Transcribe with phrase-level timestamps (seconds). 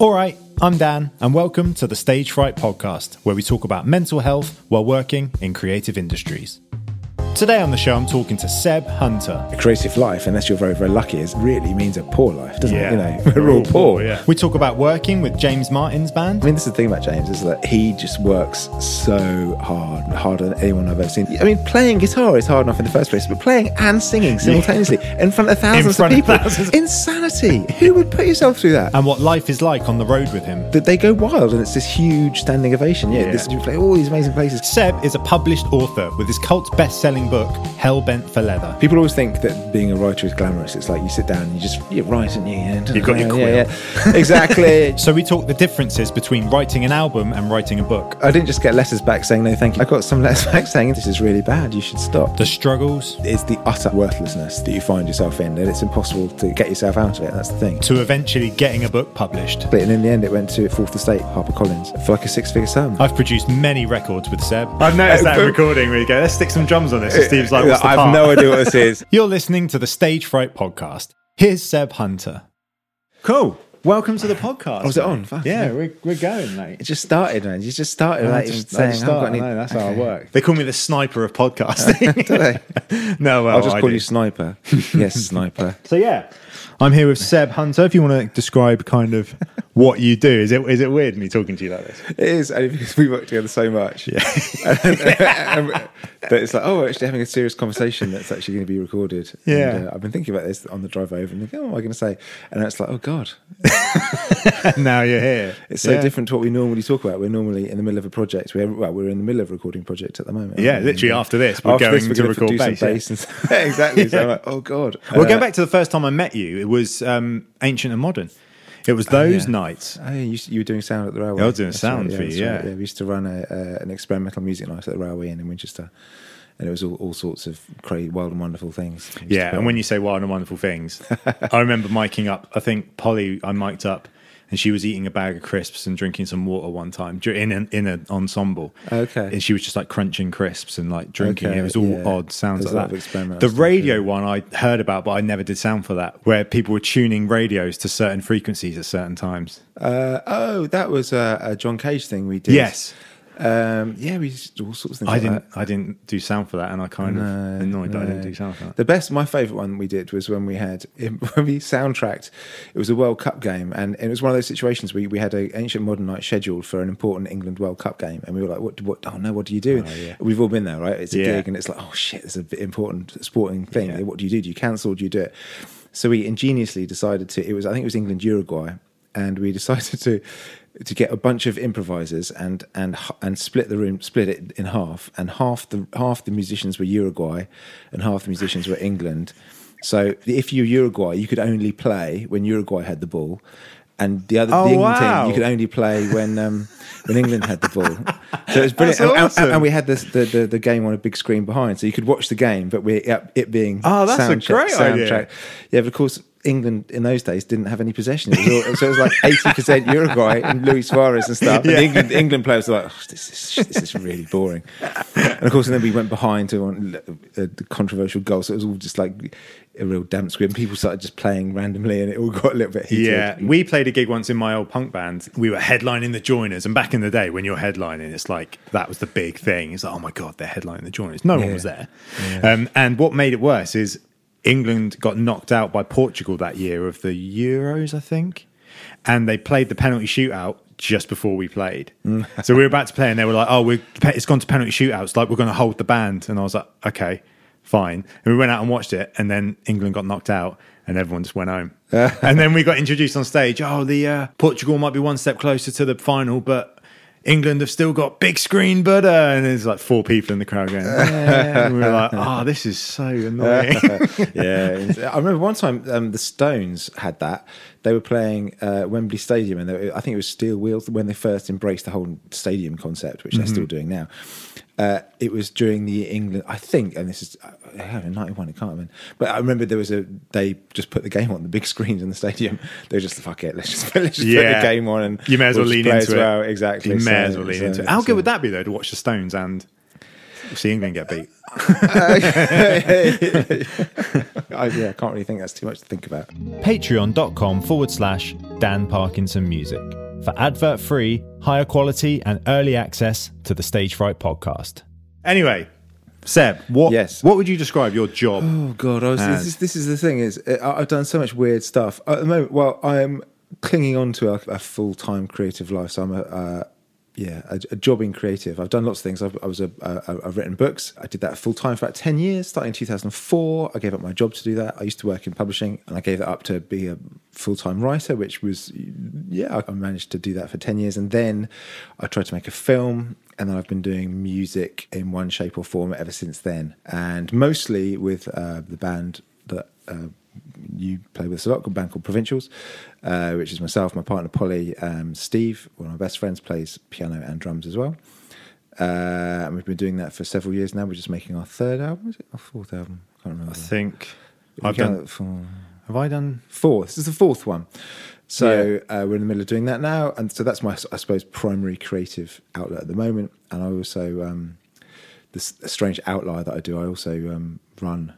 [0.00, 3.86] All right, I'm Dan, and welcome to the Stage Fright Podcast, where we talk about
[3.86, 6.58] mental health while working in creative industries.
[7.40, 9.42] Today on the show, I'm talking to Seb Hunter.
[9.50, 12.76] A creative life, unless you're very, very lucky, is really means a poor life, doesn't
[12.76, 12.90] Yeah.
[12.90, 13.24] it?
[13.24, 14.02] You know, we're all poor.
[14.02, 14.22] yeah.
[14.26, 16.42] We talk about working with James Martin's band.
[16.42, 20.04] I mean, this is the thing about James is that he just works so hard,
[20.12, 21.28] harder than anyone I've ever seen.
[21.40, 24.38] I mean, playing guitar is hard enough in the first place, but playing and singing
[24.38, 26.68] simultaneously in front of thousands front of of people, thousands.
[26.74, 27.64] insanity.
[27.78, 28.92] Who would put yourself through that?
[28.94, 30.70] and what life is like on the road with him.
[30.72, 33.10] that they go wild, and it's this huge standing ovation.
[33.12, 33.32] Yeah, Yeah.
[33.32, 34.60] This, you play all these amazing places.
[34.68, 38.76] Seb is a published author with his cult best selling book, Hell Bent for Leather.
[38.80, 40.76] People always think that being a writer is glamorous.
[40.76, 42.94] It's like you sit down and you just you write and you.
[42.94, 43.64] You've got your yeah,
[44.06, 44.16] yeah.
[44.16, 44.94] exactly.
[45.00, 48.46] So we talk the differences between writing an album and writing a book, I didn't
[48.46, 49.82] just get letters back saying no, thank you.
[49.82, 51.72] I got some letters back saying this is really bad.
[51.72, 52.36] You should stop.
[52.36, 56.52] the struggles, It's the utter worthlessness that you find yourself in, and it's impossible to
[56.52, 57.32] get yourself out of it.
[57.32, 57.78] That's the thing.
[57.80, 59.64] to eventually getting a book published.
[59.64, 62.96] And in the end, it went to Fourth Estate, HarperCollins, for like a six-figure sum.
[63.00, 64.68] I've produced many records with Seb.
[64.82, 67.09] I've noticed that recording where you go, let's stick some drums on this.
[67.14, 68.12] And Steve's like, what's the I have part?
[68.14, 69.04] no idea what this is.
[69.10, 71.12] You're listening to the Stage Fright podcast.
[71.36, 72.42] Here's Seb Hunter.
[73.22, 73.58] Cool.
[73.82, 74.82] Welcome to the podcast.
[74.82, 75.24] Oh, was it on?
[75.24, 75.72] Fuck, yeah, yeah.
[75.72, 76.80] we're, we're going, mate.
[76.80, 77.62] It just started, man.
[77.62, 78.90] You just started without even saying.
[78.90, 80.28] I haven't got any- Okay.
[80.32, 82.14] They call me the sniper of podcasting.
[82.26, 83.16] Do they?
[83.18, 83.94] no, well, I'll just I call do.
[83.94, 84.58] you Sniper.
[84.94, 85.76] yes, Sniper.
[85.84, 86.30] So yeah,
[86.82, 87.84] I'm here with Seb Hunter.
[87.84, 89.34] If you want to describe kind of
[89.74, 92.00] what you do, is it is it weird me talking to you like this?
[92.10, 94.08] It is only because we work together so much.
[94.08, 94.18] Yeah.
[96.28, 98.78] that it's like, oh, we're actually having a serious conversation that's actually going to be
[98.78, 99.32] recorded.
[99.46, 99.76] Yeah.
[99.76, 101.68] And, uh, I've been thinking about this on the drive over and thinking, oh, what
[101.68, 102.16] am I going to say?
[102.50, 103.30] And it's like, oh, God.
[104.76, 105.56] now you're here.
[105.70, 106.00] It's so Yeah.
[106.02, 107.20] different to what we normally talk about.
[107.20, 108.54] We're normally in the middle of a project.
[108.54, 110.58] We're, well, we're in the middle of a recording project at the moment.
[110.58, 113.56] Yeah, literally uh, after this, we're after going this, we're to record bass, yeah.
[113.58, 114.08] exactly.
[114.08, 114.96] So I'm like, oh, God.
[115.12, 118.00] Well, Uh, going back to the first time I met you, was um, ancient and
[118.00, 118.30] modern.
[118.86, 119.50] It was those yeah.
[119.50, 119.98] nights.
[120.02, 121.42] Oh, yeah, you, you were doing sound at the railway.
[121.42, 122.74] I was doing That's sound for you, that's yeah.
[122.74, 125.48] We used to run a, uh, an experimental music night at the railway inn in
[125.48, 125.90] Winchester,
[126.58, 129.10] and it was all, all sorts of crazy, wild and wonderful things.
[129.16, 131.02] We used to Yeah, and when you say wild and wonderful things,
[131.52, 132.50] I remember miking up.
[132.54, 134.08] I think Polly, I mic'd up,
[134.50, 137.52] and she was eating a bag of crisps and drinking some water one time in
[137.52, 138.74] an in an ensemble.
[138.90, 139.30] Okay.
[139.32, 141.48] and she was just like crunching crisps and like drinking.
[141.48, 142.04] Okay, it was all yeah.
[142.04, 142.94] odd sounds There's like that.
[143.40, 144.00] The stuff, radio yeah.
[144.00, 147.28] one I heard about, but I never did sound for that, where people were tuning
[147.28, 149.60] radios to certain frequencies at certain times.
[149.76, 152.54] Uh, oh, that was a, a John Cage thing we did.
[152.54, 152.92] Yes,
[153.40, 155.08] Um, yeah, we to do all sorts of things.
[155.08, 155.50] I like didn't.
[155.50, 155.58] that.
[155.58, 158.22] I didn't do sound for that, and I kind of No, annoyed that I didn't
[158.22, 158.76] do sound for that.
[158.76, 162.30] The best, my favourite one we did was when we had when we soundtracked.
[162.74, 165.18] It was a World Cup game, and it was one of those situations where we
[165.18, 168.42] had an ancient modern night scheduled for an important England World Cup game, and we
[168.42, 168.80] were like, "What?
[168.82, 168.98] What?
[169.06, 169.32] Oh no!
[169.32, 170.16] What do you do?" Oh, yeah.
[170.20, 171.00] We've all been there, right?
[171.00, 171.24] It's a Yeah.
[171.36, 172.24] gig, and it's like, "Oh shit!
[172.24, 173.90] It's an important sporting thing.
[173.90, 174.00] Yeah.
[174.02, 174.42] What do you do?
[174.42, 174.94] Do you cancel?
[174.94, 175.34] Do you do it?"
[175.92, 177.44] So we ingeniously decided to.
[177.48, 178.74] It was I think it was England Uruguay,
[179.14, 180.20] and we decided to
[180.84, 184.66] to get a bunch of improvisers and and and split the room, split it in
[184.66, 187.46] half, and half the half the musicians were Uruguay,
[187.92, 189.32] and half the musicians were England.
[189.82, 193.40] So if you're Uruguay, you could only play when Uruguay had the ball,
[193.98, 195.22] and the other Oh, the England wow.
[195.22, 196.68] team you could only play when um,
[197.06, 198.14] when England had the ball.
[198.52, 199.50] So it was brilliant, and, and- awesome.
[199.50, 201.92] and we had this, the, the the game on a big screen behind, so you
[201.92, 202.96] could watch the game, but we
[203.34, 205.06] it being Oh, that's a sound check- great idea.
[205.08, 205.28] soundtrack.
[205.72, 206.22] Yeah, but of course.
[206.44, 208.32] England in those days didn't have any possession.
[208.34, 211.64] It all, so it was like eighty percent Uruguay and Luis Suarez and stuff.
[211.64, 211.80] And Yeah.
[211.80, 214.62] England, England players were like, oh, "This is this is really boring."
[215.16, 217.02] And of course, and then we went behind to
[217.36, 218.42] a, a controversial goal.
[218.42, 219.36] So it was all just like
[219.78, 220.54] a real damp squib.
[220.54, 223.12] People started just playing randomly, and it all got a little bit heated.
[223.12, 225.28] Yeah, we played a gig once in my old punk band.
[225.36, 228.58] We were headlining the Joiners, and back in the day, when you're headlining, it's like
[228.72, 229.72] that was the big thing.
[229.72, 231.22] It's like, oh my god, they're headlining the Joiners.
[231.24, 231.88] No one was there.
[232.42, 234.00] Um, and what made it worse is
[234.44, 238.46] England got knocked out by Portugal that year of the Euros, I think,
[239.04, 241.92] and they played the penalty shootout just before we played.
[242.42, 244.46] so we were about to play, and they were like, "Oh, we're, it's gone to
[244.46, 245.16] penalty shootouts.
[245.16, 247.22] Like we're going to hold the band." And I was like, "Okay."
[247.62, 248.04] Fine.
[248.24, 250.58] And we went out and watched it, and then England got knocked out,
[250.88, 251.72] and everyone just went home.
[251.92, 253.60] and then we got introduced on stage.
[253.60, 256.79] Oh, the uh, Portugal might be one step closer to the final, but
[257.24, 259.08] England have still got big screen butter.
[259.08, 262.66] And there's like four people in the crowd going, "Yeah." We were like, oh, this
[262.66, 263.74] is so annoying.
[264.34, 267.46] yeah, I remember one time um, the Stones had that.
[267.82, 270.88] They were playing uh, Wembley Stadium, and they were, I think it was Steel Wheels
[270.90, 274.08] when they first embraced the whole stadium concept, which they're still doing now.
[274.80, 278.48] Uh, it was during the England, I think, and this is uh, yeah, ninety one.
[278.48, 281.42] I can't remember, but I remember there was a they just put the game on
[281.42, 282.58] the big screens in the stadium.
[282.88, 285.36] They were just fuck it, let's just let's just put the game on, and you
[285.36, 286.16] may as well we'll lean into as it.
[286.16, 286.42] well.
[286.42, 287.88] Exactly, You may So- as well lean so- into it.
[287.88, 289.66] How so- good would that be, though, to watch the Stones and
[290.54, 291.28] See England get beat.
[291.54, 292.18] I,
[294.74, 296.28] yeah, I can't really think that's too much to think about.
[296.62, 299.80] Patreon.com forward slash Dan Parkinson Music
[300.24, 304.82] for advert free, higher quality, and early access to the Stage Fright podcast.
[305.24, 305.68] Anyway,
[306.24, 307.22] Seb, what Yes.
[307.24, 308.44] what would you describe your job?
[308.46, 311.34] Oh god, I was, this, is, this is the thing is I've done so much
[311.34, 312.52] weird stuff at the moment.
[312.52, 313.22] Well, I'm
[313.62, 315.92] clinging on to a, a full time creative life.
[315.92, 316.64] So I'm a uh,
[317.14, 318.60] yeah a, a in creative.
[318.60, 319.22] I've done lots of things.
[319.22, 320.92] I've, I was a, a I've written books.
[320.98, 323.72] I did that full time for about ten years, starting in 2004.
[323.74, 324.76] I gave up my job to do that.
[324.80, 326.98] I used to work in publishing, and I gave that up to be a
[327.32, 328.72] full time writer, which was
[329.28, 331.48] yeah I managed to do that for ten years, and then
[331.98, 335.56] I tried to make a film and then I've been doing music in one shape
[335.56, 340.08] or form ever since then, and mostly with uh, the band that uh,
[340.76, 342.48] you play with a lot, a band called Provincials,
[343.02, 346.78] uh, which is myself, my partner Polly, um, Steve, one of my best friends, plays
[346.90, 347.96] piano and drums as well.
[348.78, 350.84] Uh, and we've been doing that for several years now.
[350.84, 352.26] We're just making our third album, is it?
[352.32, 353.02] Our fourth album?
[353.18, 353.52] I can't remember.
[353.52, 354.08] I think
[354.62, 355.06] We I've done.
[355.06, 355.44] for-
[355.86, 356.42] Have I done?
[356.48, 356.88] fourth.
[356.88, 357.66] This is the fourth one.
[358.28, 360.96] So uh, we're in the middle of doing that now, and so that's my, I
[360.96, 363.32] suppose, primary creative outlet at the moment.
[363.50, 364.56] And I also, um,
[365.32, 366.78] this strange outlier that I do.
[366.80, 368.14] I also um, run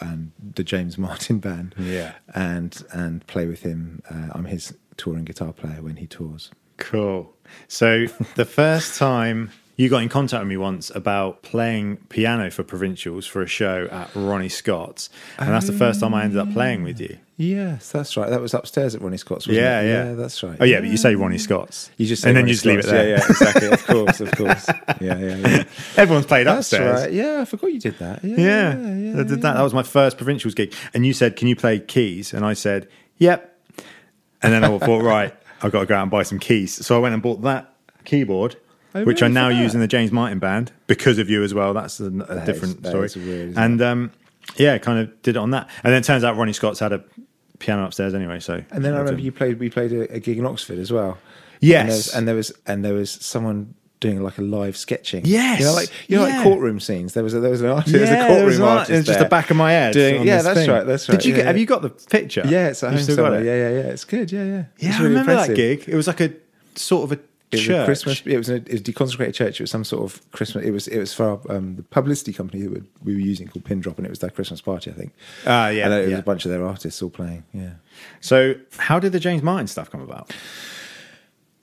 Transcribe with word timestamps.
and 0.00 0.32
the 0.54 0.64
James 0.64 0.96
Martin 1.06 1.38
band, 1.38 1.74
Yeah. 1.78 2.12
and 2.34 2.82
and 2.92 3.26
play 3.26 3.46
with 3.46 3.62
him. 3.62 4.02
Uh, 4.10 4.28
I'm 4.32 4.44
his 4.46 4.74
touring 4.96 5.24
guitar 5.24 5.52
player 5.52 5.82
when 5.82 5.96
he 5.96 6.06
tours. 6.06 6.50
Cool. 6.78 7.32
So 7.68 8.06
the 8.34 8.44
first 8.44 8.98
time 8.98 9.50
you 9.76 9.88
got 9.90 10.02
in 10.02 10.08
contact 10.08 10.40
with 10.40 10.48
me 10.48 10.56
once 10.56 10.90
about 10.94 11.42
playing 11.42 11.98
piano 12.08 12.50
for 12.50 12.62
provincials 12.62 13.26
for 13.26 13.42
a 13.42 13.46
show 13.46 13.88
at 13.92 14.10
Ronnie 14.14 14.48
Scott's, 14.48 15.10
and 15.38 15.50
that's 15.50 15.66
the 15.66 15.72
first 15.72 16.00
time 16.00 16.14
I 16.14 16.24
ended 16.24 16.38
up 16.38 16.50
playing 16.52 16.82
with 16.82 16.98
you. 17.00 17.18
Yes, 17.38 17.92
that's 17.92 18.16
right. 18.16 18.30
That 18.30 18.40
was 18.40 18.54
upstairs 18.54 18.94
at 18.94 19.02
Ronnie 19.02 19.18
Scott's. 19.18 19.46
Wasn't 19.46 19.62
Yeah, 19.62 19.80
it? 19.82 19.88
yeah, 19.88 20.04
yeah, 20.06 20.14
that's 20.14 20.42
right. 20.42 20.56
Oh 20.58 20.64
yeah, 20.64 20.80
but 20.80 20.88
you 20.88 20.96
say 20.96 21.14
Ronnie 21.14 21.36
Scott's, 21.36 21.90
You 21.98 22.06
just 22.06 22.22
say 22.22 22.30
and 22.30 22.36
then 22.36 22.44
Ronnie 22.44 22.50
you 22.52 22.54
just 22.54 22.64
leave 22.64 22.78
it 22.78 22.86
there. 22.86 23.08
Yeah, 23.10 23.16
yeah, 23.18 23.26
exactly. 23.28 23.68
of 23.68 23.86
course, 23.86 24.20
of 24.20 24.32
course. 24.32 24.66
Yeah, 25.00 25.18
yeah, 25.18 25.36
yeah. 25.36 25.64
Everyone's 25.98 26.24
played 26.24 26.46
That's 26.46 26.72
upstairs. 26.72 27.02
right. 27.02 27.12
Yeah, 27.12 27.42
I 27.42 27.44
forgot 27.44 27.70
you 27.70 27.80
did 27.80 27.98
that. 27.98 28.24
Yeah, 28.24 28.36
Yeah, 28.38 28.94
yeah, 28.96 29.20
I 29.20 29.24
did 29.24 29.42
that. 29.42 29.54
That 29.54 29.62
was 29.62 29.74
my 29.74 29.82
first 29.82 30.16
provincials 30.16 30.54
gig. 30.54 30.72
And 30.94 31.04
you 31.04 31.12
said, 31.12 31.36
"Can 31.36 31.48
you 31.48 31.54
play 31.56 31.80
keys?" 31.80 32.32
And 32.32 32.46
I 32.46 32.54
said, 32.54 32.88
"Yep." 33.18 33.52
And 34.42 34.52
then 34.54 34.64
I 34.64 34.78
thought, 34.78 35.02
right, 35.02 35.34
I've 35.62 35.72
got 35.72 35.80
to 35.80 35.86
go 35.86 35.94
out 35.96 36.02
and 36.02 36.10
buy 36.10 36.22
some 36.22 36.38
keys. 36.38 36.84
So 36.86 36.96
I 36.96 36.98
went 36.98 37.12
and 37.14 37.22
bought 37.22 37.42
that 37.42 37.74
keyboard, 38.06 38.56
Oh, 39.00 39.04
which 39.04 39.22
I 39.22 39.28
now 39.28 39.48
use 39.48 39.74
in 39.74 39.80
the 39.80 39.86
James 39.88 40.12
Martin 40.12 40.38
band 40.38 40.72
because 40.86 41.18
of 41.18 41.28
you 41.30 41.42
as 41.42 41.52
well. 41.54 41.74
That's 41.74 42.00
a, 42.00 42.06
a 42.06 42.10
That 42.10 42.30
is- 42.30 42.44
different 42.46 42.82
that 42.82 43.10
story. 43.10 43.26
weird, 43.26 43.56
and 43.58 43.80
um, 43.82 44.12
yeah, 44.56 44.78
kind 44.78 44.98
of 44.98 45.22
did 45.22 45.36
it 45.36 45.38
on 45.38 45.50
that. 45.50 45.68
And 45.84 45.92
then 45.92 46.00
it 46.00 46.04
turns 46.04 46.24
out 46.24 46.36
Ronnie 46.36 46.52
Scott's 46.52 46.80
had 46.80 46.92
a 46.92 47.02
piano 47.58 47.84
upstairs 47.84 48.14
anyway. 48.14 48.38
So 48.40 48.62
And 48.70 48.84
then 48.84 48.94
I 48.94 48.98
remember 48.98 49.20
you 49.20 49.32
played. 49.32 49.58
We 49.58 49.70
played 49.70 49.92
a, 49.92 50.14
a 50.14 50.20
gig 50.20 50.38
in 50.38 50.46
Oxford 50.46 50.78
as 50.78 50.92
well. 50.92 51.18
Yes. 51.60 52.14
and 52.14 52.28
there, 52.28 52.34
was, 52.34 52.50
and 52.50 52.58
there 52.58 52.60
was 52.60 52.62
and 52.66 52.84
there 52.84 52.94
was 52.94 53.10
someone 53.10 53.74
doing 53.98 54.22
like 54.22 54.36
a 54.36 54.42
live 54.42 54.76
sketching. 54.76 55.22
Yes. 55.24 55.58
you 55.58 55.64
know, 55.64 55.72
like 55.72 55.90
you 56.06 56.16
know, 56.18 56.26
Yeah. 56.26 56.34
like 56.36 56.42
courtroom 56.44 56.80
scenes. 56.80 57.14
There 57.14 57.24
was 57.24 57.32
a, 57.32 57.40
there 57.40 57.50
was 57.50 57.62
an 57.62 57.70
artist. 57.70 57.92
there 57.92 58.02
was 58.02 58.10
a 58.10 58.26
courtroom 58.26 58.44
was 58.46 58.56
an 58.58 58.62
art- 58.62 58.78
artist. 58.80 58.90
It's 58.98 59.06
just 59.06 59.18
the 59.20 59.24
back 59.24 59.50
of 59.50 59.56
my 59.56 59.72
head. 59.72 59.94
Doing, 59.94 60.26
yeah, 60.26 60.42
that's 60.42 60.60
thing. 60.60 60.70
right. 60.70 60.84
That's 60.86 61.08
right. 61.08 61.16
Did 61.18 61.24
you 61.24 61.32
yeah, 61.32 61.36
get? 61.38 61.46
Have 61.46 61.56
you 61.58 61.64
got 61.66 61.80
the 61.80 61.88
picture? 61.88 62.42
Yeah, 62.46 62.68
it's 62.68 62.82
at 62.84 62.92
home 62.92 63.02
still 63.02 63.16
got 63.16 63.32
it? 63.32 63.46
Yeah, 63.46 63.54
yeah, 63.56 63.70
yeah. 63.70 63.90
It's 63.92 64.04
good. 64.04 64.30
Yeah, 64.30 64.44
yeah. 64.44 64.52
Yeah, 64.52 64.64
It's 64.76 64.84
I 64.98 65.02
really 65.02 65.08
remember 65.16 65.34
that 65.34 65.56
gig. 65.56 65.84
It 65.88 65.94
was 65.94 66.06
like 66.06 66.20
a 66.20 66.34
sort 66.74 67.10
of 67.10 67.18
a 67.18 67.22
It 67.52 67.56
was 67.56 67.64
church. 67.64 67.82
a 67.82 67.84
Christmas. 67.84 68.22
It 68.26 68.36
was 68.36 68.48
a, 68.50 68.54
it 68.56 68.70
was 68.72 68.80
a 68.80 68.84
deconsecrated 68.84 69.34
church. 69.34 69.60
It 69.60 69.62
was 69.62 69.70
some 69.70 69.84
sort 69.84 70.02
of 70.04 70.30
Christmas. 70.32 70.64
It 70.64 70.72
was 70.72 70.88
it 70.88 70.98
was 70.98 71.14
for 71.14 71.40
um, 71.48 71.76
the 71.76 71.82
publicity 71.84 72.32
company 72.32 72.62
that 72.62 72.70
we- 72.72 72.82
we 73.04 73.14
were 73.14 73.20
using 73.20 73.46
called 73.46 73.64
Pin 73.64 73.80
Drop, 73.80 73.98
and 73.98 74.06
it 74.06 74.10
was 74.10 74.18
their 74.18 74.30
Christmas 74.30 74.60
party, 74.60 74.90
I 74.90 74.94
think. 74.94 75.12
Ah, 75.46 75.68
yeah, 75.68 75.84
and 75.84 75.94
it 75.94 76.02
was 76.02 76.10
yeah. 76.10 76.18
a 76.18 76.22
bunch 76.22 76.44
of 76.44 76.50
their 76.50 76.66
artists 76.66 77.00
all 77.02 77.10
playing. 77.10 77.44
Yeah. 77.52 77.74
So, 78.20 78.54
how 78.78 78.98
did 78.98 79.12
the 79.12 79.20
James 79.20 79.42
Martin 79.42 79.68
stuff 79.68 79.90
come 79.90 80.00
about? 80.00 80.34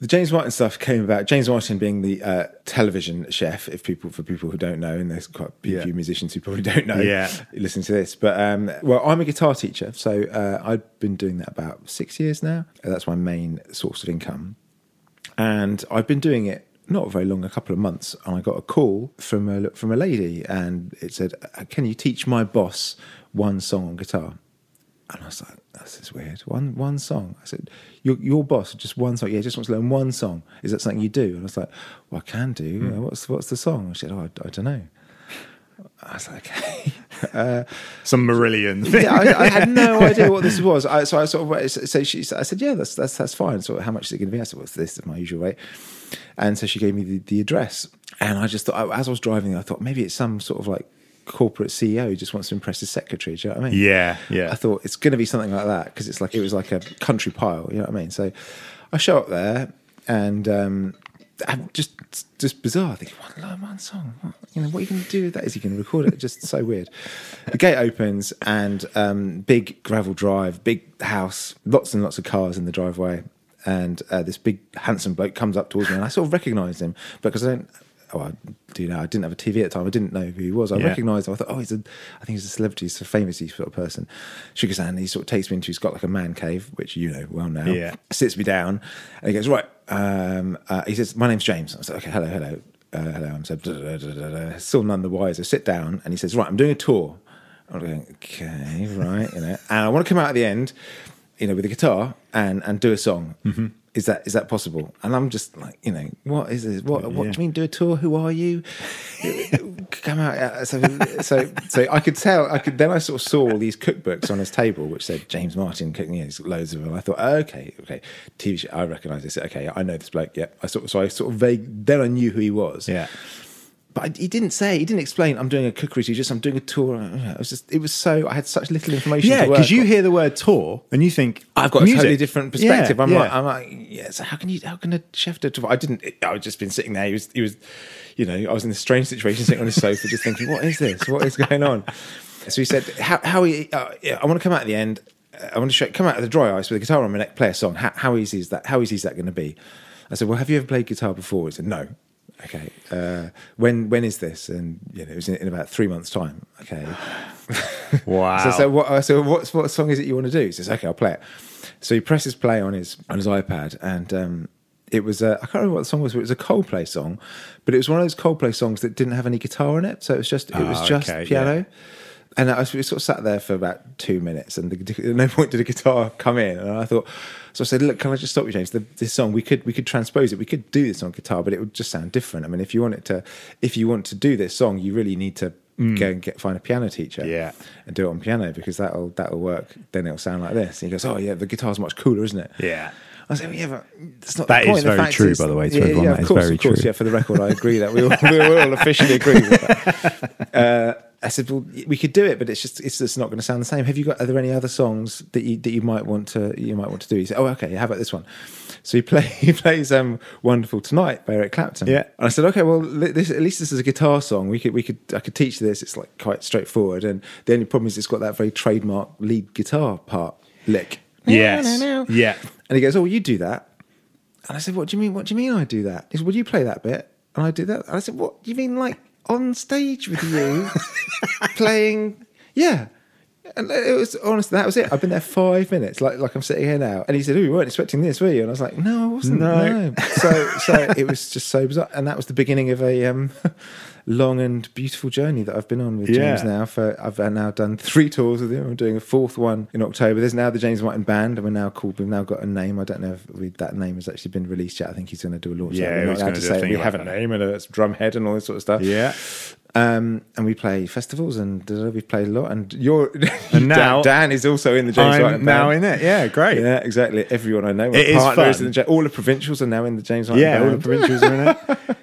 The 0.00 0.08
James 0.08 0.32
Martin 0.32 0.50
stuff 0.50 0.78
came 0.78 1.02
about. 1.04 1.26
James 1.26 1.48
Martin 1.48 1.78
being 1.78 2.02
the 2.02 2.22
uh, 2.22 2.46
television 2.64 3.30
chef, 3.30 3.68
if 3.68 3.82
people 3.84 4.10
for 4.10 4.22
people 4.22 4.50
who 4.50 4.58
don't 4.58 4.80
know, 4.80 4.96
and 4.98 5.10
there's 5.10 5.26
quite 5.26 5.50
a 5.50 5.52
few 5.62 5.78
Yeah. 5.78 5.84
musicians 5.86 6.34
who 6.34 6.40
probably 6.40 6.62
don't 6.62 6.86
know. 6.86 7.00
Yeah. 7.00 7.30
listen 7.52 7.82
to 7.82 7.92
this, 7.92 8.14
but 8.16 8.38
um, 8.38 8.70
well, 8.82 9.00
I'm 9.04 9.20
a 9.20 9.24
guitar 9.24 9.54
teacher, 9.54 9.92
so 9.94 10.24
uh, 10.24 10.60
I've 10.64 10.98
been 10.98 11.16
doing 11.16 11.38
that 11.38 11.48
about 11.48 11.88
six 11.88 12.18
years 12.18 12.42
now. 12.42 12.64
That's 12.82 13.06
my 13.06 13.14
main 13.14 13.60
source 13.72 14.02
of 14.02 14.08
income, 14.08 14.56
and 15.38 15.84
I've 15.90 16.06
been 16.06 16.20
doing 16.20 16.46
it 16.46 16.66
not 16.88 17.10
very 17.10 17.24
long, 17.24 17.44
a 17.44 17.48
couple 17.48 17.72
of 17.72 17.78
months, 17.78 18.14
and 18.26 18.36
I 18.36 18.40
got 18.40 18.56
a 18.58 18.62
call 18.62 19.12
from 19.18 19.48
a 19.48 19.70
from 19.70 19.90
a 19.92 19.96
lady, 19.96 20.44
and 20.46 20.94
it 21.00 21.14
said, 21.14 21.32
"Uh, 21.56 21.64
"Can 21.68 21.86
you 21.86 21.94
teach 21.94 22.26
my 22.26 22.44
boss 22.44 22.96
one 23.32 23.60
song 23.60 23.88
on 23.88 23.96
guitar?" 23.96 24.34
And 25.10 25.22
I 25.22 25.26
was 25.26 25.42
like, 25.42 25.58
"This 25.80 26.00
is 26.00 26.12
weird. 26.12 26.40
One 26.42 26.74
one 26.74 26.98
song." 26.98 27.36
I 27.42 27.46
said, 27.46 27.70
"Your 28.02 28.16
your 28.18 28.44
boss 28.44 28.74
just 28.74 28.96
one 28.98 29.16
song? 29.16 29.30
Yeah, 29.30 29.36
he 29.36 29.42
just 29.42 29.56
wants 29.56 29.68
to 29.68 29.74
learn 29.74 29.88
one 29.88 30.12
song. 30.12 30.42
Is 30.62 30.72
that 30.72 30.80
something 30.80 31.00
you 31.00 31.08
do?" 31.08 31.28
And 31.34 31.40
I 31.40 31.42
was 31.44 31.56
like, 31.56 31.70
"Well, 32.10 32.22
I 32.26 32.30
can 32.30 32.52
do. 32.52 32.92
Uh, 32.94 33.00
What's 33.00 33.28
what's 33.28 33.48
the 33.48 33.56
song?" 33.56 33.92
She 33.94 34.00
said, 34.00 34.12
"Oh, 34.12 34.20
I, 34.20 34.46
I 34.46 34.50
don't 34.50 34.64
know." 34.64 34.82
I 36.06 36.14
was 36.14 36.28
like, 36.30 36.46
"Okay." 36.50 36.92
Uh, 37.32 37.64
Some 38.02 38.26
Marillion 38.26 38.82
thing. 38.90 39.04
yeah, 39.04 39.14
I, 39.14 39.44
I 39.44 39.48
had 39.48 39.68
no 39.68 40.00
idea 40.02 40.30
what 40.30 40.42
this 40.42 40.60
was. 40.60 40.84
I, 40.84 41.04
so 41.04 41.18
I 41.18 41.24
sort 41.24 41.64
of 41.64 41.70
so 41.70 42.02
she 42.02 42.18
I 42.18 42.42
said, 42.42 42.60
yeah, 42.60 42.74
that's 42.74 42.96
that's 42.96 43.16
that's 43.16 43.32
fine. 43.32 43.62
So 43.62 43.80
how 43.80 43.92
much 43.92 44.06
is 44.06 44.12
it 44.12 44.18
going 44.18 44.30
to 44.30 44.36
be? 44.36 44.40
I 44.40 44.44
said, 44.44 44.58
well, 44.58 44.66
this 44.66 44.98
is 44.98 45.06
my 45.06 45.16
usual 45.16 45.40
rate. 45.40 45.56
And 46.36 46.58
so 46.58 46.66
she 46.66 46.78
gave 46.78 46.94
me 46.94 47.02
the, 47.02 47.18
the 47.18 47.40
address, 47.40 47.88
and 48.20 48.38
I 48.38 48.46
just 48.46 48.66
thought, 48.66 48.92
as 48.92 49.08
I 49.08 49.10
was 49.10 49.20
driving, 49.20 49.56
I 49.56 49.62
thought 49.62 49.80
maybe 49.80 50.02
it's 50.02 50.14
some 50.14 50.38
sort 50.38 50.60
of 50.60 50.66
like 50.66 50.86
corporate 51.24 51.70
CEO 51.70 52.06
who 52.08 52.16
just 52.16 52.34
wants 52.34 52.50
to 52.50 52.54
impress 52.56 52.80
his 52.80 52.90
secretary. 52.90 53.36
Do 53.36 53.48
you 53.48 53.54
know 53.54 53.60
what 53.60 53.66
I 53.68 53.70
mean? 53.70 53.80
Yeah, 53.80 54.16
yeah. 54.28 54.50
I 54.50 54.54
thought 54.56 54.84
it's 54.84 54.96
going 54.96 55.12
to 55.12 55.18
be 55.18 55.24
something 55.24 55.52
like 55.52 55.66
that 55.66 55.86
because 55.86 56.08
it's 56.08 56.20
like 56.20 56.34
it 56.34 56.40
was 56.40 56.52
like 56.52 56.72
a 56.72 56.80
country 57.00 57.32
pile. 57.32 57.68
You 57.70 57.78
know 57.78 57.84
what 57.84 57.90
I 57.90 58.00
mean? 58.00 58.10
So 58.10 58.32
I 58.92 58.98
show 58.98 59.16
up 59.18 59.28
there, 59.28 59.72
and 60.06 60.46
um, 60.48 60.94
I'm 61.48 61.68
just 61.72 61.90
just 62.38 62.62
bizarre. 62.62 62.92
I 62.92 62.94
think 62.94 63.12
one, 63.12 63.48
learn 63.48 63.60
one 63.60 63.78
song. 63.78 64.14
What, 64.20 64.34
you 64.52 64.62
know, 64.62 64.68
what 64.68 64.78
are 64.78 64.82
you 64.82 64.86
going 64.86 65.02
to 65.02 65.10
do 65.10 65.24
with 65.24 65.34
that? 65.34 65.44
Is 65.44 65.54
he 65.54 65.60
going 65.60 65.74
to 65.74 65.78
record 65.78 66.06
it? 66.06 66.18
Just 66.18 66.42
so 66.42 66.62
weird. 66.62 66.88
The 67.50 67.58
gate 67.58 67.76
opens 67.76 68.32
and 68.42 68.84
um, 68.94 69.40
big 69.40 69.82
gravel 69.82 70.14
drive, 70.14 70.62
big 70.62 71.00
house, 71.02 71.54
lots 71.64 71.92
and 71.94 72.02
lots 72.02 72.18
of 72.18 72.24
cars 72.24 72.56
in 72.56 72.66
the 72.66 72.72
driveway, 72.72 73.24
and 73.66 74.00
uh, 74.10 74.22
this 74.22 74.38
big 74.38 74.60
handsome 74.76 75.14
bloke 75.14 75.34
comes 75.34 75.56
up 75.56 75.70
towards 75.70 75.90
me, 75.90 75.96
and 75.96 76.04
I 76.04 76.08
sort 76.08 76.26
of 76.26 76.32
recognise 76.32 76.80
him 76.80 76.94
but 77.22 77.32
because 77.32 77.44
I 77.44 77.56
don't. 77.56 77.68
Oh, 78.14 78.20
I 78.20 78.32
do 78.74 78.86
know. 78.86 79.00
I 79.00 79.06
didn't 79.06 79.24
have 79.24 79.32
a 79.32 79.36
TV 79.36 79.56
at 79.64 79.64
the 79.64 79.68
time. 79.70 79.86
I 79.86 79.90
didn't 79.90 80.12
know 80.12 80.26
who 80.26 80.42
he 80.42 80.52
was. 80.52 80.70
I 80.70 80.76
Yeah. 80.78 80.86
recognised 80.86 81.26
him. 81.26 81.34
I 81.34 81.36
thought, 81.36 81.48
oh, 81.50 81.58
he's 81.58 81.72
a. 81.72 81.82
I 82.20 82.24
think 82.24 82.36
he's 82.36 82.44
a 82.44 82.48
celebrity. 82.48 82.84
He's 82.86 83.00
a 83.00 83.04
famous 83.04 83.38
sort 83.38 83.66
of 83.66 83.72
person. 83.72 84.06
Hand. 84.56 84.78
And 84.78 84.98
he 85.00 85.06
sort 85.08 85.24
of 85.24 85.26
takes 85.26 85.50
me 85.50 85.56
into. 85.56 85.66
He's 85.66 85.78
got 85.78 85.92
like 85.92 86.04
a 86.04 86.08
man 86.08 86.32
cave, 86.34 86.70
which 86.76 86.96
you 86.96 87.10
know 87.10 87.26
well 87.30 87.48
now. 87.48 87.66
Yeah. 87.66 87.96
Sits 88.12 88.36
me 88.36 88.44
down, 88.44 88.80
and 89.20 89.28
he 89.28 89.34
goes, 89.34 89.48
right. 89.48 89.66
Um, 89.88 90.56
uh, 90.68 90.82
he 90.86 90.94
says, 90.94 91.14
my 91.16 91.26
name's 91.28 91.44
James. 91.44 91.74
I 91.74 91.78
was 91.78 91.88
like, 91.90 91.98
okay, 91.98 92.10
hello, 92.10 92.26
hello, 92.26 92.60
uh, 92.92 92.98
hello. 93.12 93.28
I'm 93.28 93.44
so 93.44 93.56
da, 93.56 93.96
da, 93.98 94.28
da. 94.30 94.58
still 94.58 94.82
none 94.84 95.02
the 95.02 95.10
wiser. 95.10 95.44
Sit 95.44 95.64
down, 95.64 96.00
and 96.04 96.12
he 96.14 96.16
says, 96.16 96.34
right, 96.36 96.46
I'm 96.46 96.56
doing 96.56 96.70
a 96.70 96.74
tour. 96.76 97.18
I'm 97.70 97.80
going, 97.80 98.06
okay, 98.12 98.86
right, 98.96 99.32
you 99.34 99.40
know, 99.40 99.56
and 99.70 99.78
I 99.78 99.88
want 99.88 100.06
to 100.06 100.08
come 100.08 100.18
out 100.18 100.28
at 100.28 100.34
the 100.34 100.44
end, 100.44 100.72
you 101.38 101.46
know, 101.48 101.54
with 101.54 101.64
a 101.64 101.68
guitar 101.68 102.14
and 102.32 102.62
and 102.64 102.78
do 102.78 102.92
a 102.92 102.96
song. 102.96 103.34
Mm-hmm. 103.44 103.66
Is 103.94 104.06
that 104.06 104.26
is 104.26 104.32
that 104.32 104.48
possible? 104.48 104.92
And 105.04 105.14
I'm 105.14 105.30
just 105.30 105.56
like, 105.56 105.78
you 105.84 105.92
know, 105.92 106.10
what 106.24 106.50
is 106.50 106.64
this? 106.64 106.82
What 106.82 107.02
what 107.12 107.26
Yeah. 107.26 107.30
do 107.32 107.36
you 107.36 107.44
mean 107.46 107.50
do 107.52 107.62
a 107.62 107.68
tour? 107.68 107.94
Who 107.96 108.16
are 108.16 108.32
you? 108.32 108.62
come 109.90 110.18
out. 110.18 110.36
uh, 110.36 110.64
So 110.64 110.80
so 111.20 111.48
so 111.68 111.86
I 111.90 112.00
could 112.00 112.16
tell. 112.16 112.50
I 112.50 112.58
could 112.58 112.78
then 112.78 112.90
I 112.90 112.98
sort 112.98 113.20
of 113.22 113.28
saw 113.28 113.50
all 113.50 113.58
these 113.58 113.76
cookbooks 113.76 114.30
on 114.30 114.38
his 114.38 114.50
table, 114.50 114.86
which 114.86 115.04
said 115.06 115.28
James 115.28 115.56
Martin 115.56 115.92
cooking. 115.92 116.14
You 116.14 116.24
know, 116.24 116.30
loads 116.40 116.74
of 116.74 116.82
them. 116.82 116.92
I 116.94 117.00
thought, 117.00 117.20
okay, 117.20 117.72
okay, 117.82 118.00
TV 118.38 118.58
show. 118.58 118.68
I 118.72 118.84
recognise 118.84 119.22
this. 119.22 119.38
Okay, 119.38 119.70
I 119.74 119.82
know 119.82 119.96
this 119.96 120.10
bloke. 120.10 120.36
Yeah, 120.36 120.46
I 120.62 120.66
sort 120.66 120.84
of, 120.86 120.90
so 120.90 121.00
I 121.00 121.08
sort 121.08 121.32
of 121.32 121.38
vague. 121.38 121.86
Then 121.86 122.00
I 122.00 122.08
knew 122.08 122.30
who 122.32 122.40
he 122.40 122.50
was 122.50 122.88
yeah. 122.88 123.06
But 123.94 124.16
he 124.16 124.26
didn't 124.26 124.50
say, 124.50 124.76
he 124.76 124.84
didn't 124.84 125.00
explain, 125.00 125.38
I'm 125.38 125.48
doing 125.48 125.66
a 125.66 125.70
cookery 125.70 126.02
tour, 126.02 126.16
just 126.16 126.28
I'm 126.32 126.40
doing 126.40 126.56
a 126.56 126.60
tour. 126.60 127.00
It 127.00 127.38
was 127.38 127.48
just, 127.48 127.72
it 127.72 127.78
was 127.78 127.92
so, 127.92 128.26
I 128.28 128.34
had 128.34 128.44
such 128.48 128.72
little 128.72 128.92
information 128.92 129.30
Yeah, 129.30 129.46
because 129.46 129.70
you 129.70 129.82
on. 129.82 129.86
hear 129.86 130.02
the 130.02 130.10
word 130.10 130.34
tour 130.34 130.82
and 130.90 131.02
you 131.02 131.12
think 131.12 131.44
I've 131.54 131.70
got 131.70 131.84
music. 131.84 131.98
a 131.98 132.02
totally 132.02 132.16
different 132.16 132.50
perspective. 132.50 132.96
Yeah, 132.96 133.02
I'm 133.04 133.12
yeah. 133.12 133.20
like, 133.20 133.32
I'm 133.32 133.44
like, 133.44 133.68
yeah. 133.70 134.10
So 134.10 134.24
how 134.24 134.36
can 134.36 134.48
you? 134.48 134.60
How 134.64 134.74
can 134.74 134.92
a 134.92 135.02
chef 135.12 135.38
do? 135.38 135.48
I 135.68 135.76
didn't. 135.76 136.02
I 136.22 136.32
was 136.32 136.42
just 136.42 136.58
been 136.58 136.70
sitting 136.70 136.92
there. 136.92 137.06
He 137.06 137.12
was. 137.12 137.30
He 137.32 137.40
was. 137.40 137.56
You 138.16 138.26
know, 138.26 138.50
I 138.50 138.52
was 138.52 138.64
in 138.64 138.70
a 138.72 138.74
strange 138.74 139.06
situation, 139.06 139.44
sitting 139.44 139.60
on 139.60 139.66
his 139.66 139.80
sofa, 139.80 140.08
just 140.08 140.24
thinking, 140.24 140.50
what 140.50 140.64
is 140.64 140.78
this? 140.78 141.08
What 141.08 141.24
is 141.24 141.36
going 141.36 141.62
on? 141.62 141.84
So 142.48 142.60
he 142.60 142.64
said, 142.64 142.82
how? 142.98 143.20
How? 143.22 143.44
He, 143.44 143.70
uh, 143.72 143.90
yeah, 144.02 144.18
I 144.20 144.26
want 144.26 144.40
to 144.40 144.42
come 144.42 144.52
out 144.52 144.60
at 144.60 144.66
the 144.66 144.74
end. 144.74 145.00
I 145.52 145.58
want 145.58 145.70
to 145.70 145.74
show, 145.76 145.86
come 145.86 146.06
out 146.06 146.16
of 146.16 146.22
the 146.22 146.28
dry 146.28 146.56
ice 146.56 146.68
with 146.68 146.76
a 146.76 146.80
guitar 146.80 147.02
on 147.02 147.12
my 147.12 147.18
neck, 147.18 147.36
play 147.36 147.48
a 147.48 147.54
song. 147.54 147.76
How, 147.76 147.92
how 147.94 148.16
easy 148.16 148.40
is 148.40 148.48
that? 148.48 148.66
How 148.66 148.80
easy 148.82 148.96
is 148.96 149.02
that 149.02 149.14
going 149.14 149.26
to 149.26 149.32
be? 149.32 149.56
I 150.10 150.14
said, 150.14 150.28
well, 150.28 150.38
have 150.38 150.50
you 150.50 150.56
ever 150.58 150.66
played 150.66 150.86
guitar 150.86 151.14
before? 151.14 151.46
He 151.48 151.52
said, 151.52 151.66
no. 151.66 151.88
Okay. 152.44 152.70
Uh, 152.90 153.30
when 153.56 153.88
when 153.88 154.04
is 154.04 154.18
this? 154.18 154.48
And 154.48 154.80
you 154.92 155.06
know, 155.06 155.12
it 155.12 155.16
was 155.16 155.28
in, 155.28 155.36
in 155.36 155.48
about 155.48 155.68
three 155.68 155.86
months' 155.86 156.10
time. 156.10 156.44
Okay. 156.62 156.86
Wow. 158.06 158.38
So, 158.44 158.50
so 158.50 158.70
what? 158.70 158.90
I 158.90 159.00
said, 159.00 159.24
what, 159.24 159.48
what 159.48 159.70
song 159.70 159.90
is 159.90 159.98
it 159.98 160.06
you 160.06 160.14
want 160.14 160.26
to 160.26 160.32
do? 160.32 160.40
He 160.46 160.52
says, 160.52 160.68
okay, 160.68 160.86
I'll 160.86 160.94
play 160.94 161.12
it. 161.12 161.20
So 161.80 161.94
he 161.94 162.00
presses 162.00 162.34
play 162.34 162.60
on 162.60 162.72
his 162.72 162.96
on 163.08 163.18
his 163.18 163.26
iPad, 163.26 163.76
and 163.82 164.12
um, 164.12 164.48
it 164.90 165.04
was 165.04 165.22
uh, 165.22 165.36
I 165.42 165.46
can't 165.46 165.54
remember 165.54 165.74
what 165.74 165.80
the 165.82 165.84
song 165.86 166.00
was. 166.00 166.12
But 166.12 166.18
it 166.18 166.22
was 166.22 166.30
a 166.30 166.36
Coldplay 166.36 166.86
song, 166.88 167.18
but 167.64 167.74
it 167.74 167.76
was 167.78 167.88
one 167.88 167.98
of 168.00 168.04
those 168.04 168.14
Coldplay 168.14 168.54
songs 168.54 168.80
that 168.80 168.94
didn't 168.96 169.12
have 169.14 169.26
any 169.26 169.38
guitar 169.38 169.78
in 169.78 169.84
it. 169.84 170.02
So 170.02 170.14
it 170.14 170.18
was 170.18 170.28
just 170.28 170.50
it 170.50 170.56
was 170.64 170.78
Ah, 170.80 170.86
just 170.86 171.08
okay, 171.10 171.24
piano. 171.26 171.56
yeah. 171.58 171.64
And 172.36 172.50
I 172.50 172.58
was, 172.58 172.72
we 172.72 172.82
sort 172.82 172.96
of 172.96 173.02
sat 173.04 173.22
there 173.22 173.38
for 173.38 173.54
about 173.54 173.96
two 173.98 174.20
minutes, 174.20 174.58
and 174.58 174.70
the, 174.70 175.08
at 175.08 175.14
no 175.16 175.28
point 175.28 175.52
did 175.52 175.58
the 175.58 175.64
guitar 175.64 176.10
come 176.18 176.36
in. 176.38 176.58
And 176.58 176.70
I 176.72 176.84
thought, 176.84 177.06
so 177.52 177.62
I 177.62 177.66
said, 177.66 177.80
"Look, 177.80 178.00
can 178.00 178.10
I 178.10 178.16
just 178.16 178.32
stop 178.32 178.44
you, 178.46 178.50
James? 178.52 178.70
The, 178.70 178.80
this 178.96 179.12
song 179.12 179.32
we 179.32 179.40
could 179.42 179.64
we 179.64 179.72
could 179.72 179.86
transpose 179.86 180.32
it. 180.32 180.38
We 180.38 180.44
could 180.44 180.68
do 180.72 180.84
this 180.84 181.02
on 181.04 181.12
guitar, 181.12 181.42
but 181.44 181.52
it 181.52 181.60
would 181.60 181.74
just 181.74 181.90
sound 181.90 182.10
different. 182.10 182.44
I 182.44 182.48
mean, 182.48 182.60
if 182.60 182.74
you 182.74 182.82
want 182.82 182.94
it 182.94 183.04
to, 183.06 183.22
if 183.62 183.76
you 183.76 183.86
want 183.86 184.04
to 184.06 184.14
do 184.16 184.36
this 184.36 184.56
song, 184.56 184.78
you 184.78 184.92
really 184.94 185.14
need 185.14 185.36
to 185.36 185.52
go 185.78 186.06
and 186.06 186.22
get 186.22 186.40
find 186.40 186.56
a 186.56 186.60
piano 186.60 186.88
teacher, 186.88 187.22
Mm. 187.22 187.28
Yeah. 187.30 187.52
and 187.86 187.94
do 187.96 188.06
it 188.06 188.10
on 188.10 188.18
piano 188.20 188.52
because 188.52 188.76
that'll 188.78 189.10
that'll 189.10 189.38
work. 189.40 189.74
Then 189.92 190.06
it'll 190.06 190.18
sound 190.18 190.42
like 190.42 190.54
this." 190.54 190.82
And 190.82 190.88
he 190.88 190.90
goes, 190.90 191.04
"Oh 191.04 191.18
yeah, 191.18 191.34
the 191.34 191.46
guitar's 191.46 191.78
much 191.78 191.94
cooler, 191.94 192.24
isn't 192.24 192.38
it?" 192.40 192.50
yeah. 192.58 192.90
I 193.26 193.34
said, 193.36 193.46
well, 193.48 193.58
yeah, 193.58 193.66
but 193.68 193.86
that's 194.20 194.36
not 194.36 194.48
That 194.48 194.64
the 194.64 194.70
is 194.70 194.74
point. 194.74 194.84
The 194.84 194.96
very 194.96 195.12
true, 195.12 195.30
is- 195.30 195.38
by 195.38 195.46
the 195.46 195.54
way, 195.54 195.70
to 195.70 195.76
yeah, 195.78 195.82
everyone. 195.84 196.04
yeah, 196.04 196.10
That 196.10 196.18
of 196.18 196.22
is 196.24 196.28
course, 196.28 196.42
very 196.44 196.54
of 196.56 196.60
course. 196.60 196.80
true. 196.80 196.86
Yeah, 196.88 196.92
for 196.92 197.04
the 197.04 197.10
record, 197.10 197.40
I 197.40 197.48
agree 197.48 197.78
that 197.78 197.94
we 197.94 198.02
all, 198.02 198.10
we 198.30 198.38
all 198.38 198.72
officially 198.74 199.14
agree 199.14 199.34
with 199.34 199.48
that. 199.48 200.48
Uh, 200.54 200.92
I 201.24 201.28
said, 201.28 201.50
well, 201.50 201.64
we 201.86 201.96
could 201.96 202.12
do 202.12 202.24
it, 202.24 202.38
but 202.38 202.50
it's 202.50 202.60
just 202.60 202.80
it's 202.80 202.98
just 202.98 203.16
not 203.16 203.26
going 203.26 203.38
to 203.38 203.42
sound 203.42 203.62
the 203.62 203.66
same. 203.66 203.86
Have 203.86 203.96
you 203.96 204.04
got? 204.04 204.20
Are 204.20 204.26
there 204.26 204.38
any 204.38 204.52
other 204.52 204.68
songs 204.68 205.20
that 205.32 205.42
you 205.42 205.56
that 205.56 205.70
you 205.70 205.80
might 205.80 206.04
want 206.04 206.28
to 206.28 206.54
you 206.60 206.76
might 206.76 206.90
want 206.90 207.00
to 207.02 207.08
do? 207.08 207.16
He 207.16 207.24
said, 207.24 207.38
oh, 207.38 207.46
okay. 207.48 207.74
How 207.74 207.86
about 207.86 207.98
this 207.98 208.12
one? 208.12 208.26
So 208.82 208.98
he 208.98 209.02
play 209.02 209.20
he 209.22 209.52
plays 209.54 209.90
um, 209.90 210.20
"Wonderful 210.42 210.82
Tonight" 210.82 211.24
by 211.24 211.34
Eric 211.34 211.52
Clapton. 211.52 211.88
Yeah. 211.88 212.04
and 212.18 212.26
I 212.26 212.28
said, 212.28 212.44
okay, 212.46 212.62
well, 212.62 212.80
this, 212.80 213.30
at 213.30 213.40
least 213.40 213.58
this 213.58 213.72
is 213.72 213.78
a 213.78 213.82
guitar 213.82 214.20
song. 214.20 214.48
We 214.48 214.60
could 214.60 214.74
we 214.74 214.82
could 214.82 214.98
I 215.14 215.20
could 215.20 215.34
teach 215.34 215.60
this. 215.60 215.82
It's 215.82 215.96
like 215.96 216.18
quite 216.18 216.44
straightforward, 216.44 217.04
and 217.04 217.22
the 217.46 217.54
only 217.54 217.64
problem 217.64 217.86
is 217.86 217.96
it's 217.96 218.06
got 218.06 218.20
that 218.20 218.36
very 218.36 218.50
trademark 218.50 219.08
lead 219.18 219.54
guitar 219.54 219.98
part 219.98 220.36
lick. 220.66 221.00
Yes. 221.26 221.80
Yeah. 222.10 222.36
And 222.68 222.76
he 222.76 222.82
goes, 222.82 222.94
"Oh, 222.96 223.00
well, 223.00 223.10
you 223.10 223.20
do 223.20 223.38
that." 223.38 223.70
And 224.46 224.56
I 224.56 224.60
said, 224.60 224.74
"What 224.74 224.88
do 224.88 224.96
you 224.96 225.00
mean? 225.00 225.14
What 225.14 225.24
do 225.24 225.34
you 225.34 225.38
mean 225.38 225.54
I 225.54 225.64
do 225.64 225.84
that?" 225.84 226.08
He 226.10 226.18
said, 226.18 226.26
"Well, 226.26 226.36
you 226.36 226.44
play 226.44 226.64
that 226.64 226.82
bit, 226.82 227.10
and 227.34 227.46
I 227.46 227.50
do 227.50 227.64
that." 227.64 227.86
And 227.86 227.96
I 227.96 228.00
said, 228.00 228.14
"What 228.14 228.42
do 228.42 228.50
you 228.50 228.56
mean, 228.56 228.76
like 228.76 228.98
on 229.26 229.54
stage 229.54 230.08
with 230.08 230.22
you 230.24 230.68
playing?" 231.56 232.24
Yeah. 232.54 232.86
And 233.56 233.70
it 233.70 233.94
was 233.94 234.16
honestly 234.16 234.56
that 234.56 234.66
was 234.66 234.76
it. 234.76 234.90
I've 234.92 235.00
been 235.00 235.10
there 235.10 235.20
five 235.20 235.70
minutes, 235.70 236.00
like 236.00 236.18
like 236.18 236.34
I'm 236.34 236.42
sitting 236.42 236.64
here 236.64 236.78
now. 236.78 237.04
And 237.06 237.14
he 237.16 237.22
said, 237.22 237.36
"Oh, 237.36 237.40
you 237.40 237.52
weren't 237.52 237.66
expecting 237.68 238.00
this, 238.00 238.20
were 238.20 238.32
you?" 238.32 238.40
And 238.40 238.48
I 238.48 238.52
was 238.52 238.60
like, 238.60 238.78
"No, 238.78 239.04
I 239.04 239.06
wasn't." 239.06 239.40
No. 239.40 239.90
No. 239.90 239.94
So 240.14 240.48
so 240.58 240.94
it 240.96 241.06
was 241.06 241.30
just 241.30 241.48
so 241.48 241.66
bizarre, 241.66 241.88
and 241.94 242.06
that 242.06 242.16
was 242.16 242.26
the 242.26 242.32
beginning 242.32 242.70
of 242.70 242.82
a 242.82 243.04
um, 243.06 243.30
long 244.06 244.38
and 244.40 244.72
beautiful 244.74 245.08
journey 245.10 245.42
that 245.42 245.56
I've 245.56 245.66
been 245.68 245.80
on 245.80 245.98
with 245.98 246.08
James 246.08 246.42
Yeah. 246.42 246.48
now. 246.58 246.64
For 246.66 246.94
I've 247.00 247.18
now 247.18 247.50
done 247.50 247.76
three 247.76 248.10
tours 248.10 248.40
with 248.42 248.52
him. 248.52 248.66
I'm 248.66 248.76
doing 248.76 248.96
a 248.96 249.00
fourth 249.00 249.38
one 249.38 249.68
in 249.72 249.82
October. 249.82 250.20
There's 250.20 250.34
now 250.34 250.50
the 250.50 250.58
James 250.58 250.82
Martin 250.82 251.02
Band, 251.02 251.38
and 251.38 251.44
we're 251.44 251.50
now 251.50 251.70
called. 251.70 251.98
We've 251.98 252.08
now 252.08 252.22
got 252.24 252.42
a 252.42 252.46
name. 252.46 252.78
I 252.78 252.84
don't 252.84 253.00
know 253.00 253.14
if 253.14 253.30
we, 253.30 253.48
that 253.58 253.74
name 253.76 253.94
has 253.96 254.08
actually 254.08 254.30
been 254.32 254.46
released 254.48 254.80
yet. 254.80 254.90
I 254.90 254.92
think 254.92 255.08
he's 255.08 255.22
going 255.22 255.32
to 255.32 255.38
do 255.38 255.52
a 255.52 255.56
launch. 255.62 255.74
Yeah, 255.76 255.90
We're 255.90 256.06
not 256.06 256.16
allowed 256.20 256.34
to 256.34 256.40
say 256.40 256.58
it. 256.58 256.68
we 256.68 256.76
like 256.76 256.84
have 256.84 256.94
a 256.96 257.04
name 257.04 257.32
and 257.32 257.42
a 257.42 257.56
drumhead 257.56 258.14
and 258.16 258.26
all 258.28 258.34
this 258.34 258.44
sort 258.46 258.56
of 258.56 258.62
stuff. 258.62 258.82
Yeah. 258.82 259.14
Um, 259.76 260.22
and 260.36 260.46
we 260.46 260.54
play 260.54 260.86
festivals 260.86 261.36
and 261.36 261.68
we've 261.68 262.06
played 262.06 262.28
a 262.28 262.30
lot. 262.30 262.52
And 262.52 262.72
you're 262.74 263.10
And 263.52 263.66
now- 263.66 264.02
Dan, 264.02 264.28
Dan 264.28 264.32
is 264.32 264.46
also 264.46 264.76
in 264.76 264.86
the 264.86 264.92
James 264.92 265.18
Martin 265.18 265.40
I'm 265.40 265.44
now 265.44 265.70
Band. 265.70 265.84
in 265.84 265.90
it. 265.94 266.00
Yeah, 266.02 266.28
great. 266.28 266.58
Yeah, 266.60 266.76
exactly. 266.76 267.24
Everyone 267.28 267.64
I 267.64 267.72
know, 267.72 267.90
my 267.90 267.98
It 267.98 268.10
is 268.10 268.22
partner 268.22 268.44
is 268.44 268.58
fun. 268.58 268.66
in 268.66 268.72
the, 268.72 268.86
all 268.86 269.02
the 269.02 269.10
provincials 269.10 269.60
are 269.62 269.66
now 269.66 269.84
in 269.84 269.96
the 269.96 270.02
James 270.02 270.28
Martin 270.28 270.44
Yeah, 270.44 270.62
all 270.62 270.70
the 270.70 270.78
provincials 270.78 271.24
are 271.24 271.34
in 271.34 271.48
it. 271.48 271.58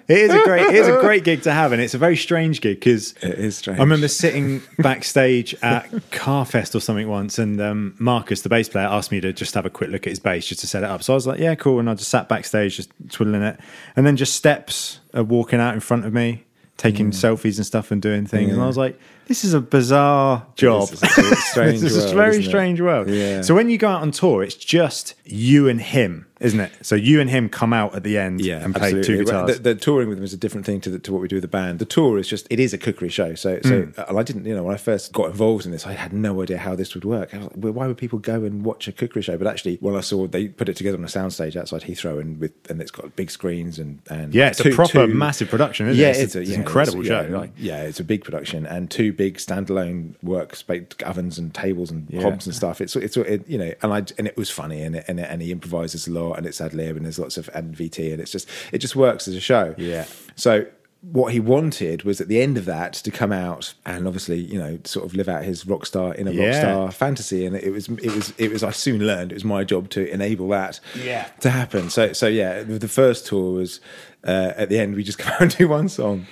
It 0.09 0.17
is 0.17 0.31
a 0.33 0.43
great, 0.43 0.65
it 0.65 0.75
is 0.75 0.89
a 0.89 0.99
great 0.99 1.23
gig 1.23 1.43
to 1.43 1.53
have, 1.53 1.71
and 1.71 1.81
it's 1.81 1.90
a 1.93 1.97
very 1.97 2.17
strange 2.17 2.61
gig 2.61 2.79
because 2.79 3.13
It 3.21 3.37
is 3.39 3.57
strange. 3.57 3.79
I 3.79 3.83
remember 3.83 4.07
sitting 4.07 4.61
backstage 4.79 5.55
at 5.61 5.89
Carfest 6.11 6.75
or 6.75 6.79
something 6.79 7.07
once, 7.07 7.39
and 7.39 7.59
um, 7.61 7.95
Marcus, 7.99 8.41
the 8.41 8.49
bass 8.49 8.69
player, 8.69 8.85
asked 8.87 9.11
me 9.11 9.21
to 9.21 9.33
just 9.33 9.53
have 9.55 9.65
a 9.65 9.69
quick 9.69 9.89
look 9.89 10.05
at 10.07 10.11
his 10.11 10.19
bass 10.19 10.45
just 10.47 10.61
to 10.61 10.67
set 10.67 10.83
it 10.83 10.89
up. 10.89 11.03
So 11.03 11.13
I 11.13 11.15
was 11.15 11.27
like, 11.27 11.39
"Yeah, 11.39 11.55
cool," 11.55 11.79
and 11.79 11.89
I 11.89 11.93
just 11.95 12.09
sat 12.09 12.27
backstage, 12.29 12.75
just 12.77 12.89
twiddling 13.09 13.41
it, 13.43 13.59
and 13.95 14.05
then 14.05 14.17
just 14.17 14.35
steps 14.35 14.99
are 15.13 15.23
walking 15.23 15.59
out 15.59 15.73
in 15.73 15.79
front 15.79 16.05
of 16.05 16.13
me, 16.13 16.45
taking 16.77 17.11
selfies 17.11 17.57
and 17.57 17.65
stuff 17.65 17.91
and 17.91 18.01
doing 18.01 18.25
things, 18.25 18.53
and 18.53 18.61
I 18.61 18.67
was 18.67 18.77
like, 18.77 18.99
"This 19.27 19.43
is 19.43 19.53
a 19.53 19.61
bizarre 19.61 20.45
job. 20.55 20.89
It's 20.91 21.03
a 21.17 21.35
strange 21.35 21.79
this 21.81 21.95
is 21.95 21.97
a 21.97 22.07
world, 22.07 22.15
very 22.15 22.43
strange 22.43 22.81
world." 22.81 23.09
Yeah. 23.09 23.41
So 23.41 23.53
when 23.55 23.69
you 23.69 23.77
go 23.77 23.89
out 23.89 24.01
on 24.01 24.11
tour, 24.11 24.43
it's 24.43 24.55
just 24.55 25.13
you 25.25 25.67
and 25.67 25.81
him, 25.81 26.25
isn't 26.41 26.59
it? 26.59 26.71
So 26.81 26.95
you 26.95 27.21
and 27.21 27.29
him 27.29 27.49
come 27.49 27.73
out 27.73 27.95
at 27.95 28.03
the 28.03 28.17
end 28.17 28.41
yeah, 28.41 28.63
and 28.63 28.75
play 28.75 28.91
two 29.01 29.19
guitars. 29.19 29.57
The, 29.57 29.73
the 29.73 29.75
touring 29.75 30.09
with 30.09 30.17
them 30.17 30.25
is 30.25 30.33
a 30.33 30.37
different 30.37 30.65
thing 30.65 30.81
to, 30.81 30.89
the, 30.89 30.99
to 30.99 31.11
what 31.11 31.21
we 31.21 31.27
do 31.27 31.37
with 31.37 31.43
the 31.43 31.47
band. 31.47 31.79
The 31.79 31.85
tour 31.85 32.17
is 32.17 32.27
just 32.27 32.47
it 32.49 32.59
is 32.59 32.73
a 32.73 32.77
cookery 32.77 33.09
show. 33.09 33.35
So, 33.35 33.59
so 33.63 33.83
hmm. 33.83 33.99
and 33.99 34.17
I 34.19 34.23
didn't, 34.23 34.45
you 34.45 34.55
know, 34.55 34.63
when 34.63 34.73
I 34.73 34.77
first 34.77 35.13
got 35.13 35.27
involved 35.27 35.65
in 35.65 35.71
this, 35.71 35.85
I 35.85 35.93
had 35.93 36.13
no 36.13 36.41
idea 36.41 36.57
how 36.57 36.75
this 36.75 36.93
would 36.95 37.05
work. 37.05 37.33
Like, 37.33 37.51
well, 37.55 37.73
why 37.73 37.87
would 37.87 37.97
people 37.97 38.19
go 38.19 38.43
and 38.43 38.65
watch 38.65 38.87
a 38.87 38.91
cookery 38.91 39.21
show? 39.21 39.37
But 39.37 39.47
actually, 39.47 39.77
when 39.77 39.95
I 39.95 40.01
saw 40.01 40.27
they 40.27 40.47
put 40.47 40.69
it 40.69 40.75
together 40.75 40.97
on 40.97 41.03
a 41.03 41.07
soundstage 41.07 41.55
outside 41.55 41.83
Heathrow, 41.83 42.19
and 42.19 42.39
with 42.39 42.53
and 42.69 42.81
it's 42.81 42.91
got 42.91 43.15
big 43.15 43.31
screens 43.31 43.79
and 43.79 44.01
and 44.09 44.33
Yeah, 44.33 44.47
it's 44.47 44.59
a 44.59 44.71
proper 44.71 45.07
two- 45.07 45.13
massive 45.13 45.49
production, 45.49 45.87
isn't 45.87 45.99
it? 45.99 46.03
yeah, 46.03 46.09
It's 46.09 46.19
a- 46.19 46.23
it's, 46.23 46.35
a, 46.35 46.41
it's 46.41 46.51
an 46.51 46.61
incredible 46.61 47.01
it's- 47.01 47.25
show, 47.25 47.29
Yeah, 47.29 47.37
like- 47.37 47.53
yeah, 47.57 47.83
it's 47.83 47.99
a 47.99 48.03
big 48.03 48.23
production 48.23 48.65
and 48.65 48.89
two 48.89 49.13
big 49.13 49.37
standalone 49.37 50.15
workspace 50.23 51.01
ovens 51.03 51.37
and 51.37 51.53
tables 51.53 51.91
and 51.91 52.07
Yeah. 52.09 52.21
hobs 52.23 52.45
and 52.45 52.55
stuff. 52.55 52.81
It's 52.81 52.95
it's 52.95 53.17
it, 53.17 53.47
you 53.47 53.57
know, 53.57 53.73
and 53.81 53.93
I 53.93 53.97
and 54.17 54.27
it 54.27 54.37
was 54.37 54.49
funny 54.49 54.81
and 54.81 54.95
it, 54.95 55.05
and, 55.07 55.19
it, 55.19 55.27
and 55.29 55.41
he 55.41 55.51
improvises 55.51 56.07
a 56.07 56.11
lot 56.11 56.30
and 56.37 56.45
it's 56.45 56.59
ad 56.61 56.73
lib 56.73 56.95
and 56.97 57.05
there's 57.05 57.19
lots 57.19 57.37
of 57.37 57.49
NVT, 57.53 58.11
and 58.11 58.21
it's 58.21 58.31
just 58.31 58.47
it 58.71 58.77
just 58.79 58.95
works 58.95 59.27
as 59.27 59.35
a 59.35 59.39
show. 59.41 59.75
Yeah. 59.77 60.05
So 60.35 60.65
what 61.11 61.33
he 61.33 61.39
wanted 61.39 62.03
was 62.03 62.21
at 62.21 62.27
the 62.27 62.39
end 62.39 62.59
of 62.59 62.65
that 62.65 62.93
to 62.93 63.09
come 63.09 63.31
out 63.31 63.73
and 63.87 64.05
obviously 64.05 64.37
you 64.37 64.59
know 64.59 64.77
sort 64.83 65.03
of 65.03 65.15
live 65.15 65.27
out 65.27 65.43
his 65.43 65.65
rock 65.65 65.83
star 65.83 66.13
in 66.13 66.27
a 66.27 66.31
rock 66.31 66.53
star 66.53 66.91
fantasy 66.91 67.43
and 67.43 67.55
it 67.55 67.71
was 67.71 67.89
it 67.89 68.13
was 68.15 68.31
it 68.37 68.51
was 68.51 68.61
I 68.63 68.69
soon 68.69 68.99
learned 69.07 69.31
it 69.31 69.33
was 69.33 69.43
my 69.43 69.63
job 69.63 69.89
to 69.89 70.07
enable 70.13 70.47
that 70.49 70.79
Yeah. 70.95 71.23
to 71.39 71.49
happen 71.49 71.89
so 71.89 72.13
so 72.13 72.27
yeah 72.27 72.61
the 72.61 72.87
first 72.87 73.25
tour 73.25 73.51
was 73.53 73.79
uh, 74.23 74.53
at 74.55 74.69
the 74.69 74.77
end 74.77 74.93
we 74.93 75.03
just 75.03 75.17
come 75.17 75.33
out 75.33 75.41
and 75.41 75.57
do 75.57 75.67
one 75.67 75.89
song 75.89 76.27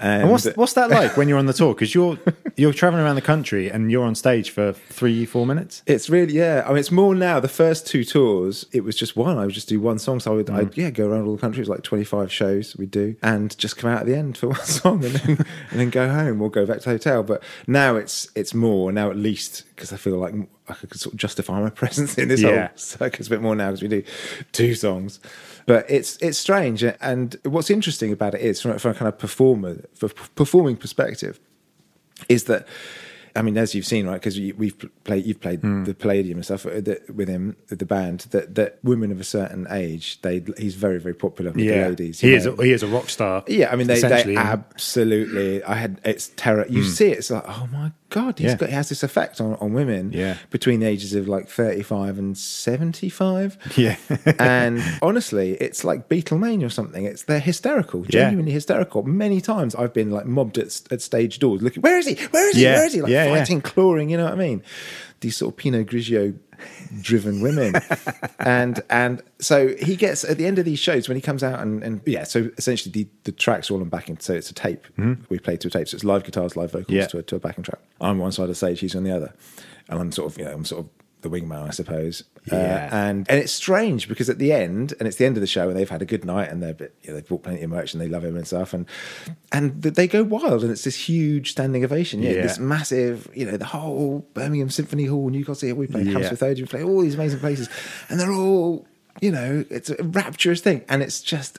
and, 0.00 0.22
And 0.22 0.30
what's 0.30 0.46
what's 0.56 0.72
that 0.72 0.90
like 1.00 1.16
when 1.16 1.28
you're 1.28 1.38
on 1.38 1.46
the 1.46 1.52
tour? 1.52 1.74
Because 1.74 1.94
you're 1.94 2.18
you're 2.56 2.72
traveling 2.72 3.04
around 3.04 3.16
the 3.16 3.22
country 3.22 3.70
and 3.70 3.90
you're 3.92 4.04
on 4.04 4.14
stage 4.14 4.50
for 4.50 4.72
three 4.72 5.24
four 5.26 5.46
minutes. 5.46 5.82
It's 5.86 6.08
really 6.10 6.32
yeah. 6.34 6.62
I 6.64 6.70
mean, 6.70 6.78
it's 6.78 6.90
more 6.90 7.14
now. 7.14 7.38
The 7.40 7.48
first 7.48 7.86
two 7.86 8.04
tours, 8.04 8.66
it 8.72 8.82
was 8.82 8.96
just 8.96 9.16
one. 9.16 9.38
I 9.38 9.44
would 9.46 9.54
just 9.54 9.68
do 9.68 9.80
one 9.80 9.98
song. 9.98 10.18
So 10.20 10.32
I 10.32 10.36
would, 10.36 10.46
Mm. 10.46 10.56
I'd 10.56 10.76
yeah, 10.76 10.90
go 10.90 11.06
around 11.08 11.26
all 11.26 11.34
the 11.36 11.40
country. 11.40 11.58
It 11.60 11.62
was 11.62 11.68
like 11.68 11.82
twenty 11.82 12.04
five 12.04 12.32
shows 12.32 12.74
we'd 12.76 12.90
do, 12.90 13.14
and 13.22 13.56
just 13.58 13.76
come 13.76 13.90
out 13.90 14.00
at 14.00 14.06
the 14.06 14.16
end 14.16 14.36
for 14.38 14.48
one 14.56 14.64
song, 14.64 15.04
and 15.04 15.14
then 15.14 15.46
and 15.70 15.80
then 15.80 15.90
go 15.90 16.08
home 16.08 16.40
or 16.42 16.50
go 16.50 16.64
back 16.66 16.78
to 16.78 16.84
the 16.84 16.90
hotel. 16.90 17.22
But 17.22 17.42
now 17.66 17.96
it's 17.96 18.28
it's 18.34 18.54
more 18.54 18.90
now 18.90 19.10
at 19.10 19.16
least 19.16 19.64
because 19.76 19.92
I 19.92 19.96
feel 19.96 20.16
like 20.16 20.34
I 20.70 20.86
could 20.86 21.00
sort 21.00 21.14
of 21.14 21.18
justify 21.20 21.60
my 21.60 21.70
presence 21.82 22.16
in 22.18 22.28
this 22.28 22.40
Yeah. 22.40 22.68
whole 22.68 22.76
circus 22.76 23.26
a 23.26 23.30
bit 23.30 23.40
more 23.42 23.54
now 23.56 23.68
because 23.68 23.82
we 23.82 23.88
do 23.88 24.02
two 24.52 24.74
songs. 24.74 25.20
But 25.66 25.84
it's 25.90 26.16
it's 26.22 26.38
strange, 26.38 26.82
and 26.82 27.36
what's 27.44 27.70
interesting 27.70 28.12
about 28.12 28.34
it 28.34 28.40
is 28.40 28.60
from, 28.60 28.78
from 28.78 28.90
a 28.92 28.94
kind 28.94 29.08
of 29.08 29.18
performer 29.18 29.82
for 29.94 30.08
performing 30.34 30.76
perspective 30.76 31.38
is 32.28 32.44
that 32.44 32.66
I 33.36 33.42
mean, 33.42 33.56
as 33.58 33.74
you've 33.74 33.86
seen, 33.86 34.06
right? 34.06 34.14
Because 34.14 34.38
we've 34.38 34.74
played, 35.04 35.24
you've 35.26 35.40
played 35.40 35.60
Hmm. 35.60 35.84
the 35.84 35.94
Palladium 35.94 36.38
and 36.38 36.44
stuff 36.44 36.66
uh, 36.66 36.80
with 37.14 37.28
him, 37.28 37.56
the 37.68 37.86
band. 37.86 38.20
That 38.30 38.54
that 38.56 38.78
women 38.82 39.12
of 39.12 39.20
a 39.20 39.24
certain 39.24 39.66
age, 39.70 40.20
they 40.22 40.42
he's 40.58 40.74
very 40.74 40.98
very 40.98 41.14
popular 41.14 41.50
with 41.52 41.60
the 41.60 41.70
ladies. 41.70 42.20
he 42.20 42.30
you 42.30 42.36
is 42.36 42.46
a, 42.46 42.52
he 42.62 42.72
is 42.72 42.82
a 42.82 42.86
rock 42.88 43.08
star. 43.08 43.44
Yeah, 43.46 43.70
I 43.72 43.76
mean, 43.76 43.86
they, 43.86 44.00
they 44.00 44.36
absolutely. 44.36 45.62
I 45.62 45.74
had 45.74 46.00
it's 46.04 46.28
terror. 46.36 46.66
You 46.68 46.84
see 46.84 47.08
it, 47.10 47.18
it's 47.18 47.30
like, 47.30 47.44
oh 47.46 47.68
my 47.72 47.92
god, 48.08 48.38
he's 48.38 48.50
Yeah. 48.50 48.56
got 48.56 48.68
he 48.70 48.74
has 48.74 48.88
this 48.88 49.02
effect 49.02 49.40
on, 49.40 49.54
on 49.60 49.72
women. 49.72 50.12
Yeah. 50.12 50.36
between 50.50 50.80
the 50.80 50.86
ages 50.86 51.14
of 51.14 51.28
like 51.28 51.48
thirty 51.48 51.82
five 51.82 52.18
and 52.18 52.36
seventy 52.36 53.08
five. 53.08 53.56
Yeah. 53.76 53.96
and 54.38 54.82
honestly, 55.02 55.52
it's 55.52 55.84
like 55.84 56.08
Beatlemania 56.08 56.66
or 56.66 56.70
something. 56.70 57.04
It's 57.04 57.24
they're 57.24 57.40
hysterical, 57.40 58.00
Yeah. 58.04 58.22
genuinely 58.24 58.52
hysterical. 58.52 59.02
Many 59.02 59.40
times 59.40 59.74
I've 59.74 59.92
been 59.92 60.10
like 60.10 60.26
mobbed 60.26 60.58
at, 60.58 60.80
at 60.90 61.02
stage 61.02 61.38
doors, 61.38 61.62
looking, 61.62 61.82
where 61.82 61.98
is 61.98 62.06
he? 62.06 62.14
Where 62.30 62.48
is 62.48 62.56
he? 62.56 62.62
Yeah. 62.64 62.74
Where 62.76 62.86
is 62.86 62.92
he? 62.94 63.02
Like 63.02 63.10
Yeah, 63.26 63.32
yeah. 63.32 63.38
fighting, 63.38 63.60
clawing. 63.60 64.10
You 64.10 64.16
know 64.16 64.24
what 64.24 64.32
I 64.34 64.36
mean? 64.36 64.62
These 65.20 65.36
sort 65.36 65.52
of 65.54 65.56
Pinot 65.58 65.86
Grigio 65.88 66.36
driven 67.00 67.40
women. 67.40 67.74
and 68.38 68.82
and 68.90 69.22
so 69.38 69.74
he 69.80 69.96
gets 69.96 70.24
at 70.24 70.38
the 70.38 70.46
end 70.46 70.58
of 70.58 70.64
these 70.64 70.78
shows 70.78 71.08
when 71.08 71.16
he 71.16 71.20
comes 71.20 71.42
out 71.42 71.60
and, 71.60 71.82
and 71.82 72.00
yeah, 72.06 72.24
so 72.24 72.50
essentially 72.58 72.90
the, 72.92 73.08
the 73.24 73.32
tracks 73.32 73.70
are 73.70 73.74
all 73.74 73.80
on 73.80 73.88
backing. 73.88 74.18
So 74.18 74.32
it's 74.34 74.50
a 74.50 74.54
tape. 74.54 74.86
Mm-hmm. 74.98 75.22
We 75.28 75.38
play 75.38 75.56
to 75.58 75.68
a 75.68 75.70
tape. 75.70 75.88
So 75.88 75.94
it's 75.96 76.04
live 76.04 76.24
guitars, 76.24 76.56
live 76.56 76.72
vocals 76.72 76.94
Yeah. 76.94 77.06
to, 77.06 77.18
a, 77.18 77.22
to 77.24 77.36
a 77.36 77.38
backing 77.38 77.64
track. 77.64 77.80
I'm 78.00 78.10
on 78.12 78.18
one 78.18 78.32
side 78.32 78.44
of 78.44 78.48
the 78.50 78.54
stage, 78.54 78.80
he's 78.80 78.94
on 78.94 79.04
the 79.04 79.14
other. 79.14 79.34
And 79.88 80.00
I'm 80.00 80.12
sort 80.12 80.32
of, 80.32 80.38
you 80.38 80.44
know, 80.44 80.52
I'm 80.52 80.64
sort 80.64 80.84
of 80.86 80.90
the 81.22 81.30
wingman, 81.30 81.66
I 81.66 81.70
suppose. 81.70 82.24
Uh, 82.50 82.56
Yeah. 82.56 82.88
and 83.08 83.26
and 83.28 83.38
it's 83.38 83.52
strange 83.52 84.08
because 84.08 84.28
at 84.30 84.38
the 84.38 84.52
end, 84.52 84.94
and 84.98 85.06
it's 85.06 85.16
the 85.18 85.26
end 85.26 85.36
of 85.36 85.40
the 85.40 85.46
show, 85.46 85.68
and 85.68 85.76
they've 85.78 85.88
had 85.90 86.02
a 86.02 86.06
good 86.06 86.24
night, 86.24 86.50
and 86.50 86.62
they're 86.62 86.76
you 87.02 87.08
know, 87.08 87.14
they've 87.14 87.28
bought 87.28 87.42
plenty 87.42 87.62
of 87.62 87.70
merch, 87.70 87.92
and 87.92 88.00
they 88.00 88.08
love 88.08 88.24
him 88.24 88.36
and 88.36 88.46
stuff, 88.46 88.72
and 88.74 88.86
and 89.52 89.82
they 89.82 90.08
go 90.08 90.22
wild, 90.24 90.62
and 90.62 90.70
it's 90.72 90.84
this 90.84 90.96
huge 91.08 91.50
standing 91.52 91.84
ovation, 91.84 92.22
yeah, 92.22 92.30
Yeah. 92.32 92.42
this 92.42 92.58
massive, 92.58 93.28
you 93.34 93.44
know, 93.46 93.56
the 93.56 93.64
whole 93.66 94.26
Birmingham 94.34 94.70
Symphony 94.70 95.06
Hall, 95.06 95.28
Newcastle, 95.30 95.74
we 95.74 95.86
play 95.86 96.02
Yeah. 96.02 96.12
Hammersmith 96.12 96.42
Odeon, 96.42 96.64
we 96.64 96.68
play 96.68 96.82
all 96.82 97.00
these 97.02 97.14
amazing 97.14 97.40
places, 97.40 97.68
and 98.08 98.18
they're 98.20 98.32
all. 98.32 98.86
You 99.20 99.32
know, 99.32 99.64
it's 99.68 99.90
a 99.90 100.02
rapturous 100.02 100.60
thing, 100.62 100.82
and 100.88 101.02
it's 101.02 101.20
just 101.20 101.58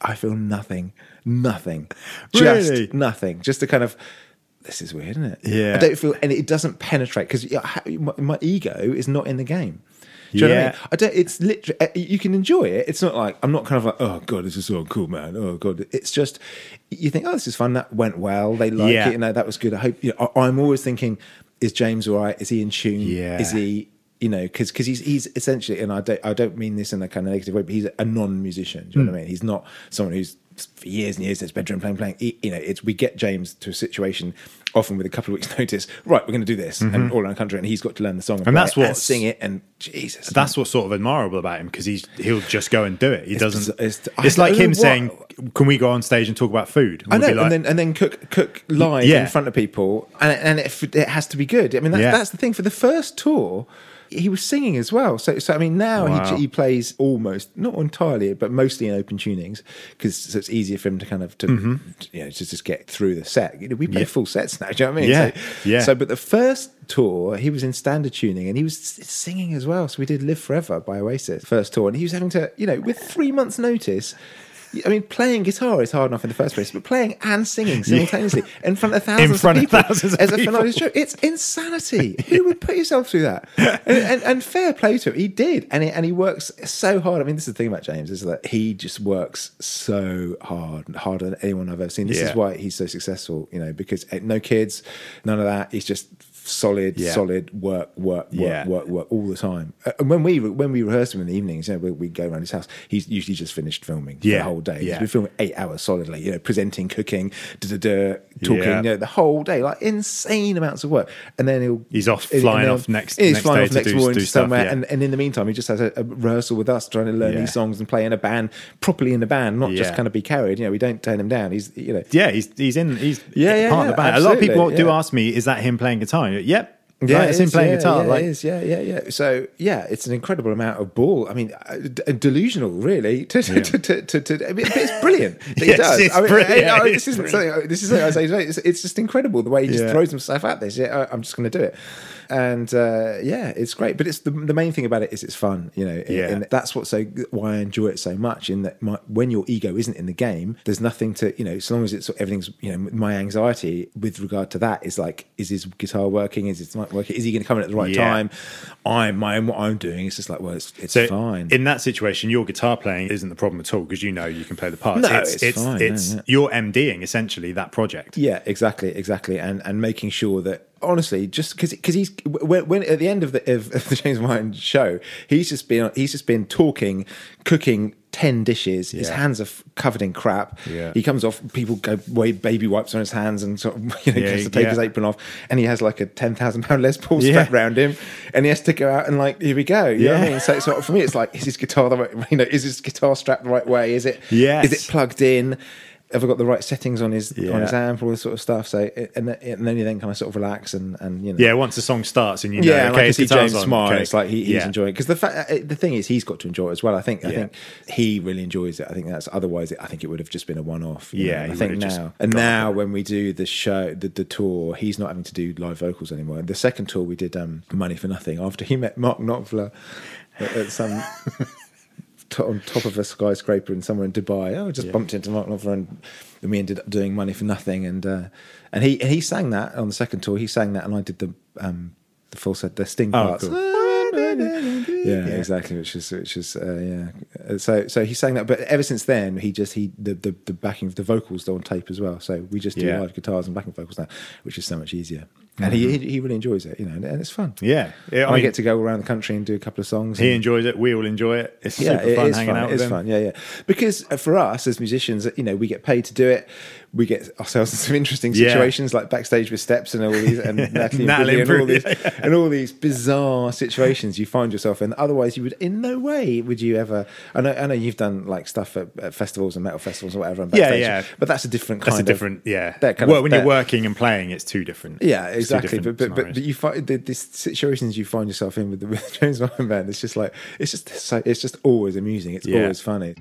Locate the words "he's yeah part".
122.96-123.88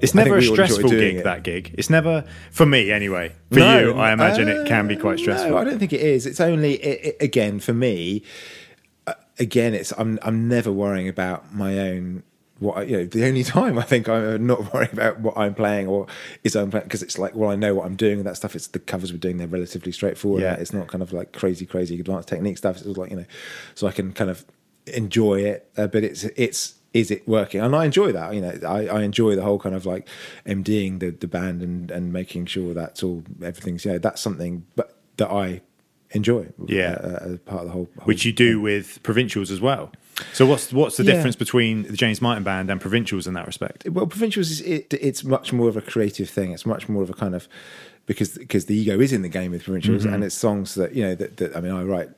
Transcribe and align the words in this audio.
It's 0.00 0.14
never 0.14 0.36
a 0.36 0.40
think 0.40 0.42
we 0.42 0.48
all 0.48 0.60
enjoy 0.60 0.64
stressful 0.66 0.90
gig. 0.90 1.14
it. 1.16 1.24
That 1.24 1.44
gig. 1.44 1.74
It's 1.78 1.88
never 1.88 2.24
for 2.50 2.66
me 2.66 2.90
anyway. 2.90 3.32
For 3.52 3.60
you, 3.60 3.92
I 3.92 4.12
imagine 4.12 4.48
it 4.48 4.66
can 4.66 4.88
be 4.88 4.96
quite 4.96 5.14
uh, 5.14 5.22
stressful. 5.22 5.50
No, 5.52 5.58
I 5.58 5.62
don't 5.64 5.78
think 5.78 5.92
it 5.92 6.00
is. 6.00 6.26
It's 6.26 6.40
only 6.40 6.74
it, 6.74 7.04
it- 7.06 7.16
again 7.22 7.60
for 7.60 7.72
me. 7.72 8.24
Uh, 9.06 9.14
again, 9.38 9.74
it's 9.74 9.92
I'm 9.96 10.18
I'm 10.22 10.48
never 10.48 10.72
worrying 10.72 11.08
about 11.08 11.54
my 11.54 11.78
own. 11.78 12.24
What 12.62 12.78
I, 12.78 12.82
you 12.84 12.96
know, 12.98 13.04
the 13.04 13.26
only 13.26 13.44
time 13.58 13.78
I 13.78 13.82
think 13.82 14.08
I'm 14.08 14.46
not 14.46 14.72
worrying 14.72 14.92
about 14.92 15.20
what 15.20 15.36
I'm 15.36 15.54
playing 15.54 15.88
or 15.88 16.06
is 16.44 16.56
I'm 16.56 16.70
playing 16.70 16.84
because 16.84 17.02
it's 17.02 17.18
like, 17.18 17.34
well, 17.34 17.50
I 17.50 17.56
know 17.56 17.74
what 17.74 17.86
I'm 17.86 17.96
doing 17.96 18.18
and 18.18 18.26
that 18.26 18.36
stuff. 18.36 18.54
It's 18.54 18.68
the 18.68 18.78
covers 18.78 19.12
we're 19.12 19.18
doing; 19.18 19.38
they're 19.38 19.46
relatively 19.46 19.92
straightforward. 19.92 20.42
Yeah. 20.42 20.54
it's 20.54 20.72
not 20.72 20.88
kind 20.88 21.02
of 21.02 21.12
like 21.12 21.32
crazy, 21.32 21.66
crazy 21.66 21.98
advanced 21.98 22.28
technique 22.28 22.58
stuff. 22.58 22.76
It's 22.76 22.86
like 22.86 23.10
you 23.10 23.16
know, 23.16 23.26
so 23.74 23.86
I 23.86 23.92
can 23.92 24.12
kind 24.12 24.30
of 24.30 24.44
enjoy 24.86 25.40
it. 25.40 25.70
Uh, 25.76 25.86
but 25.86 26.04
it's 26.04 26.24
it's 26.24 26.74
is 26.94 27.10
it 27.10 27.26
working? 27.26 27.60
And 27.60 27.74
I 27.74 27.84
enjoy 27.84 28.12
that. 28.12 28.34
You 28.34 28.40
know, 28.42 28.58
I, 28.66 28.86
I 28.86 29.02
enjoy 29.02 29.34
the 29.34 29.42
whole 29.42 29.58
kind 29.58 29.74
of 29.74 29.86
like 29.86 30.08
MDing 30.46 31.00
the 31.00 31.10
the 31.10 31.28
band 31.28 31.62
and 31.62 31.90
and 31.90 32.12
making 32.12 32.46
sure 32.46 32.74
that's 32.74 33.02
all 33.02 33.24
everything's 33.42 33.84
yeah. 33.84 33.98
That's 33.98 34.20
something, 34.20 34.66
but 34.76 34.96
that 35.16 35.30
I 35.30 35.62
enjoy. 36.12 36.48
Yeah. 36.66 36.92
uh, 37.02 37.32
as 37.32 37.38
part 37.40 37.60
of 37.62 37.66
the 37.66 37.72
whole, 37.72 37.88
whole 37.98 38.04
which 38.06 38.24
you 38.24 38.32
do 38.32 38.60
with 38.60 39.02
provincials 39.02 39.50
as 39.50 39.60
well. 39.60 39.92
So 40.32 40.44
what's 40.46 40.72
what's 40.72 40.96
the 40.96 41.04
Yeah. 41.04 41.14
difference 41.14 41.36
between 41.36 41.84
the 41.84 41.96
James 41.96 42.20
Martin 42.20 42.44
band 42.44 42.70
and 42.70 42.80
provincials 42.80 43.26
in 43.26 43.34
that 43.34 43.46
respect? 43.46 43.88
well 43.88 44.06
provincials 44.06 44.50
is 44.50 44.60
it, 44.60 44.92
it's 44.94 45.24
much 45.24 45.52
more 45.52 45.68
of 45.68 45.76
a 45.76 45.80
creative 45.82 46.28
thing 46.28 46.52
it's 46.52 46.66
much 46.66 46.88
more 46.88 47.02
of 47.02 47.10
a 47.10 47.14
kind 47.14 47.34
of 47.34 47.48
because 48.06 48.36
because 48.36 48.66
the 48.66 48.74
ego 48.76 49.00
is 49.00 49.12
in 49.12 49.22
the 49.22 49.28
game 49.28 49.50
with 49.52 49.64
provincials 49.64 50.04
Mm-hmm. 50.04 50.14
and 50.14 50.24
it's 50.24 50.34
songs 50.34 50.74
that 50.74 50.94
you 50.94 51.02
know 51.02 51.14
that, 51.14 51.38
that 51.38 51.56
i 51.56 51.60
mean 51.60 51.72
i 51.72 51.82
write 51.82 52.10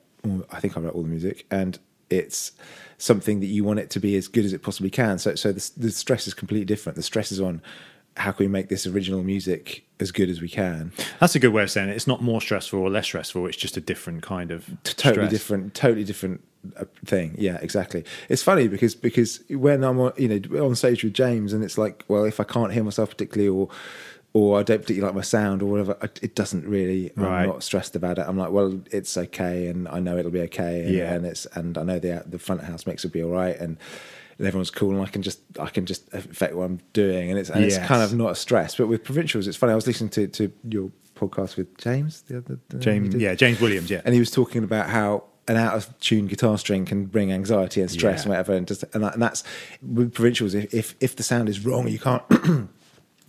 i 0.51 0.59
think 0.61 0.77
i 0.77 0.81
write 0.81 0.93
all 0.93 1.03
the 1.03 1.09
music 1.09 1.47
and 1.51 1.79
it's 2.11 2.53
something 2.99 3.41
that 3.41 3.47
you 3.47 3.63
want 3.65 3.79
it 3.79 3.91
to 3.91 4.01
be 4.01 4.17
as 4.17 4.27
good 4.29 4.45
as 4.45 4.53
it 4.53 4.63
possibly 4.63 4.91
can 4.91 5.19
so 5.19 5.35
so 5.37 5.53
the, 5.53 5.71
the 5.77 5.91
stress 5.91 6.27
is 6.27 6.35
completely 6.35 6.65
different 6.65 6.97
the 6.97 7.03
stress 7.03 7.31
is 7.31 7.41
on 7.41 7.63
how 8.17 8.31
can 8.33 8.45
we 8.47 8.49
make 8.49 8.69
this 8.69 8.87
original 8.87 9.23
music 9.23 9.85
as 10.01 10.13
good 10.13 10.29
as 10.31 10.41
we 10.41 10.49
can 10.49 10.93
That's 11.21 11.35
a 11.35 11.39
good 11.39 11.53
way 11.53 11.63
of 11.65 11.71
saying 11.71 11.89
it. 11.89 11.97
It's 11.97 12.07
not 12.07 12.23
more 12.23 12.41
stressful 12.41 12.79
or 12.79 12.91
less 12.91 13.07
stressful. 13.07 13.47
It's 13.47 13.57
just 13.57 13.77
a 13.77 13.81
different 13.81 14.23
kind 14.23 14.51
of 14.51 14.67
totally 14.85 15.15
stress. 15.27 15.31
different 15.31 15.75
totally 15.75 16.05
different 16.05 16.43
uh, 16.79 16.85
thing 17.05 17.35
yeah 17.39 17.59
exactly 17.61 18.05
it's 18.31 18.43
funny 18.43 18.69
because 18.69 18.95
because 18.95 19.43
when 19.51 19.85
i'm 19.85 20.01
on 20.01 20.13
you 20.17 20.29
know 20.29 20.65
on 20.65 20.75
stage 20.75 21.05
with 21.05 21.13
james 21.13 21.53
and 21.53 21.63
it's 21.63 21.77
like 21.77 22.03
well 22.09 22.25
if 22.25 22.41
i 22.41 22.45
can't 22.45 22.73
hear 22.73 22.83
myself 22.83 23.11
particularly 23.11 23.51
or 23.51 23.69
or 24.33 24.59
i 24.59 24.63
don't 24.63 24.81
particularly 24.81 25.07
like 25.07 25.15
my 25.15 25.21
sound 25.21 25.61
or 25.63 25.67
whatever 25.67 25.95
it 26.23 26.35
doesn't 26.35 26.67
really 26.67 27.13
Right. 27.17 27.43
i'm 27.43 27.49
not 27.49 27.63
stressed 27.63 27.95
about 27.97 28.17
it 28.19 28.25
i'm 28.27 28.39
like 28.39 28.51
well 28.51 28.81
it's 28.91 29.15
okay 29.19 29.67
and 29.67 29.87
i 29.89 29.99
know 30.01 30.17
it'll 30.17 30.31
be 30.31 30.41
okay 30.43 30.85
and, 30.87 30.95
Yeah. 30.95 31.13
and 31.13 31.27
it's 31.27 31.45
and 31.55 31.77
i 31.77 31.83
know 31.83 31.99
the 31.99 32.25
the 32.27 32.39
front 32.39 32.63
house 32.63 32.87
mix 32.87 33.03
will 33.05 33.11
be 33.11 33.23
all 33.23 33.33
right 33.33 33.59
and 33.61 33.77
and 34.39 34.47
everyone's 34.47 34.71
cool 34.71 34.91
and 34.91 35.03
I 35.03 35.07
can 35.07 35.23
just 35.23 35.41
I 35.59 35.67
can 35.67 35.87
just 35.87 36.13
affect 36.13 36.55
what 36.55 36.65
I'm 36.65 36.81
doing 36.93 37.31
and 37.31 37.39
it's 37.39 37.51
and 37.51 37.65
it's 37.65 37.79
kind 37.79 38.03
of 38.03 38.15
not 38.15 38.31
a 38.31 38.35
stress 38.35 38.77
but 38.77 38.87
with 38.89 39.05
provincials 39.05 39.47
it's 39.47 39.57
funny 39.57 39.73
I 39.73 39.77
was 39.77 39.87
listening 39.87 40.11
to 40.11 40.27
to 40.29 40.53
your 40.69 40.91
podcast 41.15 41.57
with 41.57 41.77
James 41.79 42.23
the 42.23 42.39
other 42.39 42.59
the, 42.69 42.79
James, 42.79 43.15
yeah, 43.15 43.35
James 43.35 43.61
Williams, 43.61 43.91
yeah. 43.91 44.03
and 44.05 44.15
he 44.15 44.21
was 44.21 44.31
talking 44.31 44.65
about 44.65 44.91
how 44.91 45.25
an 45.47 45.57
out 45.57 45.75
of 45.77 45.99
tune 46.01 46.27
guitar 46.27 46.57
string 46.59 46.85
can 46.85 47.07
bring 47.07 47.33
anxiety 47.33 47.81
and 47.81 47.91
stress 47.91 48.21
Yeah. 48.21 48.23
and 48.23 48.31
whatever, 48.31 48.55
and 48.55 48.67
just 48.67 48.85
and, 48.95 49.05
that, 49.05 49.15
and 49.15 49.23
that's 49.23 49.45
with 49.83 50.13
provincials. 50.15 50.55
If, 50.55 50.73
if 50.73 50.95
if 51.01 51.17
the 51.17 51.23
sound 51.23 51.49
is 51.49 51.65
wrong, 51.65 51.89
you 51.89 51.99
can't. 51.99 52.23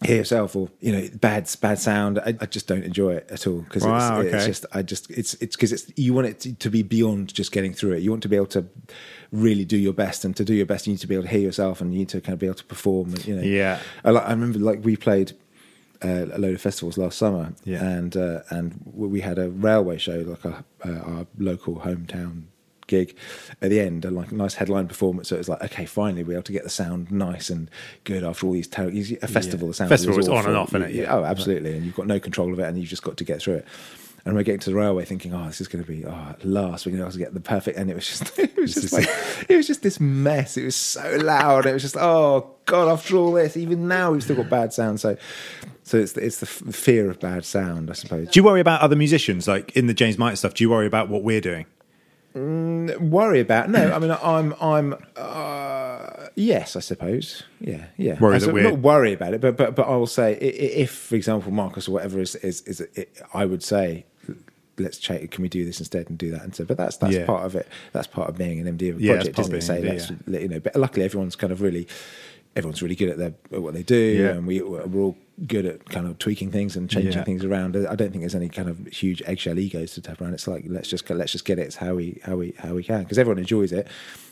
Hear 0.06 0.18
yourself, 0.18 0.58
or 0.58 0.70
you 0.82 0.92
know, 0.92 1.08
bad 1.22 1.50
bad 1.62 1.80
sound. 1.80 2.20
I, 2.20 2.36
I 2.42 2.46
just 2.48 2.68
don't 2.68 2.84
enjoy 2.84 3.14
it 3.14 3.30
at 3.32 3.48
all 3.48 3.62
because 3.62 3.86
Wow, 3.86 4.20
it's, 4.20 4.34
it's 4.34 4.46
just 4.46 4.66
I 4.74 4.82
just 4.82 5.10
it's 5.10 5.36
it's 5.36 5.56
because 5.56 5.72
it's 5.72 5.90
you 5.96 6.14
want 6.14 6.28
it 6.28 6.40
to, 6.42 6.54
to 6.54 6.70
be 6.70 6.84
beyond 6.84 7.34
just 7.34 7.54
getting 7.54 7.74
through 7.74 7.94
it. 7.94 8.00
You 8.04 8.12
want 8.12 8.22
to 8.24 8.30
be 8.30 8.36
able 8.36 8.46
to 8.48 8.66
really 9.36 9.66
do 9.66 9.78
your 9.78 9.94
best, 9.94 10.26
and 10.26 10.36
to 10.38 10.44
do 10.46 10.54
your 10.54 10.66
best, 10.66 10.88
you 10.88 10.94
need 10.94 11.00
to 11.00 11.08
be 11.08 11.16
able 11.16 11.24
to 11.24 11.30
hear 11.30 11.40
yourself, 11.40 11.82
and 11.82 11.94
you 11.94 12.00
need 12.00 12.10
to 12.10 12.22
kind 12.22 12.34
of 12.34 12.40
be 12.40 12.46
able 12.48 12.56
to 12.56 12.64
perform. 12.66 13.10
And, 13.10 13.26
you 13.28 13.36
know, 13.36 13.42
Yeah. 13.42 13.80
I, 14.04 14.10
I 14.12 14.32
remember 14.32 14.60
like 14.60 14.84
we 14.84 14.96
played 14.96 15.34
uh, 16.04 16.26
a 16.34 16.38
load 16.38 16.54
of 16.56 16.62
festivals 16.62 16.98
last 16.98 17.18
summer, 17.18 17.54
Yeah. 17.64 17.84
and 17.84 18.16
uh, 18.18 18.40
and 18.50 18.80
we 18.86 19.22
had 19.22 19.38
a 19.40 19.50
railway 19.50 19.98
show, 19.98 20.20
like 20.20 20.46
a, 20.46 20.64
uh, 20.86 21.00
our 21.12 21.28
local 21.38 21.76
hometown 21.78 22.44
gig 22.88 23.16
at 23.64 23.70
the 23.72 23.80
end, 23.80 24.06
and 24.06 24.16
like 24.16 24.32
a 24.32 24.36
nice 24.36 24.54
headline 24.56 24.88
performance. 24.88 25.30
So 25.30 25.36
it 25.36 25.40
was 25.40 25.50
like, 25.50 25.64
okay, 25.64 25.86
finally 25.86 26.24
we're 26.24 26.34
able 26.34 26.44
to 26.44 26.52
get 26.52 26.64
the 26.64 26.70
sound 26.70 27.12
nice 27.12 27.50
and 27.50 27.70
good 28.04 28.24
after 28.24 28.46
all 28.46 28.54
these 28.54 28.68
terrible. 28.68 28.96
A 29.00 29.28
festival, 29.28 29.70
the 29.70 29.74
sound 29.74 29.90
Festival 29.90 30.18
was 30.18 30.28
is 30.28 30.30
on 30.30 30.46
and 30.46 30.56
off, 30.56 30.72
innit? 30.72 30.94
Yeah. 30.94 31.16
Oh, 31.16 31.24
absolutely, 31.24 31.76
and 31.78 31.86
you've 31.86 31.96
got 31.96 32.08
no 32.08 32.20
control 32.20 32.54
of 32.54 32.60
it, 32.60 32.64
and 32.64 32.78
you've 32.78 32.90
just 32.90 33.02
got 33.04 33.18
to 33.18 33.24
get 33.24 33.42
through 33.42 33.56
it. 33.56 33.66
And 34.26 34.36
we're 34.36 34.42
getting 34.42 34.60
to 34.62 34.72
the 34.72 34.76
railway, 34.76 35.06
thinking, 35.06 35.36
"Oh, 35.36 35.46
this 35.46 35.62
is 35.62 35.68
going 35.68 35.84
to 35.84 35.90
be 35.90 36.04
oh, 36.04 36.30
at 36.32 36.44
last 36.44 36.86
we're 36.86 36.94
going 36.94 37.00
to 37.00 37.04
be 37.04 37.08
able 37.08 37.12
to 37.12 37.18
get 37.20 37.34
the 37.36 37.40
perfect." 37.40 37.78
And 37.78 37.92
it 37.92 37.94
was 37.94 38.08
just, 38.08 38.40
it 38.40 38.58
was 38.58 38.74
just 38.74 38.92
like, 38.92 39.08
it 39.48 39.56
was 39.56 39.68
just 39.68 39.84
this 39.84 40.00
mess. 40.00 40.58
It 40.58 40.66
was 40.66 40.76
so 40.76 41.18
loud. 41.22 41.68
It 41.68 41.74
was 41.74 41.84
just, 41.84 41.96
oh 41.96 42.56
god, 42.66 42.92
after 42.92 43.18
all 43.18 43.34
this, 43.34 43.56
even 43.56 43.88
now 43.88 44.12
we've 44.12 44.24
still 44.24 44.36
got 44.36 44.50
bad 44.50 44.74
sound. 44.74 45.00
So, 45.00 45.16
so 45.84 45.98
it's 45.98 46.14
the, 46.14 46.26
it's 46.26 46.40
the 46.40 46.48
f- 46.48 46.74
fear 46.74 47.10
of 47.12 47.20
bad 47.20 47.46
sound, 47.46 47.92
I 47.92 47.94
suppose. 47.94 48.30
Do 48.30 48.40
you 48.40 48.44
worry 48.44 48.62
about 48.62 48.82
other 48.82 48.96
musicians, 48.96 49.48
like 49.48 49.76
in 49.78 49.86
the 49.86 49.94
James 49.94 50.18
Martin 50.18 50.38
stuff? 50.38 50.56
Do 50.56 50.64
you 50.64 50.72
worry 50.72 50.88
about 50.88 51.08
what 51.08 51.22
we're 51.22 51.42
doing? 51.42 51.68
worry 52.36 53.40
about 53.40 53.70
no 53.70 53.94
i 53.94 54.00
mean 54.00 54.12
i'm 54.22 54.54
i'm 54.60 54.94
uh, 55.16 56.28
yes 56.36 56.76
i 56.76 56.82
suppose 56.82 57.44
yeah 57.62 57.86
yeah 57.96 58.20
Worry 58.20 58.40
that 58.40 58.54
not 58.54 58.80
worry 58.80 59.14
about 59.14 59.34
it 59.34 59.40
but 59.40 59.56
but 59.56 59.74
but 59.74 59.88
i 59.88 59.96
will 59.96 60.06
say 60.06 60.34
if 60.34 60.92
for 60.92 61.16
example 61.16 61.52
marcus 61.52 61.88
or 61.88 61.94
whatever 61.94 62.20
is 62.20 62.36
is, 62.36 62.60
is 62.64 62.82
it, 62.82 63.22
i 63.34 63.46
would 63.46 63.64
say 63.64 64.06
let's 64.78 64.98
check 64.98 65.32
can 65.32 65.42
we 65.42 65.50
do 65.50 65.64
this 65.66 65.80
instead 65.80 66.10
and 66.10 66.18
do 66.18 66.32
that 66.32 66.42
and 66.44 66.54
so 66.56 66.66
but 66.66 66.78
that's 66.78 66.98
that's 66.98 67.16
Yeah. 67.16 67.26
part 67.26 67.46
of 67.46 67.56
it 67.56 67.68
that's 67.94 68.08
part 68.08 68.30
of 68.30 68.38
being 68.38 68.60
an 68.66 68.78
md 68.78 68.90
of 68.90 68.98
a 68.98 69.02
Yeah, 69.02 69.14
project 69.16 69.40
isn't 69.40 69.56
it 69.56 69.62
say 69.62 69.82
let's 69.82 70.12
let- 70.28 70.42
you 70.42 70.48
know 70.50 70.60
but 70.60 70.76
luckily 70.76 71.06
everyone's 71.06 71.36
kind 71.36 71.54
of 71.54 71.62
really 71.62 71.88
everyone's 72.56 72.82
really 72.82 72.96
good 72.96 73.10
at 73.10 73.18
their 73.18 73.34
at 73.52 73.62
what 73.62 73.74
they 73.74 73.84
do 73.84 73.96
Yeah. 73.96 74.30
and 74.32 74.48
we 74.48 74.62
we're 74.62 74.82
all 75.02 75.18
good 75.48 75.66
at 75.66 75.86
kind 75.90 76.08
of 76.08 76.18
tweaking 76.20 76.52
things 76.52 76.76
and 76.78 76.90
changing 76.90 77.12
Yeah. 77.14 77.24
things 77.24 77.44
around 77.44 77.76
I 77.76 77.96
don't 77.96 78.12
think 78.12 78.22
there's 78.22 78.36
any 78.36 78.48
kind 78.50 78.70
of 78.70 78.86
huge 78.88 79.22
eggshell 79.26 79.60
egos 79.60 79.94
to 79.96 80.02
tap 80.02 80.22
around 80.22 80.34
it's 80.34 80.48
like 80.48 80.64
let's 80.68 80.88
just 80.90 81.10
let's 81.10 81.32
just 81.34 81.46
get 81.46 81.60
it 81.60 81.64
it's 81.64 81.76
how 81.78 81.96
we 81.96 82.20
how 82.24 82.36
we 82.38 82.54
how 82.58 82.74
we 82.74 82.84
can 82.84 83.04
because 83.04 83.18
everyone 83.20 83.40
enjoys 83.40 83.72
it 83.74 83.88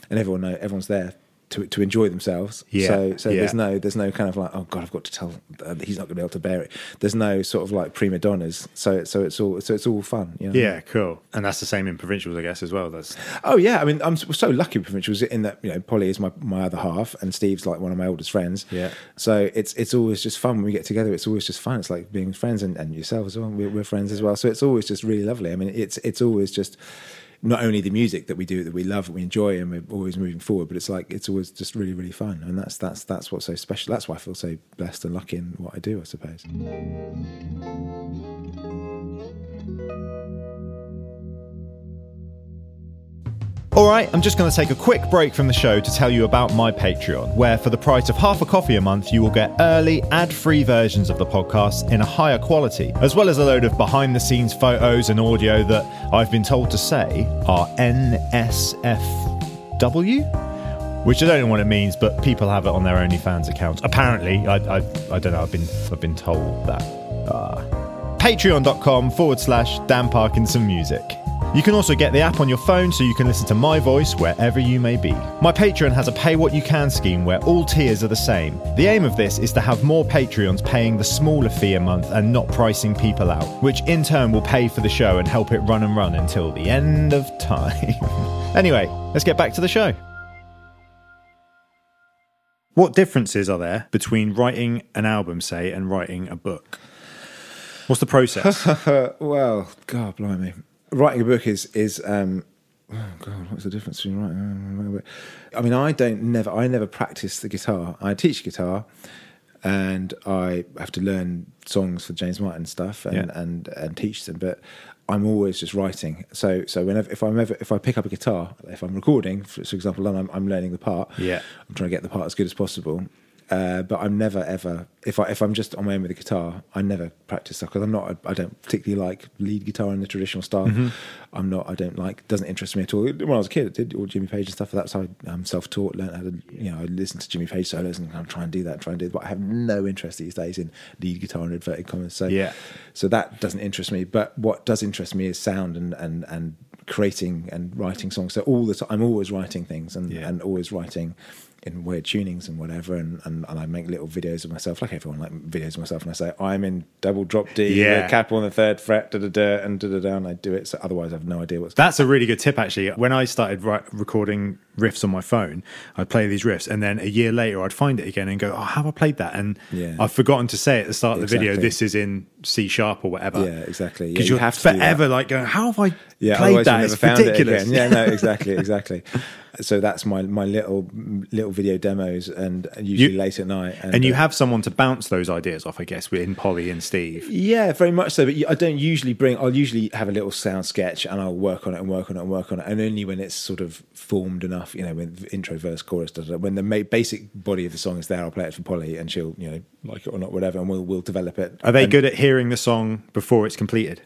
and 0.09 0.17
everyone 0.19 0.41
know 0.41 0.57
everyone's 0.61 0.87
there 0.87 1.13
to, 1.53 1.65
to 1.67 1.81
enjoy 1.81 2.09
themselves 2.09 2.63
Yeah, 2.69 2.87
so 2.87 3.17
so 3.17 3.29
yeah. 3.29 3.39
there's 3.39 3.53
no 3.53 3.79
there's 3.79 3.95
no 3.95 4.11
kind 4.11 4.29
of 4.29 4.37
like 4.37 4.51
oh 4.53 4.67
god 4.69 4.83
I've 4.83 4.91
got 4.91 5.03
to 5.05 5.11
tell 5.11 5.33
uh, 5.65 5.75
he's 5.75 5.97
not 5.97 6.07
going 6.07 6.09
to 6.09 6.15
be 6.15 6.21
able 6.21 6.29
to 6.29 6.39
bear 6.39 6.61
it 6.61 6.71
there's 6.99 7.15
no 7.15 7.41
sort 7.41 7.63
of 7.63 7.71
like 7.71 7.93
prima 7.93 8.19
donnas 8.19 8.67
so 8.73 9.03
so 9.03 9.23
it's 9.23 9.39
all 9.39 9.59
so 9.61 9.73
it's 9.73 9.87
all 9.87 10.01
fun 10.01 10.37
you 10.39 10.49
know? 10.49 10.59
Yeah, 10.59 10.81
cool. 10.81 11.21
And 11.33 11.45
that's 11.45 11.59
the 11.59 11.65
same 11.65 11.87
in 11.87 11.97
provincials, 11.97 12.37
I 12.37 12.41
guess, 12.41 12.61
as 12.61 12.71
well. 12.71 12.89
That's 12.89 13.15
Oh 13.43 13.57
yeah, 13.57 13.81
I 13.81 13.85
mean, 13.85 14.01
I'm 14.03 14.17
so 14.17 14.49
lucky 14.49 14.79
with 14.79 14.85
provincials 14.85 15.21
in 15.21 15.41
that 15.43 15.59
you 15.61 15.71
know 15.71 15.79
Polly 15.79 16.09
is 16.09 16.19
my, 16.19 16.31
my 16.39 16.63
other 16.63 16.77
half, 16.77 17.15
and 17.21 17.33
Steve's 17.33 17.65
like 17.65 17.79
one 17.79 17.91
of 17.91 17.97
my 17.97 18.07
oldest 18.07 18.31
friends. 18.31 18.65
Yeah. 18.71 18.91
So 19.15 19.49
it's 19.53 19.73
it's 19.75 19.93
always 19.93 20.21
just 20.21 20.39
fun 20.39 20.57
when 20.57 20.65
we 20.65 20.71
get 20.71 20.85
together. 20.85 21.13
It's 21.13 21.27
always 21.27 21.45
just 21.45 21.59
fun. 21.59 21.79
It's 21.79 21.89
like 21.89 22.11
being 22.11 22.33
friends, 22.33 22.63
and, 22.63 22.77
and 22.77 22.93
yourself 22.93 23.25
as 23.27 23.37
well. 23.37 23.49
We're, 23.49 23.69
we're 23.69 23.83
friends 23.83 24.11
as 24.11 24.21
well. 24.21 24.35
So 24.35 24.47
it's 24.47 24.63
always 24.63 24.87
just 24.87 25.03
really 25.03 25.23
lovely. 25.23 25.51
I 25.51 25.55
mean, 25.55 25.69
it's 25.69 25.97
it's 25.99 26.21
always 26.21 26.51
just 26.51 26.77
not 27.43 27.61
only 27.61 27.81
the 27.81 27.89
music 27.89 28.27
that 28.27 28.37
we 28.37 28.45
do 28.45 28.63
that 28.63 28.73
we 28.73 28.85
love, 28.85 29.09
we 29.09 29.21
enjoy, 29.21 29.59
and 29.59 29.69
we're 29.69 29.83
always 29.91 30.17
moving 30.17 30.39
forward, 30.39 30.69
but 30.69 30.77
it's 30.77 30.89
like 30.89 31.11
it's 31.11 31.27
always 31.27 31.51
just 31.51 31.75
really 31.75 31.93
really 31.93 32.11
fun, 32.11 32.41
and 32.43 32.57
that's 32.57 32.77
that's 32.77 33.03
that's 33.03 33.31
what's 33.31 33.45
so 33.45 33.55
special. 33.55 33.93
That's 33.93 34.07
why 34.07 34.15
I 34.15 34.19
feel 34.19 34.33
so 34.33 34.57
blessed 34.77 35.03
and 35.05 35.13
lucky 35.13 35.37
in 35.37 35.53
what 35.57 35.75
I 35.75 35.79
do. 35.79 35.99
I 35.99 36.05
suppose. 36.05 36.43
All 43.75 43.87
right, 43.87 44.07
I'm 44.13 44.21
just 44.21 44.37
going 44.37 44.47
to 44.51 44.55
take 44.55 44.69
a 44.69 44.75
quick 44.75 45.09
break 45.09 45.33
from 45.33 45.47
the 45.47 45.53
show 45.53 45.79
to 45.79 45.91
tell 45.95 46.11
you 46.11 46.25
about 46.25 46.53
my 46.53 46.71
Patreon, 46.71 47.33
where 47.33 47.57
for 47.57 47.71
the 47.71 47.77
price 47.77 48.07
of 48.07 48.15
half 48.15 48.39
a 48.43 48.45
coffee 48.45 48.75
a 48.75 48.81
month, 48.81 49.11
you 49.11 49.23
will 49.23 49.31
get 49.31 49.51
early, 49.59 50.03
ad 50.11 50.31
free 50.31 50.63
versions 50.63 51.09
of 51.09 51.17
the 51.17 51.25
podcast 51.25 51.91
in 51.91 51.99
a 51.99 52.05
higher 52.05 52.37
quality, 52.37 52.91
as 52.97 53.15
well 53.15 53.29
as 53.29 53.39
a 53.39 53.43
load 53.43 53.63
of 53.63 53.75
behind 53.75 54.15
the 54.15 54.19
scenes 54.19 54.53
photos 54.53 55.09
and 55.09 55.19
audio 55.19 55.63
that 55.63 55.83
I've 56.13 56.29
been 56.29 56.43
told 56.43 56.69
to 56.69 56.77
say 56.77 57.25
are 57.47 57.65
NSFW. 57.79 58.93
Which 61.03 61.23
I 61.23 61.25
don't 61.25 61.41
know 61.41 61.47
what 61.47 61.59
it 61.59 61.65
means, 61.65 61.95
but 61.95 62.23
people 62.23 62.47
have 62.49 62.67
it 62.67 62.69
on 62.69 62.83
their 62.83 62.97
OnlyFans 62.97 63.49
accounts. 63.49 63.81
Apparently, 63.83 64.45
I, 64.45 64.57
I, 64.57 64.77
I 65.11 65.17
don't 65.17 65.33
know. 65.33 65.41
I've 65.41 65.51
been 65.51 65.67
I've 65.91 65.99
been 65.99 66.15
told 66.15 66.67
that. 66.67 66.83
Uh, 67.27 68.17
Patreon.com 68.19 69.09
forward 69.09 69.39
slash 69.39 69.79
Dan 69.87 70.09
Parkinson 70.09 70.67
Music. 70.67 71.01
You 71.53 71.61
can 71.61 71.75
also 71.75 71.93
get 71.93 72.13
the 72.13 72.19
app 72.19 72.39
on 72.39 72.49
your 72.49 72.57
phone 72.57 72.91
so 72.91 73.03
you 73.03 73.13
can 73.13 73.27
listen 73.27 73.45
to 73.45 73.53
my 73.53 73.77
voice 73.79 74.15
wherever 74.15 74.59
you 74.59 74.79
may 74.79 74.97
be. 74.97 75.11
My 75.39 75.51
Patreon 75.51 75.91
has 75.91 76.07
a 76.07 76.11
pay 76.13 76.35
what 76.35 76.51
you 76.51 76.63
can 76.63 76.89
scheme 76.89 77.25
where 77.25 77.37
all 77.41 77.63
tiers 77.63 78.03
are 78.03 78.07
the 78.07 78.15
same. 78.15 78.57
The 78.75 78.87
aim 78.87 79.05
of 79.05 79.15
this 79.17 79.37
is 79.37 79.53
to 79.53 79.61
have 79.61 79.83
more 79.83 80.03
Patreons 80.03 80.65
paying 80.65 80.97
the 80.97 81.03
smaller 81.03 81.49
fee 81.49 81.75
a 81.75 81.79
month 81.79 82.07
and 82.09 82.33
not 82.33 82.47
pricing 82.47 82.95
people 82.95 83.29
out, 83.29 83.45
which 83.61 83.81
in 83.83 84.03
turn 84.03 84.31
will 84.31 84.41
pay 84.41 84.67
for 84.67 84.81
the 84.81 84.89
show 84.89 85.19
and 85.19 85.27
help 85.27 85.51
it 85.51 85.59
run 85.59 85.83
and 85.83 85.95
run 85.95 86.15
until 86.15 86.51
the 86.51 86.67
end 86.67 87.13
of 87.13 87.29
time. 87.37 87.93
anyway, 88.55 88.87
let's 89.13 89.23
get 89.23 89.37
back 89.37 89.53
to 89.53 89.61
the 89.61 89.67
show. 89.67 89.93
What 92.73 92.95
differences 92.95 93.47
are 93.47 93.59
there 93.59 93.89
between 93.91 94.33
writing 94.33 94.81
an 94.95 95.05
album, 95.05 95.39
say, 95.39 95.71
and 95.71 95.87
writing 95.87 96.29
a 96.29 96.35
book? 96.35 96.79
What's 97.85 97.99
the 97.99 98.07
process? 98.07 98.65
well, 99.19 99.69
God, 99.85 100.15
blimey. 100.15 100.53
Writing 100.93 101.21
a 101.21 101.25
book 101.25 101.47
is 101.47 101.65
is 101.67 102.01
um, 102.05 102.43
oh 102.91 103.05
God, 103.19 103.51
what's 103.51 103.63
the 103.63 103.69
difference 103.69 103.97
between 103.97 104.21
writing? 104.21 104.37
and 104.37 104.77
writing 104.77 104.93
a 104.93 104.97
book? 104.97 105.05
I 105.55 105.61
mean, 105.61 105.73
I 105.73 105.91
don't 105.91 106.21
never 106.23 106.51
I 106.51 106.67
never 106.67 106.87
practice 106.87 107.39
the 107.39 107.49
guitar. 107.49 107.97
I 108.01 108.13
teach 108.13 108.43
guitar, 108.43 108.85
and 109.63 110.13
I 110.25 110.65
have 110.77 110.91
to 110.93 111.01
learn 111.01 111.51
songs 111.65 112.05
for 112.05 112.13
James 112.13 112.39
Martin 112.39 112.65
stuff 112.65 113.05
and 113.05 113.15
Yeah. 113.15 113.39
and 113.41 113.67
and 113.69 113.97
teach 113.97 114.25
them, 114.25 114.37
but. 114.37 114.59
I'm 115.09 115.25
always 115.25 115.59
just 115.59 115.73
writing. 115.73 116.23
So, 116.31 116.63
so 116.65 116.85
whenever 116.85 117.11
if 117.11 117.21
I'm 117.23 117.37
ever 117.37 117.57
if 117.59 117.73
I 117.73 117.77
pick 117.77 117.97
up 117.97 118.05
a 118.05 118.09
guitar, 118.09 118.55
if 118.69 118.81
I'm 118.81 118.95
recording, 118.95 119.43
for, 119.43 119.61
for 119.65 119.75
example, 119.75 120.07
and 120.07 120.17
I'm, 120.17 120.29
I'm 120.31 120.47
learning 120.47 120.71
the 120.71 120.77
part, 120.77 121.09
Yeah. 121.17 121.41
I'm 121.67 121.75
trying 121.75 121.89
to 121.89 121.93
get 121.93 122.03
the 122.03 122.09
part 122.09 122.25
as 122.25 122.33
good 122.33 122.45
as 122.45 122.53
possible. 122.53 123.03
Uh, 123.49 123.83
but 123.83 123.99
I'm 123.99 124.17
never 124.17 124.43
ever 124.43 124.87
if 125.05 125.19
I 125.19 125.25
if 125.25 125.41
I'm 125.41 125.53
just 125.53 125.75
on 125.75 125.85
my 125.85 125.95
own 125.95 126.01
with 126.01 126.09
the 126.09 126.15
guitar, 126.15 126.63
I 126.73 126.81
never 126.81 127.11
practice 127.27 127.57
stuff 127.57 127.69
because 127.69 127.81
I'm 127.81 127.91
not. 127.91 128.17
I 128.25 128.33
don't 128.33 128.59
particularly 128.61 129.05
like 129.05 129.27
lead 129.39 129.65
guitar 129.65 129.93
in 129.93 129.99
the 129.99 130.07
traditional 130.07 130.41
style. 130.41 130.67
Mm-hmm. 130.67 130.87
I'm 131.33 131.49
not. 131.49 131.69
I 131.69 131.75
don't 131.75 131.97
like. 131.97 132.27
Doesn't 132.27 132.47
interest 132.47 132.75
me 132.75 132.83
at 132.83 132.93
all. 132.93 133.03
When 133.03 133.31
I 133.31 133.37
was 133.37 133.47
a 133.47 133.49
kid, 133.49 133.67
I 133.67 133.69
did 133.69 133.95
all 133.95 134.05
Jimmy 134.05 134.27
Page 134.27 134.45
and 134.47 134.53
stuff. 134.55 134.71
That's 134.71 134.93
how 134.93 135.07
I'm 135.27 135.45
self-taught. 135.45 135.95
Learned 135.95 136.15
how 136.15 136.21
to 136.21 136.41
you 136.51 136.71
know 136.71 136.79
I 136.79 136.83
listen 136.85 137.19
to 137.19 137.29
Jimmy 137.29 137.45
Page 137.47 137.67
solos 137.67 137.99
and 137.99 138.13
I'm 138.13 138.25
trying 138.25 138.47
to 138.47 138.57
do 138.57 138.63
that. 138.63 138.81
Trying 138.81 138.97
to 138.99 139.05
do. 139.05 139.09
But 139.11 139.25
I 139.25 139.27
have 139.27 139.39
no 139.39 139.85
interest 139.85 140.19
these 140.19 140.35
days 140.35 140.57
in 140.57 140.71
lead 141.01 141.19
guitar 141.19 141.43
and 141.43 141.53
inverted 141.53 141.87
commas. 141.87 142.13
So 142.13 142.27
Yeah. 142.27 142.53
So 142.93 143.07
that 143.09 143.41
doesn't 143.41 143.59
interest 143.59 143.91
me. 143.91 144.03
But 144.05 144.37
what 144.37 144.65
does 144.65 144.81
interest 144.81 145.15
me 145.15 145.25
is 145.25 145.37
sound 145.37 145.75
and 145.75 145.93
and 145.93 146.23
and 146.29 146.55
creating 146.85 147.49
and 147.51 147.75
writing 147.77 148.11
songs. 148.11 148.33
So 148.33 148.41
all 148.41 148.65
the 148.65 148.75
time, 148.75 148.87
I'm 148.91 149.03
always 149.03 149.31
writing 149.31 149.63
things 149.65 149.95
and 149.95 150.11
Yeah. 150.11 150.27
and 150.27 150.41
always 150.41 150.71
writing 150.71 151.15
in 151.65 151.83
weird 151.85 152.03
tunings 152.03 152.47
and 152.49 152.57
whatever 152.59 152.95
and, 152.95 153.21
and, 153.23 153.45
and 153.47 153.59
I 153.59 153.65
make 153.65 153.87
little 153.87 154.07
videos 154.07 154.43
of 154.45 154.51
myself 154.51 154.81
like 154.81 154.91
everyone 154.93 155.19
like 155.19 155.31
videos 155.49 155.75
of 155.75 155.79
myself 155.79 156.01
and 156.03 156.09
I 156.11 156.13
say 156.13 156.33
I'm 156.39 156.63
in 156.63 156.83
double 157.01 157.23
drop 157.23 157.47
D 157.55 157.79
Yeah. 157.81 158.07
cap 158.07 158.31
on 158.31 158.43
the 158.43 158.51
third 158.51 158.81
fret 158.81 159.11
da 159.11 159.19
da 159.19 159.29
da 159.29 159.63
and 159.63 159.79
da 159.79 159.87
da 159.87 159.99
da 159.99 160.17
and 160.17 160.27
I 160.27 160.33
do 160.33 160.53
it 160.53 160.67
so 160.67 160.77
otherwise 160.81 161.13
I 161.13 161.15
have 161.17 161.27
no 161.27 161.41
idea 161.41 161.61
what's 161.61 161.73
That's 161.73 161.99
a 161.99 162.05
really 162.05 162.25
good 162.25 162.39
tip, 162.39 162.59
actually. 162.59 162.89
When 162.89 163.11
I 163.13 163.25
started 163.25 163.63
ri- 163.63 163.79
recording 163.91 164.59
riffs 164.77 165.03
on 165.03 165.09
my 165.11 165.21
phone, 165.21 165.63
I'd 165.97 166.09
play 166.09 166.27
these 166.27 166.43
riffs, 166.43 166.67
and 166.67 166.81
then 166.81 166.99
a 166.99 167.05
year 167.05 167.31
later, 167.31 167.61
I'd 167.63 167.71
find 167.73 167.99
it 167.99 168.07
again 168.07 168.27
and 168.27 168.39
go, 168.39 168.51
"Oh, 168.57 168.61
have 168.63 168.87
I 168.87 168.91
played 168.91 169.17
that?" 169.17 169.35
And 169.35 169.57
Yeah. 169.71 169.95
I've 169.99 170.11
forgotten 170.11 170.47
to 170.47 170.57
say 170.57 170.81
at 170.81 170.87
the 170.87 170.93
start 170.93 171.15
of 171.19 171.21
the 171.21 171.27
video, 171.27 171.55
"This 171.55 171.81
is 171.81 171.93
in 171.95 172.25
C 172.43 172.67
sharp 172.67 173.05
or 173.05 173.11
whatever." 173.11 173.45
Yeah, 173.45 173.59
exactly. 173.61 174.07
Yeah, 174.07 174.13
Because 174.13 174.29
you 174.29 174.35
you're 174.35 174.39
have 174.41 174.55
to 174.55 174.61
forever 174.73 175.07
like 175.07 175.27
going, 175.27 175.45
"How 175.45 175.71
have 175.71 175.79
I 175.79 175.95
yeah 176.23 176.37
played 176.37 176.65
that? 176.65 176.83
It's 176.83 176.91
never 176.93 176.95
found 176.95 177.19
it 177.19 177.25
ridiculous." 177.31 177.63
again 177.69 177.73
yeah 177.73 177.87
no 177.89 178.03
exactly 178.17 178.53
exactly 178.53 179.03
so 179.61 179.79
that's 179.79 180.03
my 180.05 180.23
my 180.23 180.45
little 180.45 180.89
little 181.31 181.51
video 181.51 181.77
demos 181.77 182.27
and 182.27 182.67
usually 182.81 183.11
You- 183.13 183.19
late 183.19 183.37
at 183.39 183.45
night 183.47 183.75
and 183.83 184.03
you 184.03 184.13
uh, 184.13 184.17
have 184.17 184.33
someone 184.33 184.61
to 184.63 184.71
bounce 184.71 185.09
those 185.09 185.29
ideas 185.29 185.65
off, 185.67 185.79
I 185.79 185.83
guess, 185.83 186.07
in 186.11 186.33
Polly 186.33 186.71
and 186.71 186.81
Steve. 186.81 187.29
Yeah, 187.29 187.71
very 187.73 187.91
much 187.91 188.13
so. 188.13 188.25
But 188.25 188.35
I 188.49 188.55
don't 188.55 188.79
usually 188.79 189.13
bring. 189.13 189.37
I'll 189.37 189.55
usually 189.55 189.91
have 189.93 190.09
a 190.09 190.11
little 190.11 190.31
sound 190.31 190.65
sketch, 190.65 191.05
and 191.05 191.21
I'll 191.21 191.35
work 191.35 191.67
on 191.67 191.75
it 191.75 191.79
and 191.79 191.87
work 191.87 192.09
on 192.09 192.17
it 192.17 192.21
and 192.21 192.29
work 192.31 192.51
on 192.51 192.59
it, 192.61 192.65
and 192.67 192.81
only 192.81 193.05
when 193.05 193.19
it's 193.19 193.35
sort 193.35 193.61
of 193.61 193.83
formed 193.93 194.43
enough, 194.43 194.73
you 194.73 194.81
know, 194.81 194.95
when 194.95 195.15
intro, 195.31 195.57
verse, 195.59 195.83
chorus, 195.83 196.09
da, 196.11 196.23
da, 196.23 196.31
da, 196.31 196.37
when 196.37 196.55
the 196.55 196.63
basic 196.83 197.21
body 197.35 197.65
of 197.67 197.71
the 197.73 197.77
song 197.77 197.99
is 197.99 198.07
there, 198.07 198.21
I'll 198.23 198.31
play 198.31 198.45
it 198.45 198.55
for 198.55 198.63
Polly, 198.63 198.97
and 198.97 199.11
she'll, 199.11 199.35
you 199.37 199.51
know, 199.51 199.61
like 199.85 200.07
it 200.07 200.09
or 200.09 200.17
not, 200.17 200.31
whatever, 200.31 200.57
and 200.57 200.67
we'll 200.67 200.83
we'll 200.83 201.01
develop 201.01 201.37
it. 201.37 201.59
Are 201.63 201.71
they 201.71 201.83
And- 201.83 201.91
good 201.91 202.05
at 202.05 202.15
hearing 202.15 202.49
the 202.49 202.57
song 202.57 203.03
before 203.13 203.45
it's 203.45 203.55
completed? 203.55 204.01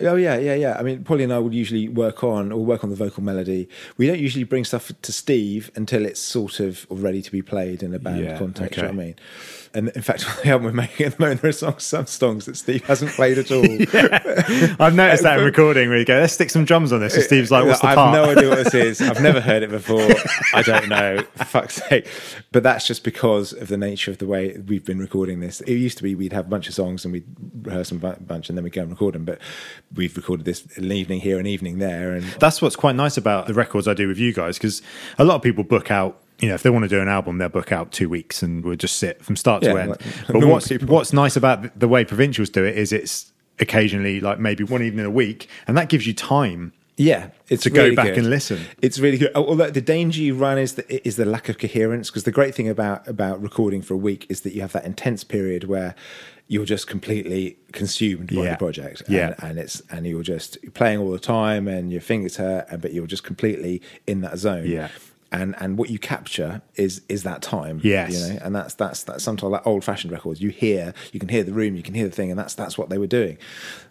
Oh 0.00 0.16
yeah, 0.16 0.36
yeah, 0.38 0.54
yeah. 0.54 0.76
I 0.78 0.82
mean, 0.82 1.04
Polly 1.04 1.24
and 1.24 1.32
I 1.32 1.38
would 1.38 1.54
usually 1.54 1.88
work 1.88 2.24
on 2.24 2.52
or 2.52 2.64
work 2.64 2.84
on 2.84 2.90
the 2.90 2.96
vocal 2.96 3.22
melody. 3.22 3.68
We 3.96 4.06
don't 4.06 4.18
usually 4.18 4.44
bring 4.44 4.64
stuff 4.64 4.92
to 5.02 5.12
Steve 5.12 5.70
until 5.74 6.04
it's 6.04 6.20
sort 6.20 6.60
of 6.60 6.86
ready 6.90 7.22
to 7.22 7.30
be 7.30 7.42
played 7.42 7.82
in 7.82 7.94
a 7.94 7.98
band 7.98 8.24
Yeah, 8.24 8.38
context. 8.38 8.76
You 8.76 8.82
know 8.84 8.88
what 8.90 8.94
I 8.94 9.04
mean? 9.04 9.14
And 9.74 9.88
in 9.90 10.02
fact, 10.02 10.24
on 10.28 10.36
the 10.42 10.50
album 10.50 10.66
we're 10.66 10.72
making 10.72 11.06
at 11.06 11.16
the 11.16 11.22
moment, 11.22 11.42
there 11.42 11.48
are 11.48 11.52
songs, 11.52 11.82
some 11.82 12.06
songs 12.06 12.46
that 12.46 12.56
Steve 12.56 12.84
hasn't 12.84 13.10
played 13.12 13.38
at 13.38 13.50
all. 13.50 13.64
I've 14.80 14.94
noticed 14.94 15.24
that 15.24 15.38
in 15.38 15.44
recording 15.44 15.88
where 15.88 15.98
you 15.98 16.04
go, 16.04 16.14
let's 16.14 16.32
stick 16.32 16.50
some 16.50 16.64
drums 16.64 16.92
on 16.92 17.00
this. 17.00 17.14
And 17.14 17.24
Steve's 17.24 17.50
like, 17.50 17.66
what's 17.66 17.80
the 17.80 17.88
I've 17.88 17.96
part? 17.96 18.14
no 18.14 18.24
idea 18.30 18.48
what 18.48 18.62
this 18.64 18.74
is. 18.74 19.00
I've 19.00 19.20
never 19.20 19.40
heard 19.42 19.62
it 19.62 19.70
before. 19.70 20.08
I 20.54 20.62
don't 20.62 20.88
know. 20.88 21.22
Fuck's 21.36 21.82
sake. 21.88 22.08
But 22.52 22.62
that's 22.62 22.86
just 22.86 23.04
because 23.04 23.52
of 23.52 23.68
the 23.68 23.76
nature 23.76 24.10
of 24.10 24.18
the 24.18 24.26
way 24.26 24.56
we've 24.58 24.84
been 24.84 24.98
recording 24.98 25.40
this. 25.40 25.60
It 25.62 25.74
used 25.74 25.96
to 25.98 26.02
be 26.04 26.14
we'd 26.14 26.32
have 26.32 26.46
a 26.46 26.50
bunch 26.50 26.68
of 26.68 26.74
songs 26.74 27.04
and 27.04 27.12
we'd 27.12 27.26
rehearse 27.62 27.88
them 27.90 28.02
a 28.04 28.16
bunch 28.20 28.48
and 28.48 28.56
then 28.56 28.62
we'd 28.62 28.72
go 28.72 28.82
and 28.82 28.90
record 28.90 29.14
them. 29.14 29.24
But 29.24 29.40
we've 29.94 30.16
recorded 30.16 30.46
this 30.46 30.64
an 30.76 30.92
evening 30.92 31.20
here, 31.20 31.38
an 31.38 31.46
evening 31.46 31.78
there. 31.78 32.12
And 32.12 32.24
That's 32.38 32.62
what's 32.62 32.76
quite 32.76 32.94
nice 32.94 33.16
about 33.16 33.46
the 33.46 33.54
records 33.54 33.88
I 33.88 33.94
do 33.94 34.08
with 34.08 34.18
you 34.18 34.32
guys 34.32 34.56
because 34.56 34.82
a 35.18 35.24
lot 35.24 35.36
of 35.36 35.42
people 35.42 35.64
book 35.64 35.90
out. 35.90 36.20
You 36.44 36.50
know, 36.50 36.54
if 36.56 36.62
they 36.62 36.68
want 36.70 36.82
to 36.84 36.88
do 36.90 37.00
an 37.00 37.08
album, 37.08 37.38
they'll 37.38 37.48
book 37.48 37.72
out 37.72 37.90
two 37.90 38.08
weeks 38.10 38.42
and 38.42 38.62
we'll 38.62 38.76
just 38.76 38.96
sit 38.96 39.24
from 39.24 39.34
start 39.34 39.62
to 39.62 39.76
end. 39.78 39.90
like 39.90 40.00
but 40.28 40.44
what's 40.44 40.68
people. 40.68 40.88
what's 40.88 41.12
nice 41.14 41.36
about 41.36 41.78
the- 41.78 41.88
way 41.88 42.04
provincials 42.04 42.50
do 42.50 42.62
it 42.64 42.76
is 42.76 42.92
it's 42.92 43.32
occasionally 43.60 44.20
like 44.20 44.38
maybe 44.38 44.62
one 44.62 44.82
evening 44.82 45.06
a 45.06 45.10
week, 45.10 45.48
and 45.66 45.76
that 45.78 45.88
gives 45.88 46.06
you 46.06 46.12
time. 46.12 46.72
Yeah, 46.96 47.30
it's 47.48 47.62
To 47.64 47.70
go 47.70 47.94
back 47.94 48.08
good. 48.08 48.18
and 48.18 48.30
listen. 48.30 48.60
It's 48.82 48.98
really 48.98 49.16
good. 49.18 49.32
Oh, 49.34 49.44
although 49.46 49.70
the 49.70 49.80
danger 49.80 50.20
you 50.20 50.34
run 50.34 50.58
is 50.58 50.74
the 50.74 50.84
is 51.08 51.16
the 51.16 51.24
lack 51.24 51.48
of 51.48 51.58
coherence. 51.58 52.10
Because 52.10 52.24
the 52.24 52.30
great 52.30 52.54
thing 52.54 52.68
about 52.68 53.08
about 53.08 53.42
recording 53.42 53.80
for 53.82 53.94
a 53.94 53.96
week 53.96 54.26
is 54.28 54.42
that 54.42 54.52
you 54.54 54.60
have 54.60 54.72
that 54.72 54.84
intense 54.84 55.24
period 55.24 55.64
where 55.64 55.94
you're 56.46 56.66
just 56.66 56.86
completely 56.86 57.56
consumed 57.72 58.28
by 58.34 58.42
Yeah. 58.44 58.50
the 58.50 58.56
project. 58.58 59.00
And, 59.06 59.14
Yeah. 59.16 59.34
and 59.42 59.58
it's 59.58 59.82
and 59.90 60.06
you're 60.06 60.22
just 60.22 60.58
playing 60.74 60.98
all 61.00 61.10
the 61.10 61.18
time, 61.18 61.66
and 61.68 61.90
your 61.90 62.02
fingers 62.02 62.36
hurt, 62.36 62.66
and 62.70 62.82
but 62.82 62.92
you're 62.92 63.06
just 63.08 63.24
completely 63.24 63.80
in 64.06 64.20
that 64.20 64.36
zone. 64.38 64.66
Yeah. 64.66 64.88
And 65.40 65.54
and 65.58 65.76
what 65.78 65.90
you 65.90 65.98
capture 65.98 66.62
is 66.76 67.02
is 67.08 67.22
that 67.24 67.42
time. 67.42 67.80
Yes. 67.82 68.12
You 68.12 68.34
know, 68.34 68.40
and 68.42 68.54
that's 68.54 68.74
that's 68.74 69.04
that's 69.04 69.24
sometimes 69.24 69.50
like 69.52 69.66
old 69.66 69.84
fashioned 69.84 70.12
records. 70.12 70.40
You 70.40 70.50
hear, 70.50 70.94
you 71.12 71.20
can 71.20 71.28
hear 71.28 71.42
the 71.42 71.52
room, 71.52 71.76
you 71.76 71.82
can 71.82 71.94
hear 71.94 72.06
the 72.06 72.14
thing, 72.14 72.30
and 72.30 72.38
that's 72.38 72.54
that's 72.54 72.78
what 72.78 72.88
they 72.88 72.98
were 72.98 73.06
doing. 73.06 73.38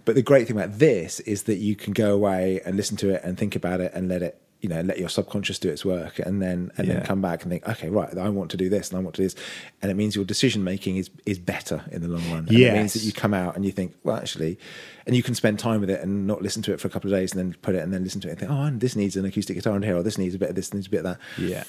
But 0.05 0.15
the 0.15 0.21
great 0.21 0.47
thing 0.47 0.57
about 0.57 0.79
this 0.79 1.19
is 1.21 1.43
that 1.43 1.57
you 1.57 1.75
can 1.75 1.93
go 1.93 2.13
away 2.13 2.61
and 2.65 2.75
listen 2.75 2.97
to 2.97 3.09
it 3.09 3.21
and 3.23 3.37
think 3.37 3.55
about 3.55 3.79
it 3.81 3.91
and 3.93 4.09
let 4.09 4.21
it, 4.21 4.41
you 4.63 4.69
know, 4.69 4.81
let 4.81 4.97
your 4.97 5.09
subconscious 5.09 5.59
do 5.59 5.69
its 5.69 5.83
work, 5.85 6.17
and 6.19 6.41
then 6.41 6.71
and 6.77 6.87
Yeah. 6.87 6.93
then 6.95 7.05
come 7.05 7.21
back 7.21 7.43
and 7.43 7.51
think, 7.51 7.67
okay, 7.67 7.89
right, 7.89 8.17
I 8.17 8.29
want 8.29 8.49
to 8.51 8.57
do 8.57 8.69
this 8.69 8.89
and 8.89 8.97
I 8.97 9.01
want 9.03 9.13
to 9.17 9.21
do 9.21 9.25
this, 9.25 9.35
and 9.81 9.91
it 9.91 9.95
means 9.95 10.15
your 10.15 10.25
decision 10.25 10.63
making 10.63 10.95
is 10.97 11.09
is 11.25 11.37
better 11.37 11.83
in 11.91 12.01
the 12.01 12.07
long 12.07 12.23
run. 12.31 12.39
And 12.47 12.51
it 12.51 12.73
means 12.73 12.93
that 12.93 13.03
you 13.03 13.11
come 13.11 13.33
out 13.33 13.55
and 13.55 13.65
you 13.65 13.71
think, 13.71 13.93
well, 14.03 14.15
actually, 14.15 14.57
and 15.05 15.15
you 15.15 15.21
can 15.21 15.35
spend 15.35 15.59
time 15.59 15.81
with 15.81 15.89
it 15.89 16.01
and 16.01 16.25
not 16.25 16.41
listen 16.41 16.63
to 16.63 16.73
it 16.73 16.79
for 16.79 16.87
a 16.87 16.91
couple 16.91 17.11
of 17.13 17.19
days 17.19 17.33
and 17.33 17.39
then 17.39 17.55
put 17.61 17.75
it 17.75 17.83
and 17.83 17.93
then 17.93 18.03
listen 18.03 18.21
to 18.21 18.29
it 18.29 18.31
and 18.31 18.39
think, 18.39 18.51
oh, 18.51 18.63
and 18.63 18.79
this 18.79 18.95
needs 18.95 19.15
an 19.17 19.25
acoustic 19.25 19.55
guitar 19.57 19.75
in 19.75 19.83
here, 19.83 19.97
or 19.97 20.01
this 20.03 20.17
needs 20.17 20.33
a 20.33 20.39
bit 20.39 20.49
of 20.49 20.55
this, 20.55 20.73
needs 20.73 20.87
a 20.87 20.89
bit 20.89 20.99
of 20.99 21.03
that. 21.03 21.19
Yeah. 21.37 21.65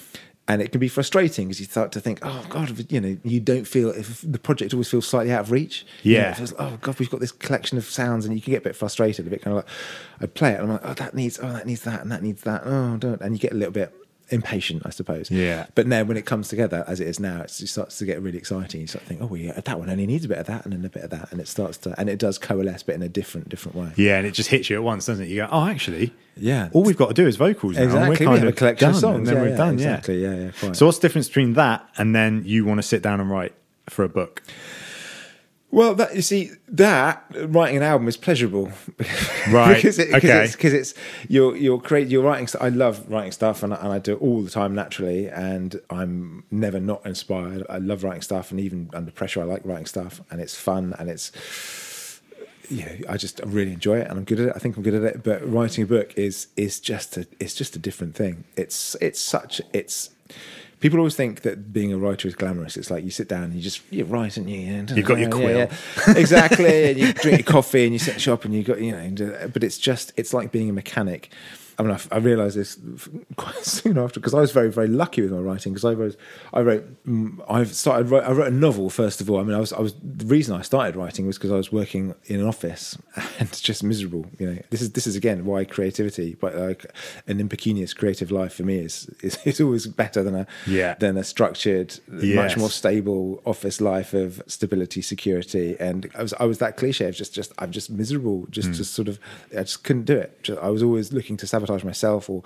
And 0.47 0.61
it 0.61 0.73
can 0.73 0.79
be 0.79 0.89
frustrating 0.89 1.49
because 1.49 1.59
you 1.59 1.65
start 1.65 1.91
to 1.93 2.01
think, 2.01 2.19
oh 2.23 2.45
God, 2.51 2.93
you 2.93 3.01
know, 3.01 3.17
you 3.25 3.41
don't 3.41 3.65
feel 3.67 3.89
if 3.89 4.21
the 4.21 4.39
project 4.39 4.75
always 4.75 4.91
feels 4.91 5.07
slightly 5.09 5.33
out 5.33 5.41
of 5.41 5.51
reach. 5.51 5.87
You 6.03 6.13
know, 6.15 6.19
Yeah. 6.21 6.35
feels, 6.35 6.53
oh 6.59 6.77
God, 6.83 6.99
we've 6.99 7.09
got 7.09 7.21
this 7.21 7.33
collection 7.33 7.79
of 7.79 7.85
sounds, 7.87 8.27
and 8.27 8.35
you 8.35 8.43
can 8.43 8.51
get 8.51 8.59
a 8.59 8.65
bit 8.65 8.77
frustrated, 8.77 9.27
a 9.27 9.31
bit 9.31 9.41
kind 9.41 9.57
of 9.57 9.65
like, 9.65 9.73
I'd 10.21 10.35
play 10.35 10.51
it, 10.53 10.61
and 10.61 10.65
I'm 10.65 10.73
like, 10.73 10.83
oh, 10.85 10.93
that 10.95 11.15
needs, 11.15 11.39
oh, 11.43 11.51
that 11.51 11.67
needs 11.67 11.81
that, 11.85 12.03
and 12.03 12.13
that 12.13 12.23
needs 12.23 12.43
that. 12.43 12.61
Oh, 12.67 12.99
don't, 12.99 13.23
and 13.23 13.35
you 13.35 13.39
get 13.41 13.53
a 13.53 13.57
little 13.57 13.73
bit 13.73 13.95
impatient, 14.35 14.83
I 14.85 14.91
suppose. 14.91 15.31
Yeah. 15.31 15.67
But 15.75 15.89
then 15.89 16.07
when 16.07 16.17
it 16.17 16.27
comes 16.27 16.49
together, 16.49 16.85
as 16.87 17.01
it 17.01 17.07
is 17.09 17.19
now, 17.19 17.43
it 17.43 17.51
starts 17.51 17.99
to 17.99 18.05
get 18.05 18.21
really 18.21 18.37
exciting. 18.37 18.81
You 18.83 18.87
start 18.87 19.05
to 19.05 19.09
think, 19.09 19.23
oh, 19.23 19.27
well, 19.27 19.41
yeah, 19.41 19.59
that 19.61 19.79
one 19.79 19.89
only 19.89 20.07
needs 20.07 20.25
a 20.25 20.29
bit 20.29 20.39
of 20.39 20.47
that, 20.47 20.65
and 20.65 20.73
then 20.73 20.85
a 20.85 20.89
bit 20.89 21.05
of 21.05 21.11
that, 21.11 21.31
and 21.33 21.41
it 21.41 21.49
starts 21.49 21.79
to, 21.79 21.95
and 21.99 22.09
it 22.11 22.19
does 22.19 22.39
coalesce, 22.39 22.83
but 22.83 22.95
in 22.95 23.03
a 23.03 23.09
different, 23.09 23.49
different 23.49 23.77
way. 23.77 23.93
Yeah, 23.97 24.19
and 24.19 24.27
it 24.27 24.33
just 24.33 24.51
hits 24.51 24.69
you 24.69 24.77
at 24.77 24.83
once, 24.83 25.07
doesn't 25.07 25.25
it? 25.25 25.29
You 25.29 25.37
go, 25.43 25.49
oh, 25.51 25.67
actually, 25.67 26.13
Yeah. 26.37 26.69
all 26.73 26.83
we've 26.83 26.97
got 26.97 27.09
to 27.09 27.15
do 27.15 27.27
is 27.27 27.37
vocals 27.37 27.77
now. 27.77 27.85
Exactly. 27.85 28.09
we're 28.11 28.33
kind 28.33 28.43
of 28.43 28.49
a 28.49 28.53
collection 28.53 28.87
done, 28.87 28.95
of 28.95 29.01
songs. 29.01 29.17
and 29.17 29.27
then 29.29 29.35
yeah, 29.37 29.41
we're 29.43 29.49
yeah, 29.51 29.57
done. 29.57 29.75
Exactly. 29.75 30.23
Yeah. 30.23 30.35
Yeah. 30.35 30.51
Yeah. 30.63 30.73
So 30.73 30.87
what's 30.87 30.99
the 30.99 31.03
difference 31.09 31.29
between 31.29 31.55
that 31.55 31.89
and 31.97 32.15
then 32.15 32.43
you 32.45 32.65
want 32.65 32.79
to 32.79 32.83
sit 32.83 33.03
down 33.03 33.21
and 33.21 33.31
write 33.31 33.55
for 33.89 34.05
a 34.05 34.09
book? 34.09 34.43
Well, 35.75 35.97
that, 35.97 36.15
you 36.15 36.23
see, 36.23 36.53
that 36.69 37.25
writing 37.49 37.79
an 37.79 37.83
album 37.83 38.07
is 38.07 38.17
pleasurable, 38.17 38.71
Right, 39.51 39.75
because 39.75 39.99
it, 39.99 40.15
okay. 40.15 40.49
because 40.53 40.73
it's, 40.73 40.93
it's 40.93 41.01
you're 41.29 41.57
you're 41.57 41.81
creating 41.81 42.13
you're 42.13 42.23
writing. 42.23 42.47
I 42.61 42.69
love 42.69 43.11
writing 43.11 43.33
stuff, 43.33 43.65
and 43.65 43.75
I, 43.75 43.79
and 43.79 43.89
I 43.89 43.99
do 43.99 44.13
it 44.13 44.23
all 44.23 44.43
the 44.43 44.51
time 44.51 44.77
naturally, 44.77 45.29
and 45.29 45.81
I'm 45.91 46.45
never 46.53 46.79
not 46.79 47.05
inspired. 47.05 47.67
I 47.69 47.79
love 47.79 48.05
writing 48.05 48.23
stuff, 48.23 48.53
and 48.53 48.61
even 48.61 48.89
under 48.95 49.11
pressure, 49.11 49.41
I 49.41 49.45
like 49.45 49.63
writing 49.65 49.87
stuff, 49.87 50.21
and 50.31 50.41
it's 50.41 50.55
fun, 50.55 50.95
and 50.97 51.11
it's 51.11 51.33
you 52.71 52.85
know, 52.85 52.97
I 53.09 53.17
just 53.17 53.41
really 53.45 53.73
enjoy 53.73 53.99
it, 53.99 54.09
and 54.09 54.19
I'm 54.19 54.25
good 54.25 54.39
at 54.39 54.49
it. 54.51 54.53
I 54.55 54.61
think 54.61 54.77
I'm 54.77 54.85
good 54.85 54.95
at 54.95 55.03
it. 55.03 55.25
But 55.25 55.45
writing 55.45 55.83
a 55.83 55.87
book 55.89 56.15
is 56.17 56.47
is 56.57 56.79
just 56.79 57.17
a 57.17 57.27
it's 57.41 57.55
just 57.55 57.75
a 57.75 57.81
different 57.81 58.15
thing. 58.15 58.45
It's 58.57 58.95
it's 59.01 59.19
such 59.19 59.61
it's 59.73 60.11
People 60.85 60.99
always 60.99 61.17
think 61.17 61.41
that 61.41 61.73
being 61.73 61.95
a 61.95 61.97
writer 61.97 62.29
is 62.29 62.35
glamorous. 62.35 62.77
It's 62.77 62.91
like 62.91 63.05
you 63.05 63.11
sit 63.11 63.27
down 63.27 63.45
and 63.45 63.55
you 63.55 63.63
just 63.63 63.81
you 63.91 64.05
write 64.05 64.37
and 64.37 64.51
you 64.51 64.71
end. 64.71 64.91
You've 64.91 65.07
got 65.07 65.19
your 65.19 65.31
quill. 65.31 65.67
exactly, 66.09 66.91
and 66.91 66.99
you 66.99 67.11
drink 67.25 67.39
your 67.39 67.47
coffee 67.47 67.85
and 67.85 67.95
you 67.95 67.99
set 67.99 68.21
shop 68.21 68.45
and 68.45 68.53
you 68.55 68.63
got 68.63 68.83
you 68.83 68.93
know. 68.93 69.33
uh, 69.35 69.47
But 69.49 69.65
it's 69.65 69.79
just 69.79 70.13
it's 70.19 70.35
like 70.35 70.53
being 70.53 70.69
a 70.69 70.75
mechanic. 70.75 71.31
I 71.79 71.83
mean, 71.83 71.93
I, 71.93 72.01
I 72.13 72.19
realised 72.19 72.57
this 72.57 72.79
quite 73.37 73.57
soon 73.65 73.99
after 73.99 74.21
because 74.21 74.35
I 74.35 74.41
was 74.41 74.53
very, 74.53 74.71
very 74.71 74.87
lucky 74.89 75.23
with 75.23 75.33
my 75.33 75.39
writing 75.39 75.73
because 75.73 75.85
I 75.85 75.93
wrote, 75.95 76.17
I 76.53 76.61
wrote, 76.61 77.05
mm, 77.07 77.45
I've 77.49 77.75
started, 77.75 78.13
I 78.13 78.31
wrote 78.33 78.47
a 78.49 78.51
novel 78.55 78.91
first 78.91 79.21
of 79.21 79.29
all. 79.31 79.41
I 79.41 79.43
mean, 79.43 79.55
I 79.57 79.61
was, 79.61 79.73
I 79.73 79.81
was 79.81 79.95
the 80.03 80.27
reason 80.27 80.55
I 80.55 80.63
started 80.63 80.97
writing 80.97 81.27
was 81.27 81.37
because 81.39 81.51
I 81.53 81.57
was 81.57 81.73
working 81.73 82.15
in 82.27 82.41
an 82.41 82.47
office 82.47 82.97
and 83.39 83.53
just 83.53 83.83
miserable. 83.83 84.27
You 84.39 84.47
know, 84.53 84.59
this 84.71 84.83
is 84.83 84.93
this 84.93 85.07
is 85.07 85.17
again 85.17 85.45
why 85.45 85.65
creativity, 85.65 86.37
but 86.41 86.55
like 86.55 86.87
an 87.27 87.41
impecunious 87.41 87.93
creative 87.95 88.31
life 88.31 88.55
for 88.55 88.63
me 88.63 88.79
is 88.79 89.09
is, 89.23 89.39
is 89.45 89.61
always 89.61 89.87
better 89.87 90.23
than 90.23 90.35
a 90.35 90.47
Yeah. 90.67 90.95
than 91.01 91.17
a 91.17 91.25
structured, 91.25 91.99
much 92.09 92.57
more 92.57 92.71
stable 92.71 93.43
office 93.45 93.81
life 93.81 94.15
of 94.15 94.43
stability, 94.47 95.03
security, 95.03 95.77
and 95.81 96.11
I 96.15 96.23
was 96.23 96.35
I 96.35 96.45
was 96.45 96.59
that 96.59 96.77
cliche 96.77 97.09
of 97.09 97.15
just 97.17 97.35
just 97.35 97.53
I'm 97.59 97.73
just 97.73 97.91
miserable, 97.91 98.47
just 98.51 98.69
Hmm. 98.69 98.75
just 98.75 98.95
sort 98.95 99.09
of 99.09 99.19
I 99.53 99.63
just 99.63 99.83
couldn't 99.85 100.05
do 100.05 100.17
it. 100.17 100.43
Just, 100.43 100.61
I 100.61 100.69
was 100.71 100.83
always 100.83 101.13
looking 101.13 101.37
to 101.39 101.47
sabotage 101.47 101.64
myself, 101.85 102.29
or 102.29 102.43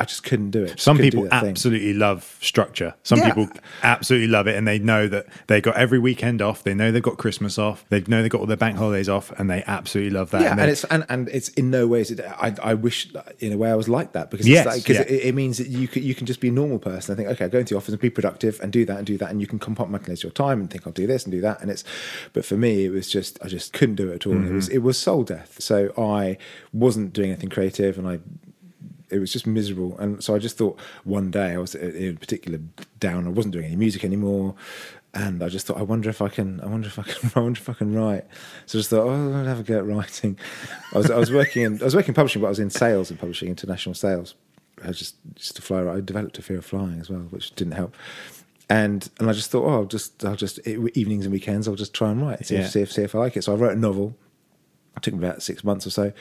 I 0.00 0.04
just 0.04 0.22
couldn't 0.24 0.50
do 0.50 0.64
it. 0.64 0.80
Some 0.80 0.96
people 0.96 1.24
that 1.24 1.42
thing. 1.42 1.50
absolutely 1.50 1.92
love 1.92 2.38
structure. 2.40 2.94
Some 3.02 3.18
Yeah. 3.18 3.34
people 3.34 3.50
absolutely 3.82 4.28
love 4.28 4.46
it, 4.46 4.56
and 4.56 4.66
they 4.66 4.78
know 4.78 5.06
that 5.08 5.26
they 5.46 5.60
got 5.60 5.76
every 5.76 5.98
weekend 5.98 6.40
off. 6.40 6.64
They 6.64 6.72
know 6.72 6.90
they've 6.90 7.02
got 7.02 7.18
Christmas 7.18 7.58
off. 7.58 7.84
They 7.90 8.00
know 8.06 8.22
they've 8.22 8.30
got 8.30 8.40
all 8.40 8.46
their 8.46 8.56
bank 8.56 8.78
holidays 8.78 9.10
off, 9.10 9.30
and 9.38 9.50
they 9.50 9.62
absolutely 9.66 10.10
love 10.10 10.30
that. 10.30 10.40
Yeah, 10.40 10.52
and 10.52 10.60
and 10.60 10.70
it's 10.70 10.84
and, 10.84 11.04
and 11.10 11.28
it's 11.28 11.50
in 11.50 11.70
no 11.70 11.86
ways. 11.86 12.10
It, 12.10 12.20
I 12.20 12.54
I 12.62 12.74
wish 12.74 13.12
in 13.40 13.52
a 13.52 13.58
way 13.58 13.70
I 13.70 13.74
was 13.74 13.88
like 13.90 14.12
that 14.12 14.30
because 14.30 14.48
Yes, 14.48 14.64
like, 14.64 14.84
'cause 14.86 14.96
yeah. 14.96 15.02
it, 15.02 15.26
it 15.26 15.34
means 15.34 15.58
that 15.58 15.68
you 15.68 15.86
can 15.86 16.02
you 16.02 16.14
can 16.14 16.26
just 16.26 16.40
be 16.40 16.48
a 16.48 16.52
normal 16.52 16.78
person. 16.78 17.12
I 17.12 17.16
think 17.16 17.28
okay, 17.28 17.44
I 17.44 17.48
go 17.48 17.58
into 17.58 17.74
the 17.74 17.78
office 17.78 17.90
and 17.90 18.00
be 18.00 18.08
productive 18.08 18.58
and 18.62 18.72
do 18.72 18.86
that 18.86 18.96
and 18.96 19.06
do 19.06 19.18
that, 19.18 19.30
and 19.30 19.40
you 19.40 19.46
can 19.46 19.58
compartmentalize 19.58 20.22
your 20.22 20.32
time 20.32 20.60
and 20.60 20.70
think 20.70 20.86
I'll 20.86 20.94
do 20.94 21.06
this 21.06 21.24
and 21.24 21.32
do 21.32 21.42
that. 21.42 21.60
And 21.60 21.70
it's 21.70 21.84
but 22.32 22.46
for 22.46 22.56
me 22.56 22.86
it 22.86 22.90
was 22.90 23.08
just 23.10 23.38
I 23.44 23.48
just 23.48 23.74
couldn't 23.74 23.96
do 23.96 24.10
it 24.10 24.14
at 24.14 24.26
all. 24.26 24.32
It 24.32 24.36
mm-hmm. 24.36 24.54
was 24.56 24.68
it 24.70 24.78
was 24.78 24.96
soul 24.96 25.24
death. 25.24 25.56
So 25.60 25.92
I 25.98 26.38
wasn't 26.72 27.12
doing 27.12 27.30
anything 27.32 27.50
creative, 27.50 27.98
and 27.98 28.08
I 28.08 28.20
it 29.10 29.18
was 29.18 29.32
just 29.32 29.46
miserable. 29.46 29.98
And 29.98 30.22
so 30.22 30.34
I 30.34 30.38
just 30.38 30.56
thought 30.56 30.78
one 31.04 31.30
day 31.30 31.52
I 31.52 31.58
was 31.58 31.74
in 31.74 32.16
particular 32.16 32.58
down. 32.98 33.26
I 33.26 33.30
wasn't 33.30 33.52
doing 33.52 33.66
any 33.66 33.76
music 33.76 34.04
anymore. 34.04 34.54
And 35.12 35.42
I 35.42 35.48
just 35.48 35.66
thought, 35.66 35.76
I 35.76 35.82
wonder 35.82 36.08
if 36.08 36.22
I 36.22 36.28
can. 36.28 36.60
I 36.60 36.66
wonder 36.66 36.86
if 36.86 36.98
I 36.98 37.02
can. 37.02 37.32
I 37.34 37.40
wonder 37.40 37.58
if 37.58 37.68
I 37.68 37.72
can 37.72 37.94
write. 37.94 38.24
So 38.66 38.78
I 38.78 38.80
just 38.80 38.90
thought, 38.90 39.06
oh, 39.08 39.32
I'll 39.34 39.44
have 39.44 39.60
a 39.60 39.62
go 39.64 39.78
at 39.78 39.86
writing. 39.86 40.38
I 40.94 40.98
was, 40.98 41.10
I 41.10 41.18
was 41.18 41.32
working 41.32 41.62
in, 41.62 41.80
I 41.80 41.84
was 41.84 41.96
working 41.96 42.10
in 42.10 42.14
publishing, 42.14 42.40
but 42.42 42.46
I 42.46 42.50
was 42.50 42.60
in 42.60 42.70
sales 42.70 43.10
and 43.10 43.18
publishing, 43.18 43.48
international 43.48 43.94
sales. 43.96 44.34
I 44.84 44.92
just, 44.92 45.16
just 45.34 45.56
to 45.56 45.62
fly. 45.62 45.82
I 45.90 46.00
developed 46.00 46.38
a 46.38 46.42
fear 46.42 46.58
of 46.58 46.64
flying 46.64 47.00
as 47.00 47.10
well, 47.10 47.20
which 47.30 47.54
didn't 47.56 47.72
help. 47.74 47.94
And 48.68 49.10
and 49.18 49.28
I 49.28 49.32
just 49.32 49.50
thought, 49.50 49.64
oh, 49.64 49.72
I'll 49.80 49.84
just, 49.84 50.24
I'll 50.24 50.36
just 50.36 50.60
evenings 50.68 51.24
and 51.26 51.32
weekends, 51.32 51.66
I'll 51.66 51.74
just 51.74 51.92
try 51.92 52.10
and 52.12 52.22
write, 52.22 52.46
see, 52.46 52.54
Yeah. 52.54 52.60
if, 52.60 52.70
see 52.70 52.80
if, 52.82 52.92
see 52.92 53.02
if 53.02 53.14
I 53.16 53.18
like 53.18 53.36
it. 53.36 53.42
So 53.42 53.52
I 53.52 53.56
wrote 53.56 53.76
a 53.76 53.80
novel. 53.80 54.16
It 54.96 55.02
took 55.02 55.14
me 55.14 55.26
about 55.26 55.42
six 55.42 55.64
months 55.64 55.86
or 55.86 55.90
so, 55.90 56.12